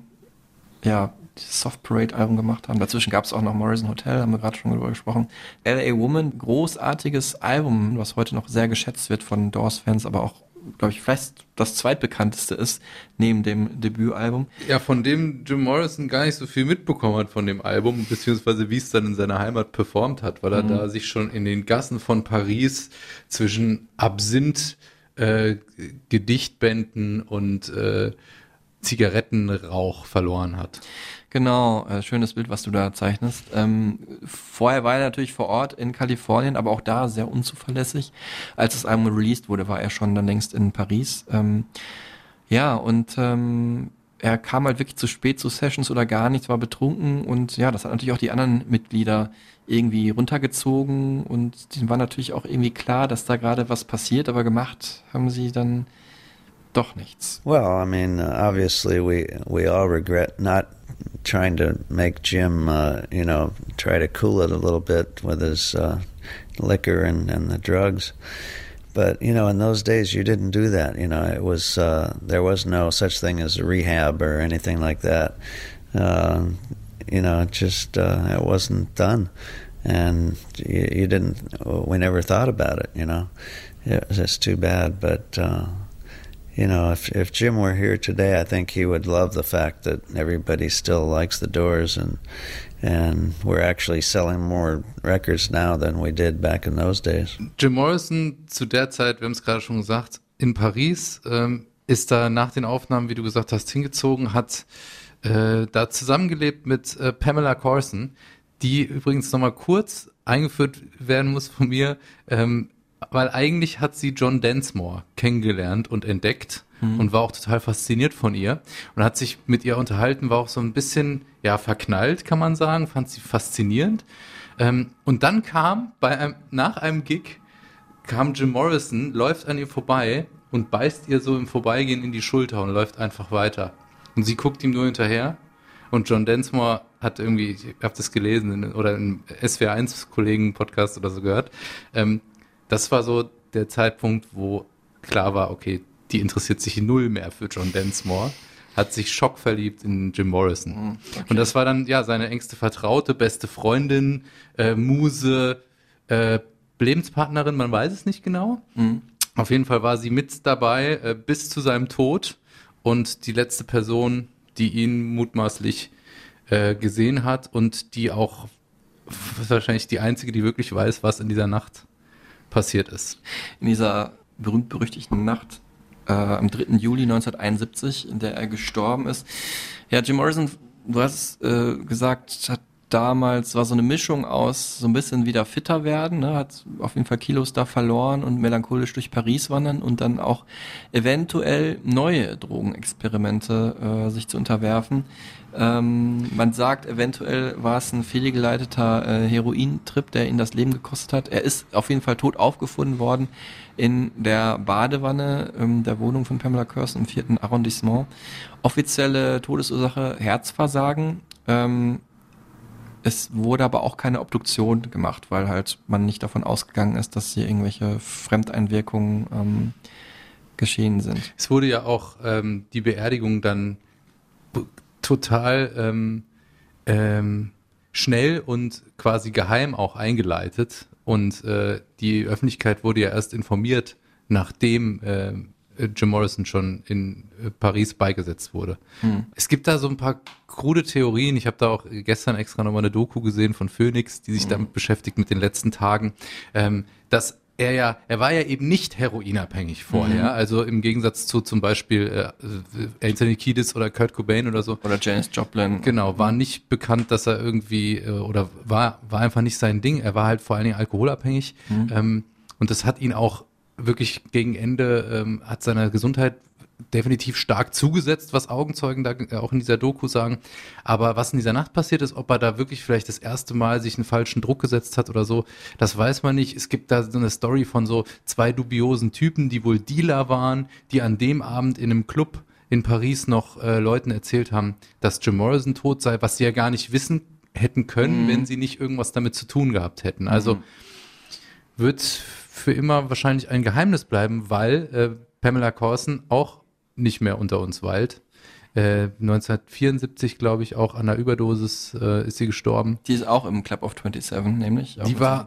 ja 0.82 1.12
dieses 1.36 1.60
Soft 1.60 1.82
Parade 1.82 2.14
Album 2.14 2.36
gemacht 2.36 2.68
haben. 2.68 2.78
Dazwischen 2.78 3.10
gab 3.10 3.24
es 3.24 3.32
auch 3.32 3.42
noch 3.42 3.52
Morrison 3.52 3.88
Hotel, 3.88 4.20
haben 4.20 4.32
wir 4.32 4.38
gerade 4.38 4.56
schon 4.56 4.70
drüber 4.70 4.88
gesprochen. 4.88 5.28
LA 5.64 5.94
Woman, 5.96 6.38
großartiges 6.38 7.36
Album, 7.36 7.98
was 7.98 8.16
heute 8.16 8.34
noch 8.34 8.48
sehr 8.48 8.68
geschätzt 8.68 9.10
wird 9.10 9.22
von 9.22 9.50
Doors-Fans, 9.50 10.06
aber 10.06 10.22
auch, 10.22 10.34
glaube 10.78 10.92
ich, 10.92 11.00
vielleicht 11.02 11.44
das 11.56 11.74
zweitbekannteste 11.76 12.54
ist, 12.54 12.82
neben 13.18 13.42
dem 13.42 13.80
Debütalbum. 13.80 14.46
Ja, 14.68 14.78
von 14.78 15.02
dem 15.02 15.44
Jim 15.46 15.62
Morrison 15.62 16.08
gar 16.08 16.24
nicht 16.26 16.34
so 16.36 16.46
viel 16.46 16.64
mitbekommen 16.64 17.16
hat 17.16 17.30
von 17.30 17.46
dem 17.46 17.62
Album, 17.62 18.04
beziehungsweise 18.08 18.68
wie 18.70 18.76
es 18.76 18.90
dann 18.90 19.06
in 19.06 19.14
seiner 19.14 19.38
Heimat 19.38 19.72
performt 19.72 20.22
hat, 20.22 20.42
weil 20.42 20.52
er 20.52 20.62
Mhm. 20.62 20.68
da 20.68 20.88
sich 20.88 21.06
schon 21.06 21.30
in 21.30 21.44
den 21.44 21.66
Gassen 21.66 22.00
von 22.00 22.24
Paris 22.24 22.90
zwischen 23.28 23.88
Absinth, 23.96 24.76
äh, 25.16 25.56
Gedichtbänden 26.10 27.22
und 27.22 27.68
äh, 27.70 28.12
Zigarettenrauch 28.82 30.04
verloren 30.06 30.56
hat. 30.56 30.80
Genau, 31.30 31.86
äh, 31.88 32.02
schönes 32.02 32.34
Bild, 32.34 32.48
was 32.48 32.62
du 32.62 32.70
da 32.70 32.92
zeichnest. 32.92 33.44
Ähm, 33.54 33.98
vorher 34.24 34.84
war 34.84 34.94
er 34.94 35.00
natürlich 35.00 35.32
vor 35.32 35.48
Ort 35.48 35.72
in 35.72 35.92
Kalifornien, 35.92 36.56
aber 36.56 36.70
auch 36.70 36.80
da 36.80 37.08
sehr 37.08 37.28
unzuverlässig. 37.28 38.12
Als 38.56 38.74
das 38.74 38.86
Album 38.86 39.14
released 39.14 39.48
wurde, 39.48 39.68
war 39.68 39.80
er 39.80 39.90
schon 39.90 40.14
dann 40.14 40.26
längst 40.26 40.54
in 40.54 40.72
Paris. 40.72 41.26
Ähm, 41.30 41.64
ja, 42.48 42.74
und 42.76 43.16
ähm, 43.18 43.90
er 44.18 44.38
kam 44.38 44.66
halt 44.66 44.78
wirklich 44.78 44.96
zu 44.96 45.06
spät 45.06 45.40
zu 45.40 45.48
Sessions 45.48 45.90
oder 45.90 46.06
gar 46.06 46.30
nichts, 46.30 46.48
war 46.48 46.58
betrunken 46.58 47.24
und 47.24 47.56
ja, 47.56 47.70
das 47.70 47.84
hat 47.84 47.92
natürlich 47.92 48.12
auch 48.12 48.18
die 48.18 48.30
anderen 48.30 48.64
Mitglieder 48.68 49.30
irgendwie 49.66 50.10
runtergezogen 50.10 51.24
und 51.24 51.74
denen 51.74 51.88
war 51.88 51.96
natürlich 51.96 52.32
auch 52.32 52.44
irgendwie 52.44 52.70
klar, 52.70 53.08
dass 53.08 53.24
da 53.24 53.36
gerade 53.36 53.68
was 53.68 53.84
passiert, 53.84 54.28
aber 54.28 54.44
gemacht 54.44 55.02
haben 55.12 55.28
sie 55.28 55.52
dann 55.52 55.86
doch 56.72 56.94
nichts. 56.94 57.40
Well, 57.44 57.82
I 57.82 57.86
mean, 57.86 58.20
obviously, 58.20 59.00
we 59.00 59.26
we 59.46 59.70
all 59.70 59.86
regret 59.86 60.38
not 60.38 60.66
trying 61.24 61.56
to 61.56 61.78
make 61.88 62.22
Jim, 62.22 62.68
uh, 62.68 63.02
you 63.10 63.24
know, 63.24 63.52
try 63.76 63.98
to 63.98 64.08
cool 64.08 64.40
it 64.42 64.50
a 64.50 64.56
little 64.56 64.80
bit 64.80 65.22
with 65.22 65.40
his 65.40 65.74
uh, 65.74 66.00
liquor 66.58 67.02
and, 67.02 67.30
and 67.30 67.50
the 67.50 67.58
drugs. 67.58 68.12
but 68.94 69.20
you 69.20 69.34
know, 69.34 69.48
in 69.48 69.58
those 69.58 69.82
days, 69.82 70.14
you 70.14 70.24
didn't 70.24 70.52
do 70.52 70.70
that. 70.70 70.98
You 70.98 71.08
know, 71.08 71.24
it 71.24 71.42
was 71.42 71.78
uh, 71.78 72.16
there 72.22 72.42
was 72.42 72.64
no 72.64 72.90
such 72.90 73.20
thing 73.20 73.40
as 73.40 73.60
rehab 73.60 74.22
or 74.22 74.40
anything 74.40 74.80
like 74.80 75.00
that. 75.00 75.36
Uh, 75.94 76.50
you 77.10 77.22
know, 77.22 77.42
it 77.42 77.50
just 77.50 77.98
uh, 77.98 78.38
it 78.38 78.42
wasn't 78.44 78.94
done, 78.94 79.30
and 79.84 80.38
you, 80.56 80.88
you, 80.92 81.06
didn't. 81.06 81.38
We 81.64 81.98
never 81.98 82.22
thought 82.22 82.48
about 82.48 82.78
it. 82.78 82.90
You 82.94 83.06
know, 83.06 83.28
it 83.84 84.08
was 84.08 84.16
just 84.16 84.42
too 84.42 84.56
bad. 84.56 85.00
But 85.00 85.38
uh, 85.38 85.66
you 86.56 86.66
know, 86.66 86.90
if 86.90 87.08
if 87.10 87.30
Jim 87.30 87.56
were 87.56 87.74
here 87.74 87.98
today, 87.98 88.40
I 88.40 88.44
think 88.44 88.70
he 88.70 88.86
would 88.86 89.06
love 89.06 89.34
the 89.34 89.42
fact 89.42 89.84
that 89.84 90.00
everybody 90.16 90.68
still 90.68 91.06
likes 91.06 91.38
the 91.38 91.46
Doors 91.46 91.96
and 91.96 92.18
and 92.82 93.34
we're 93.44 93.60
actually 93.60 94.00
selling 94.00 94.40
more 94.40 94.82
records 95.02 95.50
now 95.50 95.76
than 95.76 96.00
we 96.00 96.12
did 96.12 96.40
back 96.40 96.66
in 96.66 96.76
those 96.76 97.00
days. 97.00 97.38
Jim 97.58 97.74
Morrison 97.74 98.46
zu 98.46 98.66
der 98.66 98.90
Zeit, 98.90 99.20
wir 99.20 99.26
haben 99.26 99.32
es 99.32 99.42
gerade 99.42 99.60
schon 99.60 99.78
gesagt, 99.78 100.20
in 100.38 100.54
Paris 100.54 101.20
ähm, 101.26 101.66
ist 101.86 102.10
da 102.10 102.30
nach 102.30 102.52
den 102.52 102.64
Aufnahmen, 102.64 103.08
wie 103.08 103.14
du 103.14 103.22
gesagt 103.22 103.52
hast, 103.52 103.70
hingezogen, 103.70 104.32
hat 104.32 104.66
äh, 105.22 105.66
da 105.70 105.90
zusammengelebt 105.90 106.66
mit 106.66 106.96
äh, 106.98 107.12
Pamela 107.12 107.54
Corson, 107.54 108.16
die 108.62 108.82
übrigens 108.82 109.30
nochmal 109.32 109.52
kurz 109.52 110.10
eingeführt 110.24 110.82
werden 110.98 111.32
muss 111.32 111.48
von 111.48 111.68
mir, 111.68 111.98
ähm, 112.28 112.70
weil 113.10 113.30
eigentlich 113.30 113.80
hat 113.80 113.94
sie 113.96 114.10
John 114.10 114.40
Densmore 114.40 115.04
kennengelernt 115.16 115.88
und 115.88 116.04
entdeckt 116.04 116.64
mhm. 116.80 117.00
und 117.00 117.12
war 117.12 117.22
auch 117.22 117.32
total 117.32 117.60
fasziniert 117.60 118.14
von 118.14 118.34
ihr 118.34 118.60
und 118.94 119.04
hat 119.04 119.16
sich 119.16 119.38
mit 119.46 119.64
ihr 119.64 119.76
unterhalten, 119.76 120.30
war 120.30 120.38
auch 120.38 120.48
so 120.48 120.60
ein 120.60 120.72
bisschen, 120.72 121.22
ja, 121.42 121.58
verknallt, 121.58 122.24
kann 122.24 122.38
man 122.38 122.56
sagen, 122.56 122.86
fand 122.86 123.08
sie 123.08 123.20
faszinierend. 123.20 124.04
Ähm, 124.58 124.90
und 125.04 125.22
dann 125.22 125.42
kam 125.42 125.92
bei 126.00 126.18
einem, 126.18 126.34
nach 126.50 126.78
einem 126.78 127.04
Gig, 127.04 127.40
kam 128.06 128.34
Jim 128.34 128.50
Morrison, 128.50 129.12
läuft 129.12 129.48
an 129.48 129.58
ihr 129.58 129.66
vorbei 129.66 130.26
und 130.50 130.70
beißt 130.70 131.08
ihr 131.08 131.20
so 131.20 131.36
im 131.36 131.46
Vorbeigehen 131.46 132.02
in 132.02 132.12
die 132.12 132.22
Schulter 132.22 132.62
und 132.62 132.70
läuft 132.70 132.98
einfach 132.98 133.30
weiter. 133.30 133.72
Und 134.14 134.22
sie 134.22 134.36
guckt 134.36 134.64
ihm 134.64 134.70
nur 134.70 134.84
hinterher. 134.84 135.36
Und 135.90 136.08
John 136.08 136.24
Densmore 136.24 136.82
hat 137.00 137.18
irgendwie, 137.18 137.50
ich 137.50 137.66
habe 137.82 137.94
das 137.96 138.10
gelesen 138.10 138.52
in, 138.52 138.72
oder 138.72 138.94
im 138.94 139.22
SWR1-Kollegen-Podcast 139.42 140.98
oder 140.98 141.10
so 141.10 141.20
gehört. 141.20 141.50
Ähm, 141.94 142.20
das 142.68 142.90
war 142.90 143.02
so 143.02 143.30
der 143.54 143.68
Zeitpunkt, 143.68 144.26
wo 144.32 144.66
klar 145.02 145.34
war, 145.34 145.50
okay, 145.50 145.82
die 146.10 146.20
interessiert 146.20 146.60
sich 146.60 146.76
null 146.80 147.08
mehr 147.08 147.30
für 147.30 147.46
John 147.46 147.72
Densmore, 147.72 148.32
hat 148.76 148.92
sich 148.92 149.12
schockverliebt 149.12 149.84
in 149.84 150.12
Jim 150.12 150.28
Morrison. 150.28 150.72
Mhm, 150.72 150.98
okay. 151.12 151.24
Und 151.28 151.36
das 151.36 151.54
war 151.54 151.64
dann 151.64 151.86
ja 151.86 152.04
seine 152.04 152.28
engste 152.28 152.56
Vertraute, 152.56 153.14
beste 153.14 153.48
Freundin, 153.48 154.24
äh, 154.58 154.74
Muse, 154.74 155.62
äh, 156.08 156.40
Lebenspartnerin, 156.78 157.56
man 157.56 157.72
weiß 157.72 157.92
es 157.92 158.06
nicht 158.06 158.22
genau. 158.22 158.60
Mhm. 158.74 159.02
Auf 159.34 159.50
jeden 159.50 159.64
Fall 159.64 159.82
war 159.82 159.96
sie 159.96 160.10
mit 160.10 160.46
dabei 160.46 161.00
äh, 161.02 161.14
bis 161.14 161.50
zu 161.50 161.60
seinem 161.60 161.88
Tod 161.88 162.36
und 162.82 163.26
die 163.26 163.32
letzte 163.32 163.64
Person, 163.64 164.28
die 164.58 164.68
ihn 164.68 165.14
mutmaßlich 165.14 165.90
äh, 166.48 166.74
gesehen 166.74 167.24
hat 167.24 167.52
und 167.52 167.94
die 167.94 168.10
auch 168.10 168.48
wahrscheinlich 169.48 169.88
die 169.88 170.00
einzige, 170.00 170.32
die 170.32 170.42
wirklich 170.42 170.72
weiß, 170.72 171.02
was 171.02 171.20
in 171.20 171.28
dieser 171.28 171.46
Nacht 171.46 171.85
passiert 172.56 172.88
ist. 172.88 173.20
In 173.60 173.66
dieser 173.66 174.12
berühmt-berüchtigten 174.38 175.26
Nacht 175.26 175.60
äh, 176.08 176.14
am 176.14 176.48
3. 176.48 176.78
Juli 176.78 177.02
1971, 177.02 178.08
in 178.08 178.18
der 178.18 178.34
er 178.34 178.46
gestorben 178.46 179.06
ist. 179.06 179.26
Ja, 179.90 180.00
Jim 180.00 180.16
Morrison, 180.16 180.50
du 180.86 181.02
hast 181.02 181.42
äh, 181.42 181.76
gesagt, 181.76 182.48
hat 182.48 182.60
damals 182.88 183.54
war 183.54 183.64
so 183.64 183.74
eine 183.74 183.82
Mischung 183.82 184.24
aus 184.24 184.78
so 184.78 184.86
ein 184.86 184.92
bisschen 184.92 185.26
wieder 185.26 185.44
fitter 185.44 185.84
werden, 185.84 186.20
ne, 186.20 186.34
hat 186.34 186.64
auf 186.78 186.94
jeden 186.94 187.06
Fall 187.06 187.18
Kilos 187.18 187.52
da 187.52 187.64
verloren 187.64 188.22
und 188.22 188.40
melancholisch 188.40 188.92
durch 188.92 189.10
Paris 189.10 189.50
wandern 189.50 189.82
und 189.82 190.00
dann 190.00 190.20
auch 190.20 190.44
eventuell 190.92 191.78
neue 191.82 192.36
Drogenexperimente 192.36 194.06
äh, 194.06 194.10
sich 194.10 194.28
zu 194.28 194.36
unterwerfen. 194.36 195.04
Ähm, 195.58 196.30
man 196.36 196.52
sagt, 196.52 196.86
eventuell 196.86 197.54
war 197.56 197.78
es 197.78 197.92
ein 197.92 198.04
fehlgeleiteter 198.04 199.24
äh, 199.24 199.28
Herointrip, 199.28 200.10
der 200.10 200.28
ihn 200.28 200.38
das 200.38 200.54
Leben 200.54 200.72
gekostet 200.72 201.12
hat. 201.12 201.28
Er 201.28 201.42
ist 201.42 201.74
auf 201.74 201.88
jeden 201.88 202.02
Fall 202.02 202.16
tot 202.16 202.36
aufgefunden 202.36 202.98
worden 202.98 203.28
in 203.76 204.10
der 204.16 204.58
Badewanne 204.58 205.52
ähm, 205.58 205.82
der 205.82 205.98
Wohnung 205.98 206.24
von 206.24 206.38
Pamela 206.38 206.66
Curson 206.66 207.02
im 207.02 207.08
vierten 207.08 207.38
Arrondissement. 207.38 208.06
Offizielle 208.62 209.40
Todesursache 209.40 210.16
Herzversagen. 210.18 211.22
Ähm, 211.48 212.00
es 213.06 213.32
wurde 213.32 213.62
aber 213.62 213.84
auch 213.84 213.96
keine 213.96 214.20
Obduktion 214.20 214.90
gemacht, 214.90 215.30
weil 215.30 215.48
halt 215.48 215.78
man 215.86 216.04
nicht 216.04 216.24
davon 216.24 216.42
ausgegangen 216.42 216.96
ist, 216.96 217.14
dass 217.14 217.32
hier 217.32 217.46
irgendwelche 217.46 218.00
Fremdeinwirkungen 218.00 219.26
ähm, 219.32 219.74
geschehen 220.56 220.98
sind. 221.00 221.32
Es 221.38 221.48
wurde 221.48 221.68
ja 221.68 221.84
auch 221.84 222.16
ähm, 222.24 222.66
die 222.72 222.80
Beerdigung 222.80 223.42
dann 223.42 223.76
total 225.02 225.72
ähm, 225.76 226.24
ähm, 226.86 227.52
schnell 227.92 228.40
und 228.40 228.82
quasi 228.96 229.30
geheim 229.30 229.76
auch 229.76 229.94
eingeleitet. 229.94 230.88
Und 231.04 231.44
äh, 231.44 231.82
die 232.00 232.24
Öffentlichkeit 232.24 232.82
wurde 232.82 233.02
ja 233.02 233.10
erst 233.10 233.32
informiert, 233.34 233.96
nachdem 234.26 235.00
äh, 235.04 235.32
Jim 235.94 236.10
Morrison 236.10 236.46
schon 236.46 236.82
in 236.86 237.24
äh, 237.44 237.50
Paris 237.50 237.94
beigesetzt 237.94 238.54
wurde. 238.54 238.78
Hm. 239.00 239.26
Es 239.34 239.48
gibt 239.48 239.66
da 239.66 239.78
so 239.78 239.88
ein 239.88 239.96
paar 239.96 240.20
krude 240.46 240.82
Theorien. 240.82 241.36
Ich 241.36 241.46
habe 241.46 241.56
da 241.58 241.68
auch 241.68 241.84
gestern 241.90 242.36
extra 242.36 242.64
nochmal 242.64 242.80
eine 242.80 242.90
Doku 242.90 243.20
gesehen 243.20 243.54
von 243.54 243.68
Phoenix, 243.68 244.22
die 244.22 244.32
sich 244.32 244.44
hm. 244.44 244.50
damit 244.50 244.72
beschäftigt 244.72 245.18
mit 245.18 245.30
den 245.30 245.38
letzten 245.38 245.70
Tagen, 245.70 246.12
ähm, 246.54 246.84
dass 247.10 247.38
er 247.58 247.72
ja, 247.72 247.96
er 248.08 248.20
war 248.20 248.32
ja 248.32 248.42
eben 248.42 248.68
nicht 248.68 248.98
heroinabhängig 248.98 249.84
vorher. 249.84 250.24
Mhm. 250.24 250.28
Also 250.28 250.62
im 250.62 250.82
Gegensatz 250.82 251.26
zu 251.26 251.40
zum 251.40 251.60
Beispiel 251.60 252.32
äh, 253.02 253.06
Anthony 253.06 253.36
Kiedis 253.36 253.74
oder 253.74 253.90
Kurt 253.90 254.12
Cobain 254.12 254.46
oder 254.46 254.62
so. 254.62 254.78
Oder 254.82 254.98
Janis 255.00 255.30
Joplin. 255.32 255.80
Genau, 255.80 256.18
war 256.18 256.32
nicht 256.32 256.68
bekannt, 256.68 257.10
dass 257.10 257.26
er 257.26 257.40
irgendwie 257.40 257.98
äh, 257.98 258.10
oder 258.10 258.50
war 258.64 259.00
war 259.08 259.20
einfach 259.20 259.40
nicht 259.40 259.58
sein 259.58 259.80
Ding. 259.80 260.00
Er 260.00 260.14
war 260.14 260.26
halt 260.26 260.40
vor 260.40 260.56
allen 260.56 260.64
Dingen 260.64 260.76
alkoholabhängig 260.76 261.54
mhm. 261.68 261.88
ähm, 261.94 262.24
und 262.58 262.70
das 262.70 262.84
hat 262.84 263.00
ihn 263.00 263.12
auch 263.12 263.44
wirklich 263.76 264.22
gegen 264.32 264.54
Ende 264.54 265.08
ähm, 265.12 265.42
hat 265.44 265.62
seiner 265.62 265.90
Gesundheit 265.90 266.36
definitiv 266.92 267.36
stark 267.36 267.74
zugesetzt, 267.74 268.32
was 268.32 268.48
Augenzeugen 268.48 269.02
da 269.02 269.12
äh, 269.12 269.36
auch 269.36 269.52
in 269.52 269.58
dieser 269.58 269.76
Doku 269.76 270.08
sagen. 270.08 270.38
Aber 270.84 271.16
was 271.16 271.32
in 271.32 271.38
dieser 271.38 271.52
Nacht 271.52 271.72
passiert 271.72 272.02
ist, 272.02 272.14
ob 272.14 272.30
er 272.30 272.38
da 272.38 272.58
wirklich 272.58 272.82
vielleicht 272.82 273.08
das 273.08 273.18
erste 273.18 273.54
Mal 273.54 273.80
sich 273.80 273.96
einen 273.96 274.04
falschen 274.04 274.42
Druck 274.42 274.60
gesetzt 274.60 274.98
hat 274.98 275.08
oder 275.08 275.24
so, 275.24 275.44
das 275.78 275.96
weiß 275.96 276.22
man 276.22 276.34
nicht. 276.34 276.56
Es 276.56 276.68
gibt 276.68 276.90
da 276.90 277.02
so 277.02 277.18
eine 277.18 277.30
Story 277.30 277.64
von 277.64 277.86
so 277.86 278.04
zwei 278.24 278.52
dubiosen 278.52 279.12
Typen, 279.12 279.48
die 279.48 279.64
wohl 279.64 279.78
Dealer 279.78 280.28
waren, 280.28 280.68
die 280.92 281.02
an 281.02 281.18
dem 281.18 281.42
Abend 281.42 281.78
in 281.78 281.90
einem 281.90 282.06
Club 282.06 282.42
in 282.68 282.82
Paris 282.82 283.28
noch 283.28 283.62
äh, 283.62 283.78
Leuten 283.78 284.10
erzählt 284.10 284.52
haben, 284.52 284.74
dass 285.00 285.20
Jim 285.22 285.36
Morrison 285.36 285.74
tot 285.74 286.02
sei, 286.02 286.20
was 286.20 286.36
sie 286.36 286.44
ja 286.44 286.50
gar 286.50 286.70
nicht 286.70 286.92
wissen 286.92 287.22
hätten 287.54 287.86
können, 287.86 288.24
mhm. 288.24 288.28
wenn 288.28 288.46
sie 288.46 288.56
nicht 288.56 288.80
irgendwas 288.80 289.12
damit 289.12 289.34
zu 289.34 289.46
tun 289.46 289.72
gehabt 289.72 290.04
hätten. 290.04 290.28
Also 290.28 290.56
mhm. 290.56 290.62
wird 291.76 292.22
für 292.56 292.72
immer 292.72 293.10
wahrscheinlich 293.10 293.50
ein 293.50 293.62
Geheimnis 293.62 294.04
bleiben, 294.04 294.48
weil 294.50 294.88
äh, 294.92 295.24
Pamela 295.40 295.70
Corson 295.70 296.24
auch 296.28 296.62
nicht 296.94 297.20
mehr 297.20 297.38
unter 297.38 297.60
uns 297.60 297.82
weilt. 297.82 298.22
Äh, 298.74 299.10
1974, 299.20 300.38
glaube 300.38 300.62
ich, 300.62 300.74
auch 300.76 300.94
an 300.94 301.08
einer 301.08 301.18
Überdosis 301.18 301.96
äh, 302.00 302.26
ist 302.26 302.38
sie 302.38 302.46
gestorben. 302.46 302.98
Die 303.06 303.14
ist 303.14 303.26
auch 303.26 303.46
im 303.46 303.62
Club 303.62 303.82
of 303.82 303.94
27, 303.94 304.54
nämlich. 304.56 304.98
Die 305.06 305.20
war, 305.20 305.46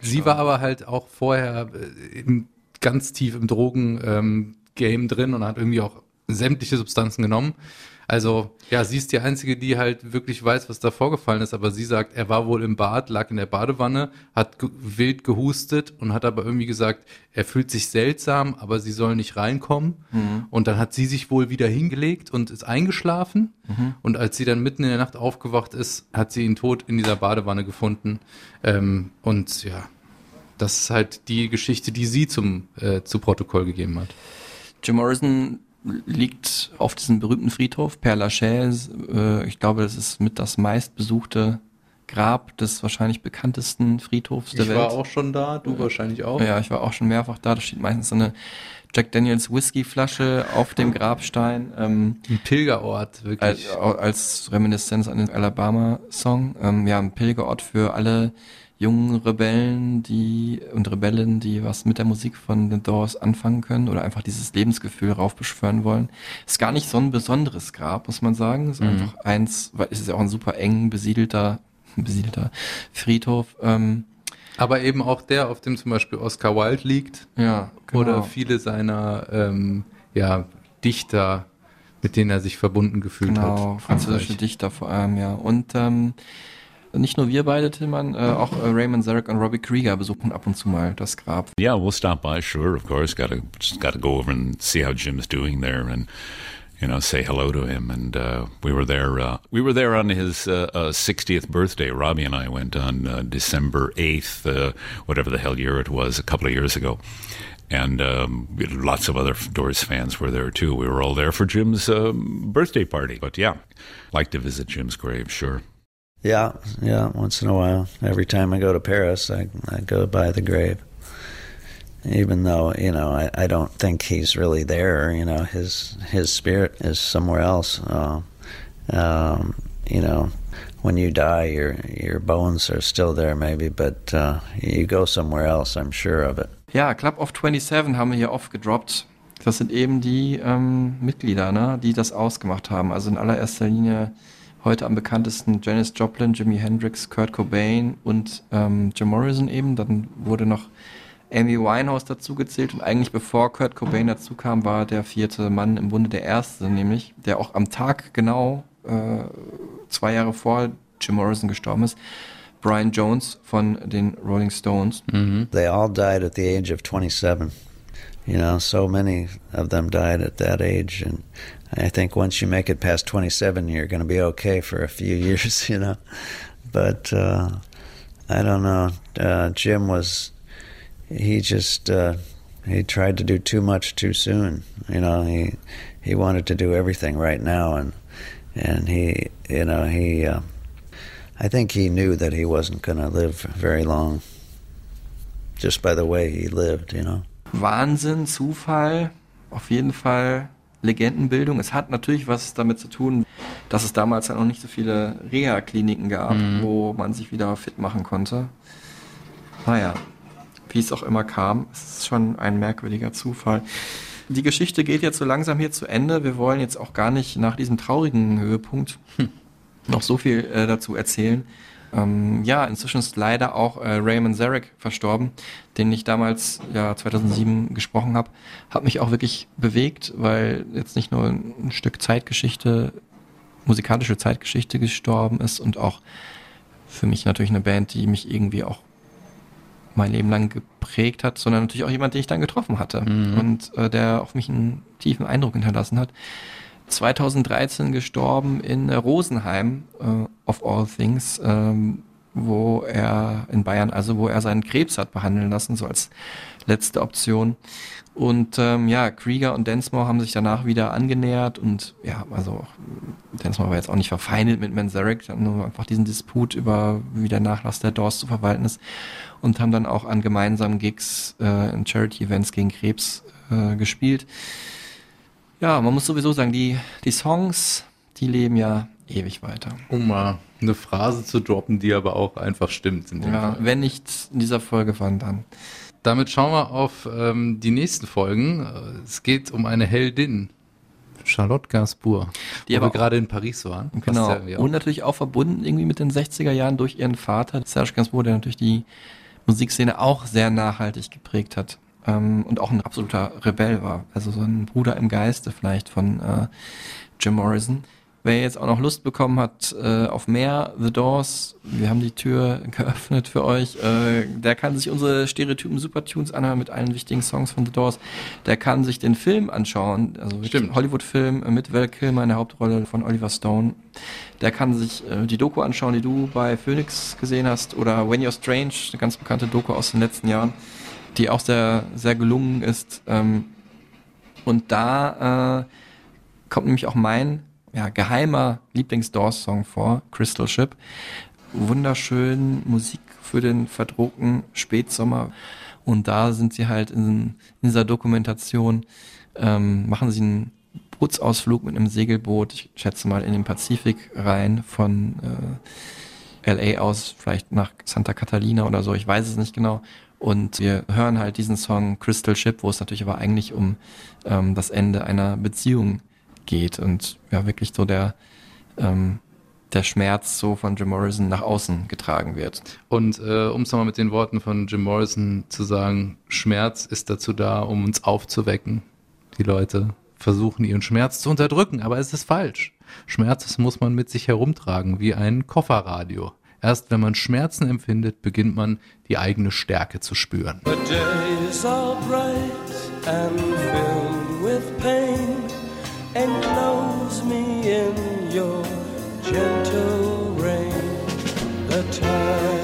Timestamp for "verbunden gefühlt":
82.58-83.34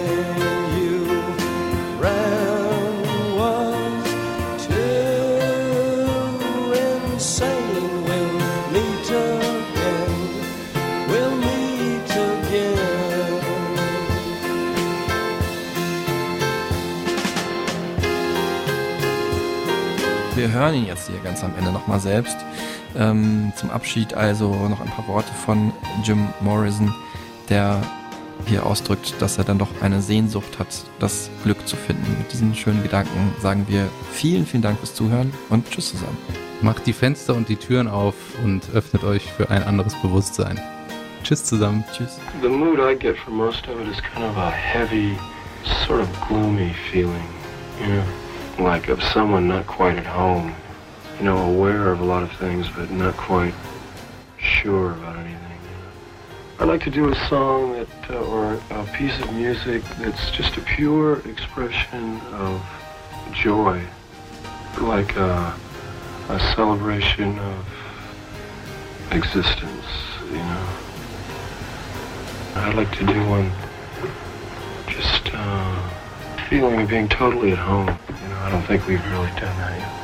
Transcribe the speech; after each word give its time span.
hören 20.58 20.74
ihn 20.74 20.86
jetzt 20.86 21.08
hier 21.08 21.18
ganz 21.20 21.42
am 21.44 21.52
Ende 21.58 21.72
nochmal 21.72 22.00
selbst. 22.00 22.36
Ähm, 22.96 23.52
zum 23.56 23.70
Abschied 23.70 24.14
also 24.14 24.52
noch 24.68 24.80
ein 24.80 24.88
paar 24.88 25.06
Worte 25.08 25.32
von 25.32 25.72
Jim 26.04 26.28
Morrison, 26.40 26.94
der 27.48 27.80
hier 28.46 28.64
ausdrückt, 28.64 29.14
dass 29.20 29.38
er 29.38 29.44
dann 29.44 29.58
doch 29.58 29.68
eine 29.80 30.00
Sehnsucht 30.00 30.58
hat, 30.58 30.68
das 30.98 31.30
Glück 31.42 31.66
zu 31.66 31.76
finden. 31.76 32.16
Mit 32.18 32.32
diesen 32.32 32.54
schönen 32.54 32.82
Gedanken 32.82 33.34
sagen 33.40 33.66
wir 33.68 33.88
vielen, 34.12 34.46
vielen 34.46 34.62
Dank 34.62 34.78
fürs 34.78 34.94
Zuhören 34.94 35.32
und 35.50 35.70
tschüss 35.70 35.90
zusammen. 35.90 36.16
Macht 36.60 36.86
die 36.86 36.92
Fenster 36.92 37.34
und 37.34 37.48
die 37.48 37.56
Türen 37.56 37.88
auf 37.88 38.14
und 38.42 38.62
öffnet 38.74 39.04
euch 39.04 39.22
für 39.32 39.50
ein 39.50 39.62
anderes 39.62 39.94
Bewusstsein. 40.02 40.60
Tschüss 41.22 41.44
zusammen. 41.44 41.84
Tschüss. 41.92 42.18
The 42.42 42.48
mood 42.48 42.78
I 42.78 42.96
get 42.96 43.16
from 43.18 43.36
most 43.36 43.68
of 43.68 43.80
it 43.80 43.88
is 43.88 44.00
kind 44.02 44.24
of 44.24 44.36
a 44.36 44.50
heavy, 44.50 45.16
sort 45.86 46.00
of 46.00 46.08
gloomy 46.26 46.74
feeling, 46.90 47.22
you 47.80 47.92
know, 47.92 48.02
like 48.58 48.88
of 48.88 49.02
someone 49.02 49.48
not 49.48 49.66
quite 49.66 49.96
at 49.96 50.06
home, 50.06 50.54
you 51.18 51.24
know, 51.24 51.38
aware 51.38 51.92
of 51.92 52.00
a 52.00 52.04
lot 52.04 52.22
of 52.22 52.32
things 52.32 52.68
but 52.68 52.90
not 52.90 53.16
quite 53.16 53.54
sure 54.38 54.92
about 54.92 55.16
anything. 55.16 55.38
I'd 56.60 56.66
like 56.66 56.82
to 56.84 56.90
do 56.90 57.12
a 57.12 57.28
song 57.28 57.72
that, 57.74 58.10
uh, 58.10 58.18
or 58.18 58.60
a 58.70 58.84
piece 58.86 59.16
of 59.20 59.32
music 59.32 59.82
that's 60.00 60.30
just 60.32 60.56
a 60.56 60.60
pure 60.60 61.20
expression 61.28 62.20
of 62.32 62.60
joy, 63.32 63.80
like 64.80 65.14
a, 65.16 65.54
a 66.28 66.40
celebration 66.56 67.38
of 67.38 67.66
existence, 69.12 69.86
you 70.30 70.36
know. 70.36 70.68
I'd 72.56 72.74
like 72.74 72.90
to 72.98 73.06
do 73.06 73.26
one 73.28 73.52
just 74.88 75.30
uh, 75.32 75.90
feeling 76.48 76.80
of 76.80 76.88
being 76.88 77.08
totally 77.08 77.52
at 77.52 77.58
home. 77.58 77.96
I 78.40 78.50
don't 78.50 78.62
think 78.62 78.86
we've 78.86 79.04
really 79.10 79.30
done 79.32 79.56
that 79.58 79.78
yet. 79.78 79.97